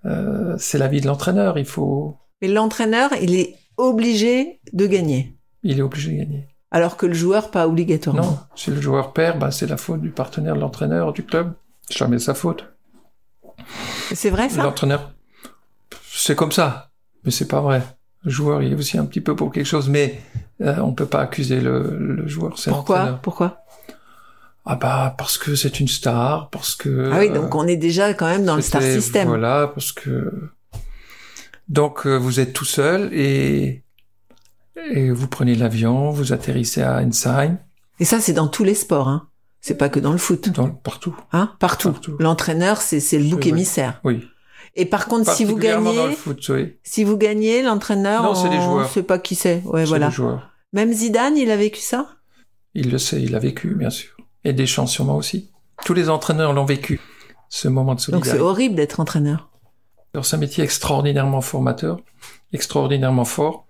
euh, 0.07 0.57
c'est 0.59 0.78
la 0.78 0.89
vie 0.89 1.01
de 1.01 1.07
l'entraîneur. 1.07 1.57
Il 1.59 1.64
faut, 1.64 2.16
Mais 2.43 2.49
l'entraîneur, 2.49 3.11
il 3.22 3.34
est 3.36 3.55
obligé 3.79 4.61
de 4.72 4.87
gagner. 4.87 5.37
il 5.62 5.79
est 5.79 5.83
obligé 5.83 6.12
de 6.12 6.16
gagner. 6.18 6.49
Alors 6.70 6.97
que 6.99 7.07
le 7.07 7.14
joueur, 7.14 7.51
pas 7.51 7.66
obligatoirement. 7.66 8.22
Non, 8.22 8.39
si 8.55 8.70
le 8.70 8.81
joueur 8.81 9.12
perd, 9.14 9.39
bah, 9.39 9.51
c'est 9.51 9.66
la 9.66 9.79
faute 9.79 10.03
du 10.03 10.11
partenaire, 10.11 10.55
de 10.55 10.61
l'entraîneur, 10.61 11.12
du 11.14 11.24
club. 11.24 11.55
Jamais 11.91 12.18
sa 12.18 12.35
faute. 12.35 12.66
C'est 14.14 14.31
vrai 14.31 14.49
ça? 14.51 14.62
L'entraîneur, 14.62 15.11
c'est 16.12 16.35
comme 16.37 16.53
ça, 16.53 16.91
mais 17.24 17.31
c'est 17.31 17.49
pas 17.49 17.61
vrai. 17.62 17.83
Le 18.24 18.31
joueur, 18.31 18.62
il 18.62 18.72
est 18.72 18.76
aussi 18.76 18.99
un 18.99 19.07
petit 19.07 19.20
peu 19.22 19.35
pour 19.35 19.51
quelque 19.53 19.66
chose, 19.66 19.89
mais 19.89 20.20
euh, 20.61 20.76
on 20.81 20.93
peut 20.93 21.07
pas 21.07 21.20
accuser 21.20 21.61
le, 21.61 21.97
le 21.99 22.26
joueur. 22.26 22.59
C'est 22.59 22.70
Pourquoi? 22.70 23.18
Pourquoi? 23.22 23.64
Ah 24.66 24.76
bah 24.76 25.14
parce 25.16 25.39
que 25.39 25.55
c'est 25.55 25.81
une 25.81 25.89
star, 25.89 26.51
parce 26.51 26.74
que. 26.74 27.11
Ah 27.12 27.20
oui, 27.20 27.31
euh, 27.31 27.35
donc 27.35 27.55
on 27.55 27.66
est 27.66 27.76
déjà 27.79 28.12
quand 28.12 28.26
même 28.26 28.45
dans 28.45 28.57
le 28.57 28.61
star 28.62 28.83
system. 28.83 29.29
Voilà, 29.29 29.70
parce 29.72 29.93
que. 29.93 30.51
Donc 31.68 32.06
euh, 32.06 32.16
vous 32.16 32.40
êtes 32.40 32.52
tout 32.52 32.64
seul 32.64 33.10
et 33.12 33.82
et 34.94 35.10
vous 35.10 35.26
prenez 35.26 35.54
l'avion, 35.56 36.10
vous 36.10 36.32
atterrissez 36.32 36.82
à 36.82 36.98
Ensheim, 37.02 37.58
Et 37.98 38.04
ça, 38.04 38.20
c'est 38.20 38.32
dans 38.32 38.46
tous 38.46 38.62
les 38.64 38.74
sports. 38.76 39.08
Hein. 39.08 39.28
C'est 39.60 39.76
pas 39.76 39.88
que 39.88 39.98
dans 39.98 40.12
le 40.12 40.18
foot. 40.18 40.50
dans, 40.50 40.70
partout. 40.70 41.16
Hein? 41.32 41.52
Partout. 41.58 41.90
Partout. 41.90 42.16
L'entraîneur, 42.20 42.80
c'est 42.80 43.00
c'est 43.00 43.18
le 43.18 43.24
bouc 43.28 43.40
Oui. 43.42 43.48
émissaire. 43.48 44.00
Oui. 44.04 44.24
Et 44.76 44.84
par 44.86 45.06
contre, 45.06 45.28
si 45.32 45.44
vous 45.44 45.54
Particulièrement 45.54 45.90
dans 45.92 45.96
gagnez, 46.02 46.10
le 46.10 46.16
foot, 46.16 46.48
oui. 46.50 46.76
si 46.84 47.02
vous 47.02 47.16
gagnez, 47.16 47.62
l'entraîneur, 47.62 48.22
Non, 48.22 48.34
c'est 48.36 48.48
les 48.50 48.58
on 48.58 48.70
joueurs. 48.70 48.88
sait 48.90 49.02
pas 49.02 49.18
qui 49.18 49.34
c'est. 49.34 49.62
Ouais, 49.64 49.80
C'est 49.82 49.88
voilà. 49.88 50.06
le 50.06 50.12
joueur. 50.12 50.48
Même 50.72 50.92
Zidane, 50.92 51.36
il 51.36 51.50
a 51.50 51.56
vécu 51.56 51.80
ça? 51.80 52.10
Il 52.74 52.90
le 52.92 52.98
sait, 52.98 53.20
il 53.20 53.34
a 53.34 53.40
vécu, 53.40 53.74
bien 53.74 53.90
sûr. 53.90 54.16
Et 54.44 54.52
Deschamps 54.52 54.86
sûrement 54.86 55.16
aussi. 55.16 55.50
Tous 55.84 55.94
les 55.94 56.08
entraîneurs 56.08 56.52
l'ont 56.52 56.64
vécu, 56.66 57.00
ce 57.48 57.66
moment 57.66 57.94
de 57.94 57.98
Donc 57.98 58.00
c'est 58.00 58.12
solidarité. 58.12 58.40
horrible 58.40 58.74
d'être 58.76 59.00
entraîneur. 59.00 59.47
Alors, 60.14 60.24
C'est 60.24 60.36
un 60.36 60.40
métier 60.40 60.64
extraordinairement 60.64 61.40
formateur, 61.40 61.98
extraordinairement 62.52 63.24
fort, 63.24 63.66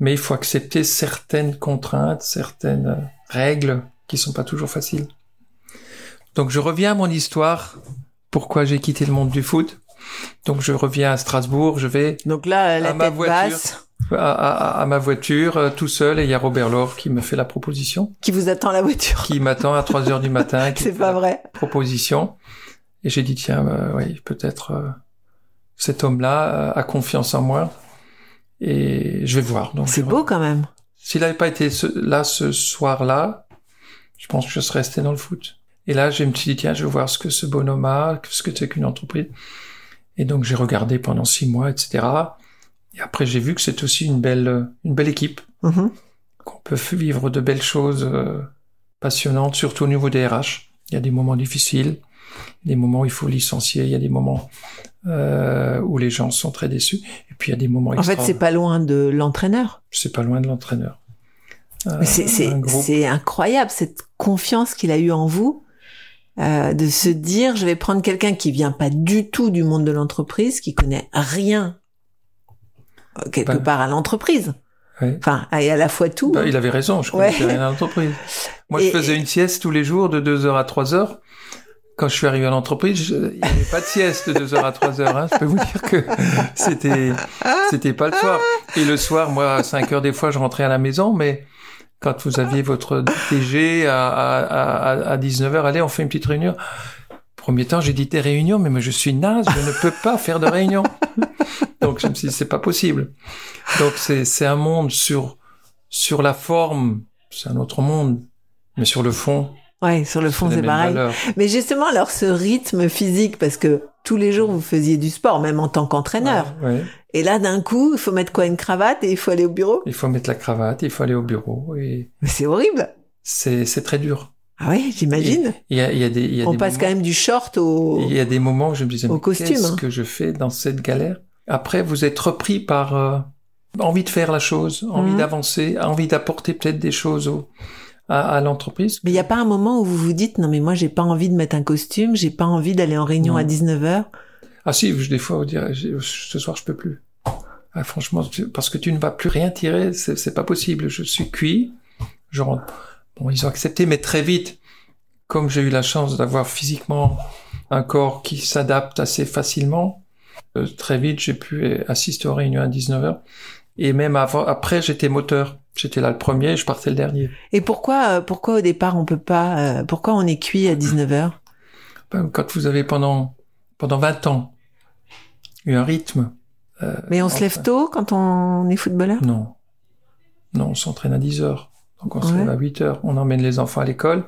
mais 0.00 0.12
il 0.12 0.18
faut 0.18 0.34
accepter 0.34 0.84
certaines 0.84 1.58
contraintes, 1.58 2.22
certaines 2.22 2.86
euh, 2.86 2.96
règles 3.28 3.82
qui 4.08 4.18
sont 4.18 4.32
pas 4.32 4.44
toujours 4.44 4.70
faciles. 4.70 5.08
Donc 6.34 6.50
je 6.50 6.60
reviens 6.60 6.92
à 6.92 6.94
mon 6.94 7.08
histoire, 7.10 7.76
pourquoi 8.30 8.64
j'ai 8.64 8.78
quitté 8.78 9.06
le 9.06 9.12
monde 9.12 9.30
du 9.30 9.42
foot? 9.42 9.80
Donc 10.44 10.60
je 10.60 10.72
reviens 10.72 11.12
à 11.12 11.16
Strasbourg, 11.16 11.78
je 11.78 11.86
vais 11.86 12.16
Donc 12.26 12.46
là, 12.46 12.78
la 12.78 12.90
À 12.90 12.94
ma 12.94 13.08
voiture. 13.10 13.34
basse, 13.56 13.88
à, 14.12 14.32
à- 14.32 14.82
à 14.82 14.86
ma 14.86 14.98
voiture 14.98 15.72
tout 15.76 15.88
seul 15.88 16.18
et 16.20 16.24
il 16.24 16.30
y 16.30 16.34
a 16.34 16.38
Robert 16.38 16.68
Laure 16.68 16.96
qui 16.96 17.08
me 17.10 17.20
fait 17.20 17.36
la 17.36 17.44
proposition, 17.46 18.14
qui 18.20 18.30
vous 18.30 18.48
attend 18.48 18.70
la 18.72 18.82
voiture. 18.82 19.22
qui 19.24 19.40
m'attend 19.40 19.74
à 19.74 19.82
3 19.82 20.10
heures 20.10 20.20
du 20.20 20.28
matin. 20.30 20.72
C'est 20.76 20.92
pas 20.92 21.12
vrai. 21.12 21.42
proposition. 21.54 22.34
Et 23.02 23.08
j'ai 23.10 23.22
dit, 23.22 23.34
tiens, 23.34 23.66
euh, 23.66 23.92
oui, 23.94 24.20
peut-être 24.24 24.72
euh, 24.72 24.88
cet 25.76 26.04
homme-là 26.04 26.54
euh, 26.54 26.72
a 26.74 26.82
confiance 26.82 27.34
en 27.34 27.42
moi. 27.42 27.72
Et 28.60 29.26
je 29.26 29.36
vais 29.40 29.46
voir. 29.46 29.74
Donc, 29.74 29.88
C'est 29.88 30.02
beau 30.02 30.24
quand 30.24 30.40
même. 30.40 30.66
S'il 30.96 31.20
n'avait 31.20 31.34
pas 31.34 31.48
été 31.48 31.70
ce- 31.70 31.98
là 31.98 32.24
ce 32.24 32.52
soir-là, 32.52 33.46
je 34.16 34.26
pense 34.26 34.46
que 34.46 34.52
je 34.52 34.60
serais 34.60 34.80
resté 34.80 35.02
dans 35.02 35.10
le 35.10 35.16
foot. 35.18 35.58
Et 35.86 35.94
là, 35.94 36.10
je 36.10 36.24
me 36.24 36.34
suis 36.34 36.52
dit, 36.52 36.56
tiens, 36.56 36.74
je 36.74 36.84
vais 36.84 36.90
voir 36.90 37.08
ce 37.08 37.18
que 37.18 37.30
ce 37.30 37.46
bonhomme 37.46 37.84
a, 37.84 38.20
ce 38.28 38.42
que 38.42 38.50
c'est 38.56 38.68
qu'une 38.68 38.84
entreprise. 38.84 39.26
Et 40.16 40.24
donc, 40.24 40.44
j'ai 40.44 40.54
regardé 40.54 40.98
pendant 40.98 41.24
six 41.24 41.46
mois, 41.48 41.70
etc. 41.70 42.04
Et 42.94 43.00
après, 43.00 43.26
j'ai 43.26 43.38
vu 43.40 43.54
que 43.54 43.60
c'est 43.60 43.82
aussi 43.84 44.06
une 44.06 44.20
belle, 44.20 44.68
une 44.84 44.94
belle 44.94 45.08
équipe, 45.08 45.40
Mhm. 45.62 45.90
qu'on 46.44 46.60
peut 46.64 46.78
vivre 46.92 47.28
de 47.28 47.40
belles 47.40 47.62
choses 47.62 48.04
euh, 48.10 48.40
passionnantes, 49.00 49.54
surtout 49.54 49.84
au 49.84 49.88
niveau 49.88 50.08
des 50.10 50.26
RH. 50.26 50.70
Il 50.90 50.94
y 50.94 50.96
a 50.96 51.00
des 51.00 51.10
moments 51.10 51.36
difficiles, 51.36 51.98
des 52.64 52.74
moments 52.76 53.00
où 53.00 53.04
il 53.04 53.10
faut 53.10 53.28
licencier, 53.28 53.84
il 53.84 53.90
y 53.90 53.94
a 53.94 53.98
des 53.98 54.08
moments 54.08 54.48
euh, 55.06 55.80
où 55.80 55.98
les 55.98 56.10
gens 56.10 56.30
sont 56.30 56.50
très 56.50 56.68
déçus, 56.68 56.96
et 57.30 57.34
puis 57.38 57.50
il 57.50 57.54
y 57.54 57.54
a 57.54 57.58
des 57.58 57.68
moments 57.68 57.92
En 57.96 58.02
fait, 58.02 58.20
c'est 58.20 58.34
pas 58.38 58.50
loin 58.50 58.80
de 58.80 59.10
l'entraîneur. 59.12 59.82
c'est 59.90 60.12
pas 60.12 60.22
loin 60.22 60.40
de 60.40 60.46
l'entraîneur. 60.48 61.00
Euh, 61.86 62.00
c'est- 62.04 63.06
incroyable 63.06 63.70
cette 63.70 64.00
confiance 64.16 64.74
qu'il 64.74 64.90
a 64.90 64.98
eue 64.98 65.12
en 65.12 65.26
vous, 65.26 65.62
euh, 66.40 66.72
de 66.74 66.88
se 66.88 67.08
dire 67.08 67.54
je 67.54 67.64
vais 67.64 67.76
prendre 67.76 68.02
quelqu'un 68.02 68.34
qui 68.34 68.50
vient 68.50 68.72
pas 68.72 68.90
du 68.90 69.30
tout 69.30 69.50
du 69.50 69.62
monde 69.62 69.84
de 69.84 69.92
l'entreprise, 69.92 70.60
qui 70.60 70.74
connaît 70.74 71.08
rien 71.12 71.78
euh, 73.18 73.30
quelque 73.30 73.52
Bah. 73.52 73.58
part 73.60 73.80
à 73.80 73.86
l'entreprise. 73.86 74.54
Ouais. 75.00 75.16
Enfin, 75.18 75.46
et 75.58 75.70
à 75.70 75.76
la 75.76 75.88
fois 75.88 76.08
tout. 76.08 76.32
Bah, 76.32 76.44
il 76.46 76.56
avait 76.56 76.70
raison, 76.70 77.02
je 77.02 77.12
Ouais. 77.12 77.26
connaissais 77.28 77.44
rien 77.46 77.60
à 77.66 77.70
l'entreprise. 77.70 78.10
Moi, 78.70 78.82
Et- 78.82 78.86
je 78.86 78.90
faisais 78.90 79.16
une 79.16 79.26
sieste 79.26 79.62
tous 79.62 79.70
les 79.70 79.84
jours 79.84 80.08
de 80.08 80.20
2 80.20 80.44
heures 80.46 80.56
à 80.56 80.64
3 80.64 80.94
heures. 80.94 81.20
Quand 81.96 82.08
je 82.08 82.14
suis 82.14 82.26
arrivé 82.26 82.44
à 82.44 82.50
l'entreprise, 82.50 83.08
il 83.08 83.38
n'y 83.40 83.42
avait 83.42 83.70
pas 83.70 83.80
de 83.80 83.86
sieste 83.86 84.28
de 84.28 84.38
2 84.38 84.54
heures 84.54 84.66
à 84.66 84.72
3 84.72 85.00
heures. 85.00 85.16
Hein. 85.16 85.28
Je 85.32 85.38
peux 85.38 85.46
vous 85.46 85.56
dire 85.56 85.82
que 85.82 86.04
c'était 86.54 87.12
c'était 87.70 87.94
pas 87.94 88.08
le 88.08 88.16
soir. 88.16 88.38
Et 88.76 88.84
le 88.84 88.98
soir, 88.98 89.30
moi, 89.30 89.54
à 89.54 89.62
5 89.62 89.92
heures 89.92 90.02
des 90.02 90.12
fois, 90.12 90.30
je 90.30 90.38
rentrais 90.38 90.64
à 90.64 90.68
la 90.68 90.76
maison, 90.76 91.14
mais 91.14 91.46
quand 92.00 92.26
vous 92.26 92.38
aviez 92.38 92.60
votre 92.60 93.02
TG 93.30 93.86
à, 93.86 94.08
à, 94.08 94.40
à, 94.40 95.10
à 95.12 95.16
19 95.16 95.54
heures, 95.54 95.64
allez, 95.64 95.80
on 95.80 95.88
fait 95.88 96.02
une 96.02 96.10
petite 96.10 96.26
réunion. 96.26 96.54
Premier 97.34 97.64
temps, 97.64 97.80
j'ai 97.80 97.94
dit 97.94 98.06
des 98.06 98.20
réunions, 98.20 98.58
mais 98.58 98.68
moi, 98.68 98.80
je 98.80 98.90
suis 98.90 99.14
naze, 99.14 99.46
je 99.54 99.60
ne 99.66 99.72
peux 99.80 99.92
pas 100.02 100.18
faire 100.18 100.38
de 100.38 100.46
réunion. 100.46 100.82
Donc, 101.80 102.00
je 102.00 102.08
me 102.08 102.14
suis 102.14 102.28
dit, 102.28 102.34
c'est 102.34 102.44
pas 102.44 102.58
possible. 102.58 103.12
Donc, 103.78 103.94
c'est, 103.96 104.26
c'est 104.26 104.44
un 104.44 104.56
monde 104.56 104.90
sur, 104.90 105.38
sur 105.88 106.22
la 106.22 106.34
forme, 106.34 107.02
c'est 107.30 107.48
un 107.48 107.56
autre 107.56 107.80
monde, 107.80 108.20
mais 108.76 108.84
sur 108.84 109.02
le 109.02 109.12
fond, 109.12 109.50
Ouais, 109.82 110.04
sur 110.04 110.22
le 110.22 110.30
fond, 110.30 110.48
c'est 110.50 110.62
pareil. 110.62 110.94
valeurs. 110.94 111.12
Mais 111.36 111.48
justement, 111.48 111.86
alors 111.86 112.10
ce 112.10 112.24
rythme 112.26 112.88
physique, 112.88 113.38
parce 113.38 113.56
que 113.56 113.82
tous 114.04 114.16
les 114.16 114.32
jours 114.32 114.50
vous 114.50 114.60
faisiez 114.60 114.96
du 114.96 115.10
sport, 115.10 115.40
même 115.40 115.60
en 115.60 115.68
tant 115.68 115.86
qu'entraîneur. 115.86 116.54
Ouais, 116.62 116.68
ouais. 116.68 116.84
Et 117.12 117.22
là, 117.22 117.38
d'un 117.38 117.60
coup, 117.60 117.92
il 117.94 117.98
faut 117.98 118.12
mettre 118.12 118.32
quoi 118.32 118.46
une 118.46 118.56
cravate 118.56 119.04
et 119.04 119.10
il 119.10 119.16
faut 119.16 119.30
aller 119.30 119.44
au 119.44 119.50
bureau? 119.50 119.82
Il 119.86 119.92
faut 119.94 120.08
mettre 120.08 120.28
la 120.30 120.34
cravate, 120.34 120.82
il 120.82 120.90
faut 120.90 121.02
aller 121.02 121.14
au 121.14 121.22
bureau, 121.22 121.74
et 121.76 122.10
Mais 122.22 122.28
c'est 122.28 122.46
horrible. 122.46 122.88
c'est, 123.22 123.64
très 123.84 123.98
dur. 123.98 124.32
Ah 124.58 124.68
oui, 124.70 124.94
j'imagine. 124.96 125.52
Il 125.68 125.76
y 125.76 125.80
a, 125.82 125.92
y 125.92 126.04
a 126.04 126.08
des, 126.08 126.22
il 126.22 126.34
y 126.36 126.42
a 126.42 126.46
On 126.48 126.52
des 126.52 126.56
passe 126.56 126.74
moments- 126.74 126.80
quand 126.80 126.88
même 126.94 127.02
du 127.02 127.12
short 127.12 127.58
au. 127.58 128.00
Il 128.00 128.12
y 128.16 128.20
a 128.20 128.24
des 128.24 128.38
moments 128.38 128.70
où 128.70 128.74
je 128.74 128.84
me 128.84 128.90
disais, 128.90 129.08
qu'est-ce 129.22 129.72
hein. 129.72 129.76
que 129.76 129.90
je 129.90 130.02
fais 130.02 130.32
dans 130.32 130.48
cette 130.50 130.80
galère? 130.80 131.18
Après, 131.46 131.82
vous 131.82 132.04
êtes 132.06 132.18
repris 132.18 132.60
par 132.60 132.96
euh, 132.96 133.18
envie 133.78 134.04
de 134.04 134.08
faire 134.08 134.32
la 134.32 134.38
chose, 134.38 134.86
envie 134.90 135.10
Mhm. 135.12 135.18
d'avancer, 135.18 135.76
envie 135.78 136.06
d'apporter 136.06 136.54
peut-être 136.54 136.78
des 136.78 136.90
choses 136.90 137.28
au, 137.28 137.48
à, 138.08 138.20
à 138.36 138.40
l'entreprise. 138.40 139.00
Mais 139.04 139.10
il 139.10 139.14
n'y 139.14 139.18
a 139.20 139.24
pas 139.24 139.36
un 139.36 139.44
moment 139.44 139.80
où 139.80 139.84
vous 139.84 139.96
vous 139.96 140.12
dites 140.12 140.38
non 140.38 140.48
mais 140.48 140.60
moi 140.60 140.74
j'ai 140.74 140.88
pas 140.88 141.02
envie 141.02 141.28
de 141.28 141.34
mettre 141.34 141.56
un 141.56 141.62
costume, 141.62 142.14
j'ai 142.16 142.30
pas 142.30 142.44
envie 142.46 142.74
d'aller 142.74 142.96
en 142.98 143.04
réunion 143.04 143.34
Non. 143.34 143.40
à 143.40 143.44
19h. 143.44 144.04
Ah 144.68 144.72
si, 144.72 144.92
des 144.92 145.18
fois, 145.18 145.36
vous 145.38 145.44
direz, 145.44 145.72
ce 145.74 146.38
soir, 146.40 146.56
je 146.56 146.64
peux 146.64 146.74
plus. 146.74 147.00
Ah, 147.72 147.84
franchement, 147.84 148.28
parce 148.52 148.68
que 148.68 148.78
tu 148.78 148.90
ne 148.92 148.98
vas 148.98 149.12
plus 149.12 149.28
rien 149.28 149.50
tirer, 149.50 149.92
c'est 149.92 150.34
pas 150.34 150.42
possible. 150.42 150.88
Je 150.88 151.04
suis 151.04 151.30
cuit. 151.30 151.72
Je 152.30 152.42
rentre. 152.42 152.64
Bon, 153.16 153.30
ils 153.30 153.46
ont 153.46 153.48
accepté, 153.48 153.86
mais 153.86 153.98
très 153.98 154.22
vite, 154.22 154.58
comme 155.28 155.48
j'ai 155.48 155.60
eu 155.60 155.70
la 155.70 155.82
chance 155.82 156.16
d'avoir 156.16 156.48
physiquement 156.48 157.16
un 157.70 157.82
corps 157.82 158.22
qui 158.22 158.38
s'adapte 158.38 158.98
assez 158.98 159.24
facilement, 159.24 160.02
euh, 160.56 160.66
très 160.66 160.98
vite, 160.98 161.20
j'ai 161.20 161.34
pu 161.34 161.84
assister 161.86 162.26
aux 162.26 162.34
réunions 162.34 162.62
à 162.62 162.66
19h. 162.68 163.18
Et 163.78 163.92
même 163.92 164.16
avant, 164.16 164.44
après, 164.46 164.80
j'étais 164.82 165.08
moteur. 165.08 165.58
J'étais 165.74 166.00
là 166.00 166.10
le 166.10 166.16
premier, 166.18 166.52
et 166.52 166.56
je 166.56 166.64
partais 166.64 166.88
le 166.88 166.96
dernier. 166.96 167.28
Et 167.52 167.60
pourquoi 167.60 168.08
euh, 168.08 168.20
pourquoi 168.22 168.56
au 168.56 168.60
départ 168.62 168.96
on 168.96 169.04
peut 169.04 169.18
pas 169.18 169.58
euh, 169.58 169.84
pourquoi 169.84 170.14
on 170.14 170.26
est 170.26 170.38
cuit 170.38 170.68
à 170.68 170.74
19h 170.74 171.32
Ben, 172.10 172.30
Quand 172.32 172.50
vous 172.54 172.66
avez 172.66 172.82
pendant, 172.82 173.34
pendant 173.76 173.98
20 173.98 174.26
ans 174.26 174.54
eu 175.66 175.74
un 175.74 175.84
rythme. 175.84 176.32
euh, 176.82 176.96
Mais 177.10 177.20
on 177.20 177.28
se 177.28 177.40
lève 177.40 177.60
tôt 177.60 177.88
quand 177.92 178.12
on 178.12 178.70
est 178.70 178.76
footballeur? 178.76 179.22
Non. 179.22 179.48
Non, 180.54 180.68
on 180.68 180.74
s'entraîne 180.74 181.12
à 181.12 181.18
10 181.18 181.42
heures. 181.42 181.70
Donc 182.02 182.16
on 182.16 182.22
se 182.22 182.32
Ouais. 182.32 182.38
lève 182.38 182.48
à 182.48 182.54
8 182.54 182.80
heures. 182.80 183.00
On 183.02 183.18
emmène 183.18 183.42
les 183.42 183.58
enfants 183.58 183.82
à 183.82 183.84
l'école. 183.84 184.24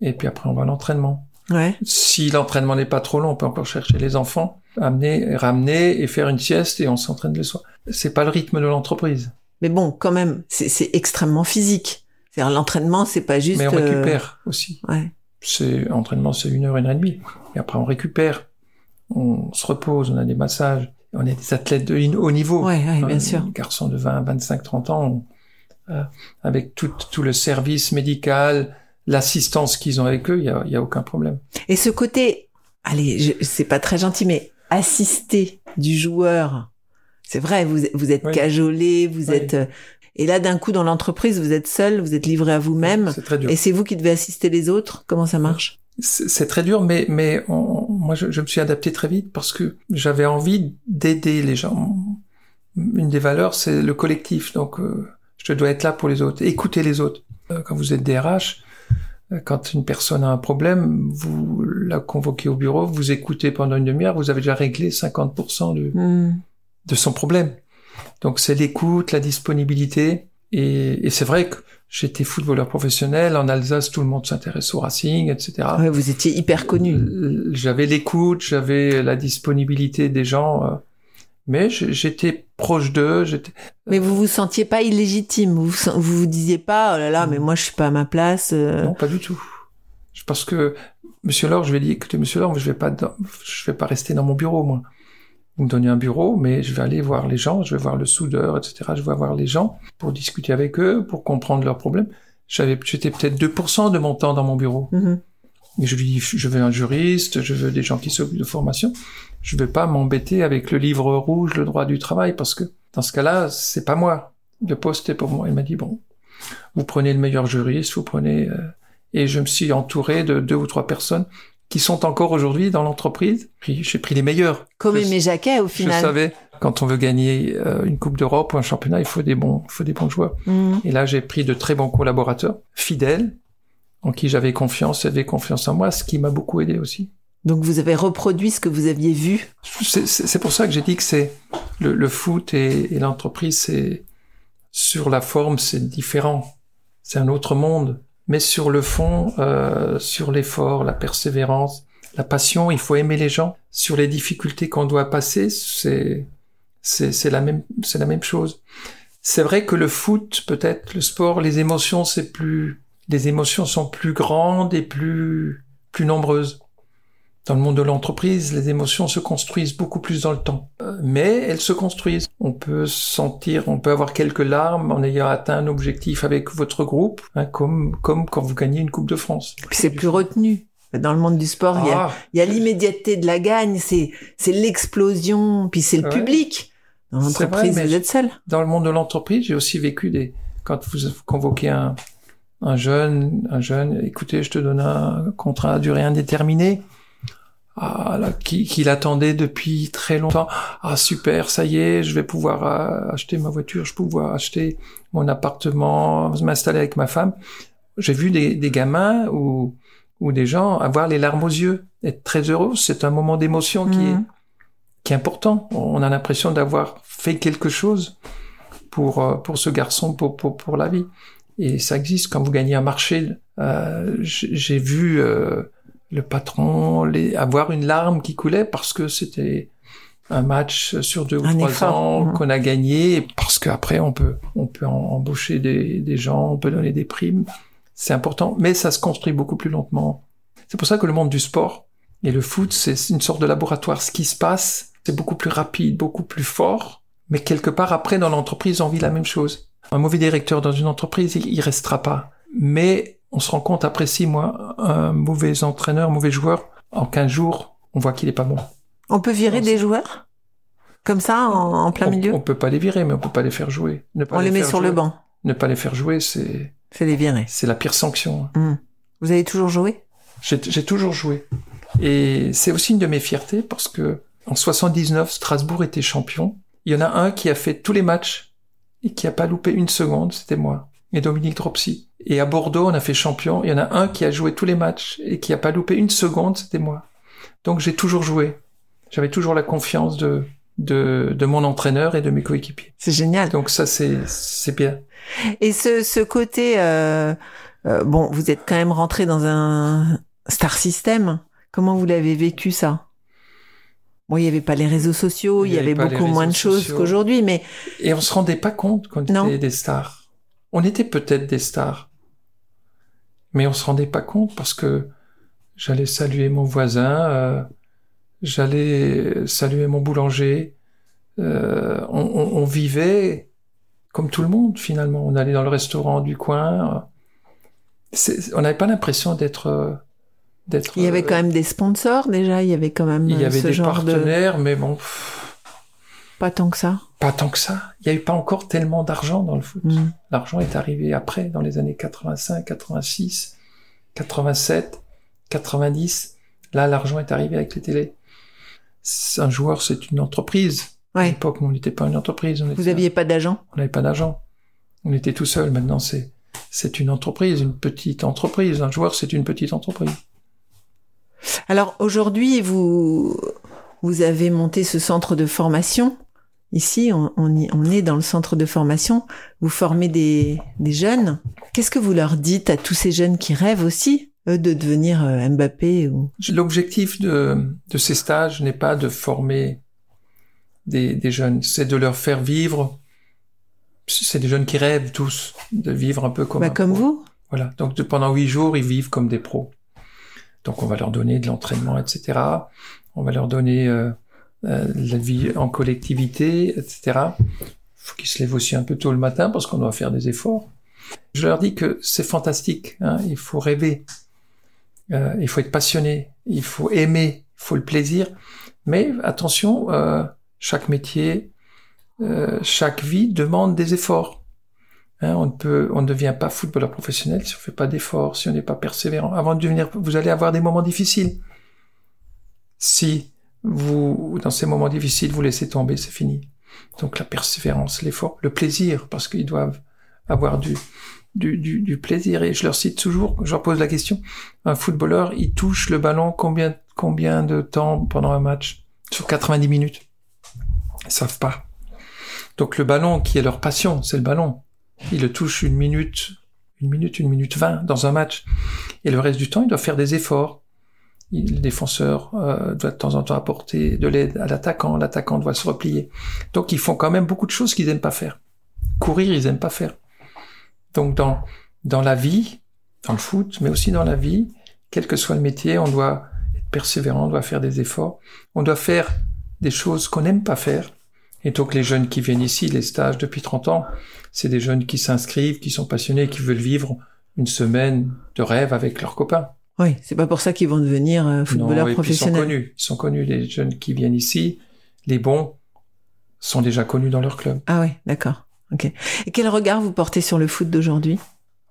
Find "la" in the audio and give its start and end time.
61.62-62.00, 69.12-69.20, 79.02-79.16, 145.10-145.20, 150.84-150.92, 152.16-152.24, 157.30-157.40, 157.98-158.06, 183.26-183.38, 220.76-220.88, 249.00-249.10, 267.66-267.74, 289.54-289.62, 394.94-395.18, 427.18-427.26, 433.78-433.88, 462.02-462.14, 464.04-464.16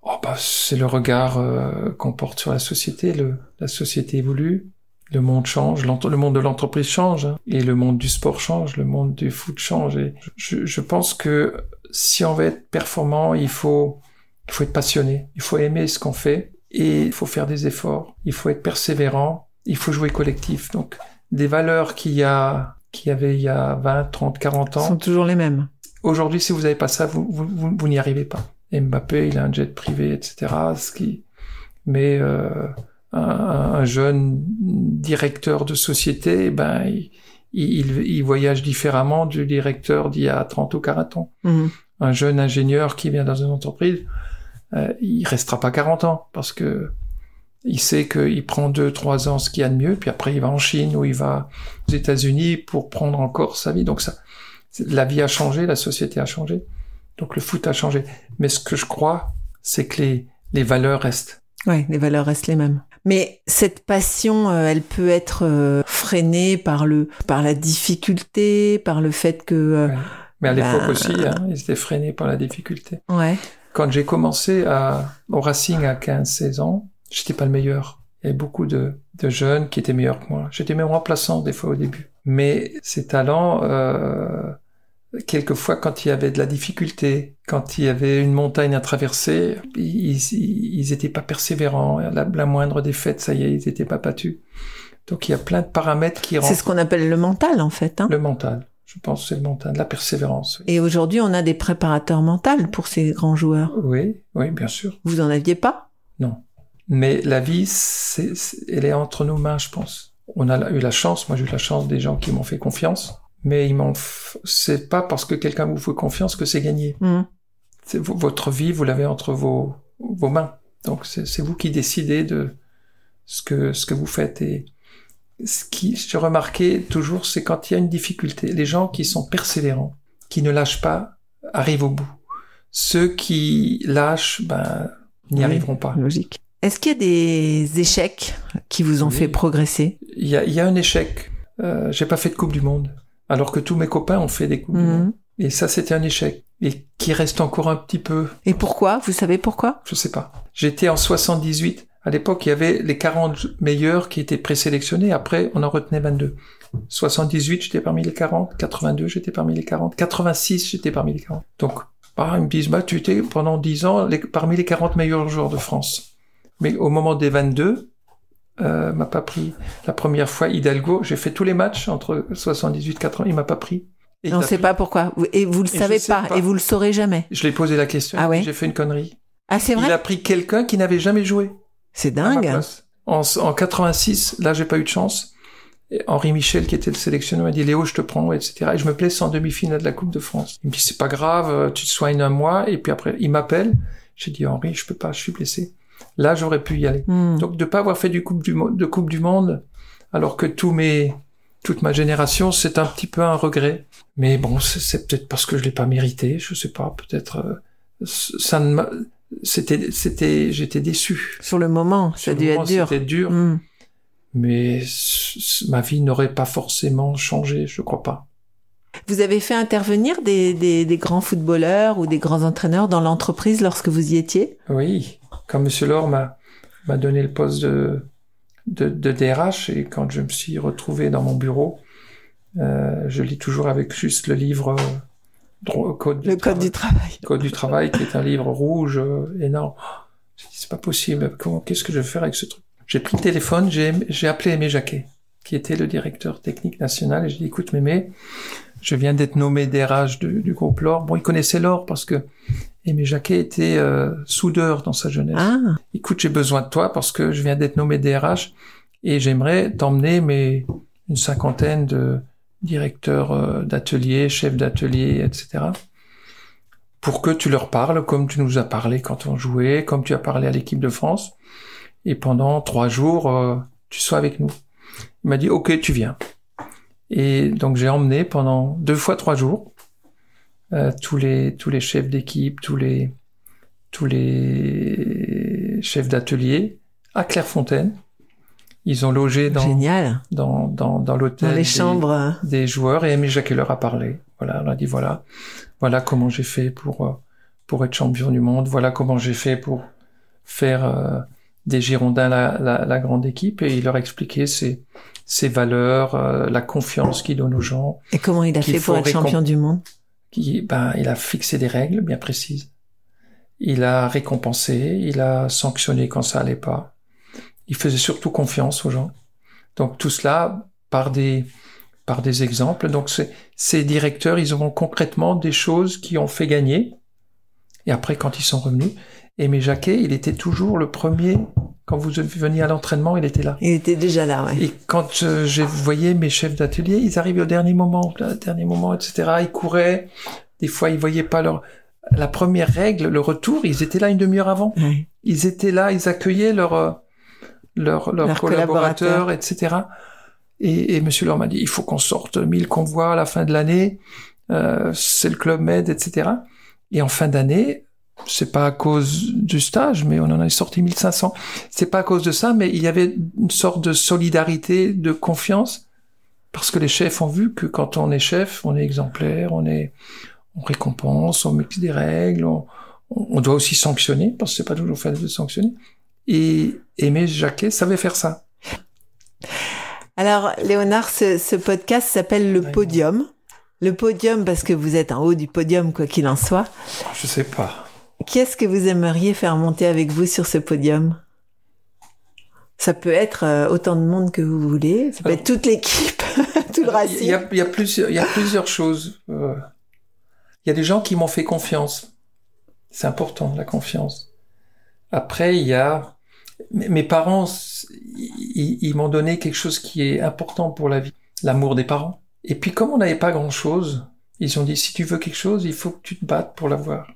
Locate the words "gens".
111.99-112.16, 128.66-128.88, 307.61-307.99, 318.89-319.11, 400.84-401.01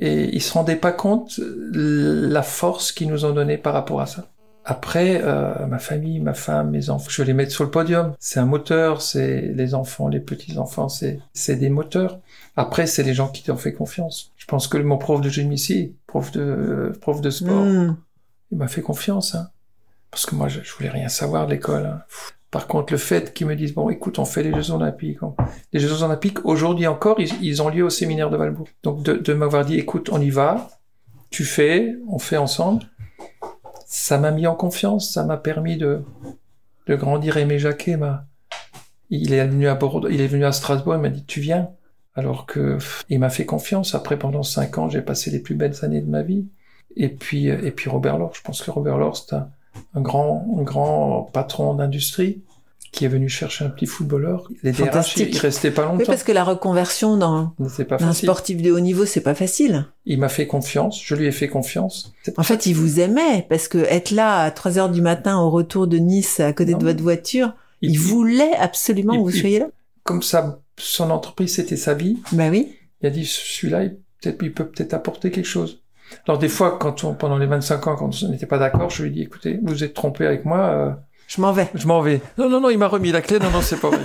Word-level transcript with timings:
Et 0.00 0.34
ils 0.34 0.42
se 0.42 0.52
rendaient 0.52 0.76
pas 0.76 0.92
compte 0.92 1.38
la 1.72 2.42
force 2.42 2.90
qu'ils 2.90 3.08
nous 3.08 3.24
ont 3.24 3.32
donnée 3.32 3.58
par 3.58 3.74
rapport 3.74 4.00
à 4.00 4.06
ça. 4.06 4.26
Après, 4.64 5.20
euh, 5.22 5.66
ma 5.66 5.78
famille, 5.78 6.20
ma 6.20 6.34
femme, 6.34 6.70
mes 6.70 6.90
enfants, 6.90 7.08
je 7.08 7.22
vais 7.22 7.26
les 7.26 7.34
mettre 7.34 7.52
sur 7.52 7.64
le 7.64 7.70
podium. 7.70 8.14
C'est 8.18 8.40
un 8.40 8.46
moteur, 8.46 9.02
c'est 9.02 9.40
les 9.40 9.74
enfants, 9.74 10.08
les 10.08 10.20
petits-enfants, 10.20 10.88
c'est, 10.88 11.20
des 11.56 11.70
moteurs. 11.70 12.20
Après, 12.56 12.86
c'est 12.86 13.02
les 13.02 13.14
gens 13.14 13.28
qui 13.28 13.42
t'ont 13.42 13.56
fait 13.56 13.72
confiance. 13.72 14.32
Je 14.36 14.46
pense 14.46 14.68
que 14.68 14.78
mon 14.78 14.98
prof 14.98 15.20
de 15.20 15.28
génie 15.28 15.54
ici, 15.54 15.96
prof 16.06 16.30
de, 16.32 16.92
prof 17.00 17.20
de 17.20 17.30
sport, 17.30 17.64
hmm. 17.64 17.96
il 18.52 18.58
m'a 18.58 18.68
fait 18.68 18.82
confiance, 18.82 19.34
hein. 19.34 19.50
Parce 20.10 20.26
que 20.26 20.34
moi, 20.34 20.48
je, 20.48 20.60
je 20.62 20.74
voulais 20.74 20.90
rien 20.90 21.08
savoir 21.08 21.46
de 21.46 21.52
l'école. 21.52 21.86
Hein. 21.86 22.02
Par 22.50 22.66
contre, 22.66 22.92
le 22.92 22.98
fait 22.98 23.32
qu'ils 23.32 23.46
me 23.46 23.54
disent, 23.54 23.74
bon, 23.74 23.90
écoute, 23.90 24.18
on 24.18 24.24
fait 24.24 24.42
les 24.42 24.52
Jeux 24.52 24.72
Olympiques. 24.72 25.18
Les 25.72 25.78
Jeux 25.78 26.02
Olympiques, 26.02 26.44
aujourd'hui 26.44 26.86
encore, 26.88 27.20
ils, 27.20 27.62
ont 27.62 27.68
lieu 27.68 27.84
au 27.84 27.90
séminaire 27.90 28.28
de 28.28 28.36
Valbourg. 28.36 28.68
Donc, 28.82 29.02
de, 29.02 29.12
de 29.12 29.32
m'avoir 29.34 29.64
dit, 29.64 29.78
écoute, 29.78 30.10
on 30.12 30.20
y 30.20 30.30
va, 30.30 30.68
tu 31.30 31.44
fais, 31.44 31.94
on 32.08 32.18
fait 32.18 32.36
ensemble 32.36 32.82
ça 33.90 34.18
m'a 34.18 34.30
mis 34.30 34.46
en 34.46 34.54
confiance, 34.54 35.12
ça 35.12 35.24
m'a 35.24 35.36
permis 35.36 35.76
de, 35.76 36.02
de 36.86 36.94
grandir. 36.94 37.36
Aimé 37.36 37.58
Jacquet 37.58 37.96
m'a, 37.96 38.24
il 39.10 39.32
est 39.32 39.44
venu 39.44 39.66
à 39.66 39.74
Bordeaux, 39.74 40.08
il 40.08 40.20
est 40.20 40.28
venu 40.28 40.44
à 40.44 40.52
Strasbourg, 40.52 40.94
il 40.94 41.00
m'a 41.00 41.08
dit 41.08 41.24
tu 41.24 41.40
viens. 41.40 41.70
Alors 42.14 42.46
que 42.46 42.78
il 43.08 43.18
m'a 43.18 43.30
fait 43.30 43.46
confiance. 43.46 43.96
Après, 43.96 44.16
pendant 44.16 44.44
cinq 44.44 44.78
ans, 44.78 44.88
j'ai 44.88 45.02
passé 45.02 45.30
les 45.30 45.40
plus 45.40 45.56
belles 45.56 45.84
années 45.84 46.00
de 46.00 46.08
ma 46.08 46.22
vie. 46.22 46.46
Et 46.96 47.08
puis, 47.08 47.48
et 47.48 47.70
puis 47.72 47.90
Robert 47.90 48.18
Laure. 48.18 48.34
Je 48.34 48.42
pense 48.42 48.62
que 48.62 48.70
Robert 48.70 48.96
Laure, 48.98 49.16
c'est 49.16 49.34
un, 49.34 49.50
un 49.94 50.00
grand, 50.00 50.46
un 50.58 50.62
grand 50.62 51.30
patron 51.32 51.74
d'industrie 51.74 52.42
qui 52.92 53.04
est 53.04 53.08
venu 53.08 53.28
chercher 53.28 53.64
un 53.64 53.70
petit 53.70 53.86
footballeur. 53.86 54.50
Les 54.62 54.72
DRH, 54.72 55.16
il 55.16 55.38
restait 55.38 55.70
pas 55.70 55.82
longtemps. 55.82 55.98
Oui, 55.98 56.04
parce 56.06 56.24
que 56.24 56.32
la 56.32 56.42
reconversion 56.42 57.16
dans 57.16 57.54
un 58.00 58.12
sportif 58.12 58.60
de 58.62 58.72
haut 58.72 58.80
niveau, 58.80 59.04
c'est 59.04 59.20
pas 59.20 59.34
facile. 59.34 59.86
Il 60.06 60.18
m'a 60.18 60.28
fait 60.28 60.46
confiance, 60.46 61.00
je 61.02 61.14
lui 61.14 61.26
ai 61.26 61.32
fait 61.32 61.48
confiance. 61.48 62.12
En 62.36 62.42
fait, 62.42 62.66
il 62.66 62.74
vous 62.74 62.98
aimait 62.98 63.46
parce 63.48 63.68
que 63.68 63.78
être 63.78 64.10
là 64.10 64.42
à 64.42 64.50
3 64.50 64.78
heures 64.78 64.90
du 64.90 65.02
matin 65.02 65.38
au 65.38 65.50
retour 65.50 65.86
de 65.86 65.98
Nice 65.98 66.40
à 66.40 66.52
côté 66.52 66.74
de 66.74 66.82
votre 66.82 67.02
voiture, 67.02 67.52
il, 67.80 67.98
voulait 67.98 68.54
absolument 68.56 69.14
que 69.14 69.30
vous 69.30 69.30
soyez 69.30 69.60
là. 69.60 69.68
Comme 70.02 70.22
ça, 70.22 70.60
son 70.76 71.10
entreprise, 71.10 71.54
c'était 71.54 71.76
sa 71.76 71.94
vie. 71.94 72.18
Bah 72.32 72.48
oui. 72.50 72.74
Il 73.02 73.06
a 73.06 73.10
dit, 73.10 73.24
celui-là, 73.24 73.84
il, 73.84 73.96
peut 74.22 74.36
il 74.42 74.52
peut 74.52 74.66
peut-être 74.66 74.94
apporter 74.94 75.30
quelque 75.30 75.46
chose. 75.46 75.80
Alors 76.26 76.38
des 76.38 76.48
fois, 76.48 76.78
quand 76.78 77.04
on, 77.04 77.14
pendant 77.14 77.38
les 77.38 77.46
25 77.46 77.86
ans, 77.86 77.96
quand 77.96 78.10
on 78.22 78.28
n'était 78.28 78.46
pas 78.46 78.58
d'accord, 78.58 78.90
je 78.90 79.02
lui 79.02 79.10
ai 79.10 79.12
dit, 79.12 79.22
écoutez, 79.22 79.60
vous 79.62 79.84
êtes 79.84 79.94
trompé 79.94 80.26
avec 80.26 80.44
moi, 80.44 80.58
euh, 80.58 80.90
je 81.26 81.40
m'en 81.40 81.52
vais. 81.52 81.68
Je 81.74 81.86
m'en 81.86 82.00
vais. 82.00 82.20
Non, 82.38 82.48
non, 82.48 82.60
non, 82.60 82.70
il 82.70 82.78
m'a 82.78 82.88
remis 82.88 83.12
la 83.12 83.22
clé. 83.22 83.38
Non, 83.38 83.50
non, 83.50 83.60
c'est 83.62 83.80
pas 83.80 83.90
vrai. 83.90 84.02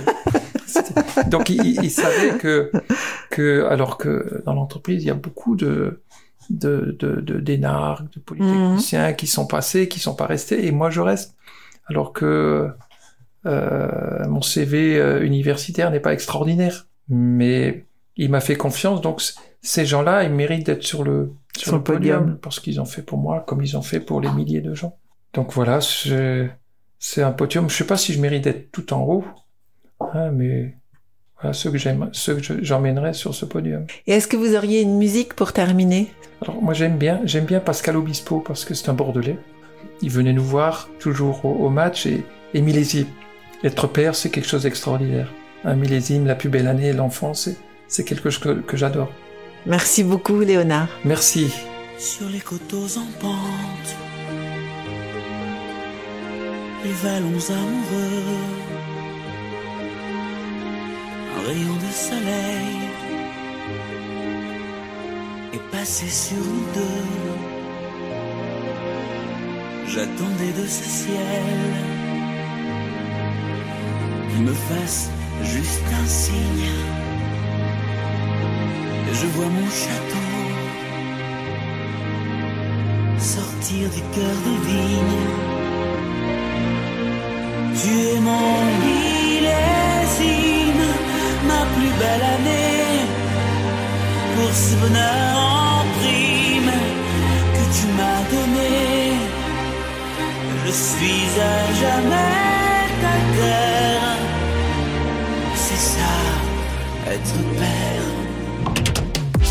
Donc, 1.26 1.50
il, 1.50 1.82
il, 1.82 1.90
savait 1.90 2.38
que, 2.38 2.70
que, 3.30 3.66
alors 3.68 3.98
que 3.98 4.42
dans 4.46 4.54
l'entreprise, 4.54 5.02
il 5.02 5.08
y 5.08 5.10
a 5.10 5.14
beaucoup 5.14 5.56
de, 5.56 6.02
de, 6.50 6.96
de, 7.00 7.20
de 7.20 7.40
d'énarques, 7.40 8.12
de 8.14 8.20
polytechniciens 8.20 9.08
mhm. 9.08 9.16
qui 9.16 9.26
sont 9.26 9.46
passés, 9.46 9.88
qui 9.88 9.98
sont 9.98 10.14
pas 10.14 10.26
restés, 10.26 10.66
et 10.66 10.70
moi, 10.70 10.90
je 10.90 11.00
reste. 11.00 11.34
Alors 11.88 12.12
que, 12.12 12.70
euh, 13.46 14.26
mon 14.28 14.42
CV 14.42 14.96
euh, 14.96 15.24
universitaire 15.24 15.90
n'est 15.90 16.00
pas 16.00 16.12
extraordinaire. 16.12 16.86
Mais 17.08 17.86
il 18.16 18.30
m'a 18.30 18.40
fait 18.40 18.56
confiance, 18.56 19.00
donc 19.00 19.22
ces 19.62 19.86
gens-là, 19.86 20.24
ils 20.24 20.32
méritent 20.32 20.66
d'être 20.66 20.82
sur 20.82 21.04
le, 21.04 21.32
sur, 21.58 21.76
le 21.76 21.82
podium, 21.82 22.20
podium 22.20 22.38
parce 22.38 22.60
qu'ils 22.60 22.80
ont 22.80 22.84
fait 22.84 23.02
pour 23.02 23.18
moi 23.18 23.44
comme 23.46 23.62
ils 23.62 23.76
ont 23.76 23.82
fait 23.82 24.00
pour 24.00 24.20
les 24.20 24.30
milliers 24.30 24.60
de 24.60 24.74
gens. 24.74 24.96
Donc 25.32 25.52
voilà, 25.52 25.80
c'est 25.80 27.22
un 27.22 27.32
podium. 27.32 27.68
Je 27.68 27.76
sais 27.76 27.86
pas 27.86 27.96
si 27.96 28.12
je 28.12 28.20
mérite 28.20 28.44
d'être 28.44 28.70
tout 28.72 28.92
en 28.92 29.02
haut, 29.02 29.24
hein, 30.00 30.30
mais 30.30 30.76
voilà 31.40 31.52
ceux 31.52 31.70
que 31.70 31.78
j'aime, 31.78 32.08
ceux 32.12 32.36
que 32.36 32.64
j'emmènerai 32.64 33.12
sur 33.12 33.34
ce 33.34 33.44
podium. 33.44 33.86
Et 34.06 34.12
est-ce 34.12 34.28
que 34.28 34.36
vous 34.36 34.54
auriez 34.54 34.80
une 34.80 34.96
musique 34.96 35.34
pour 35.34 35.52
terminer? 35.52 36.08
Alors 36.42 36.62
moi 36.62 36.74
j'aime 36.74 36.96
bien, 36.96 37.20
j'aime 37.24 37.44
bien 37.44 37.60
Pascal 37.60 37.96
Obispo 37.96 38.40
parce 38.40 38.64
que 38.64 38.74
c'est 38.74 38.88
un 38.88 38.94
Bordelais. 38.94 39.38
Il 40.02 40.10
venait 40.10 40.32
nous 40.32 40.44
voir 40.44 40.88
toujours 40.98 41.44
au, 41.44 41.70
match 41.70 42.06
et, 42.06 42.24
et 42.54 42.60
millésime. 42.60 43.06
Être 43.64 43.86
père, 43.86 44.14
c'est 44.14 44.30
quelque 44.30 44.48
chose 44.48 44.64
d'extraordinaire. 44.64 45.32
Un 45.64 45.74
millésime, 45.74 46.26
la 46.26 46.34
plus 46.34 46.48
belle 46.48 46.66
année, 46.66 46.92
l'enfance, 46.92 47.48
c'est 47.88 48.04
quelque 48.04 48.30
chose 48.30 48.38
que, 48.38 48.60
que 48.60 48.76
j'adore. 48.76 49.10
Merci 49.66 50.04
beaucoup, 50.04 50.40
Léonard. 50.40 50.88
Merci. 51.04 51.52
Sur 51.98 52.28
les 52.28 52.40
coteaux 52.40 52.86
en 52.98 53.06
pente 53.20 53.96
les 56.86 56.92
vallons 56.92 57.50
amoureux, 57.50 58.22
un 61.36 61.40
rayon 61.48 61.74
de 61.74 61.92
soleil 61.92 62.78
est 65.54 65.70
passé 65.72 66.06
sur 66.08 66.36
nous 66.36 66.66
deux. 66.74 67.06
J'attendais 69.88 70.52
de 70.60 70.66
ce 70.66 70.84
ciel 70.84 71.74
qu'il 74.30 74.42
me 74.44 74.52
fasse 74.52 75.10
juste 75.42 75.88
un 76.02 76.06
signe. 76.06 77.05
Je 79.18 79.26
vois 79.28 79.48
mon 79.58 79.70
château 79.82 80.26
sortir 83.18 83.88
du 83.96 84.02
cœur 84.14 84.36
des 84.46 84.58
vignes. 84.68 85.28
Tu 87.80 87.90
es 88.12 88.20
mon 88.20 88.56
millésime, 88.84 89.66
ma 91.48 91.62
plus 91.74 91.92
belle 92.00 92.26
année, 92.36 93.06
pour 94.34 94.52
ce 94.64 94.74
bonheur 94.82 95.34
en 95.36 95.84
prime 95.98 96.76
que 97.54 97.64
tu 97.76 97.84
m'as 97.98 98.22
donné. 98.34 98.74
Je 100.66 100.72
suis 100.72 101.28
à 101.40 101.56
jamais 101.82 102.42
ta 103.02 103.16
terre, 103.38 104.18
c'est 105.54 105.82
ça, 105.94 106.16
être 107.14 107.38
père. 107.58 108.15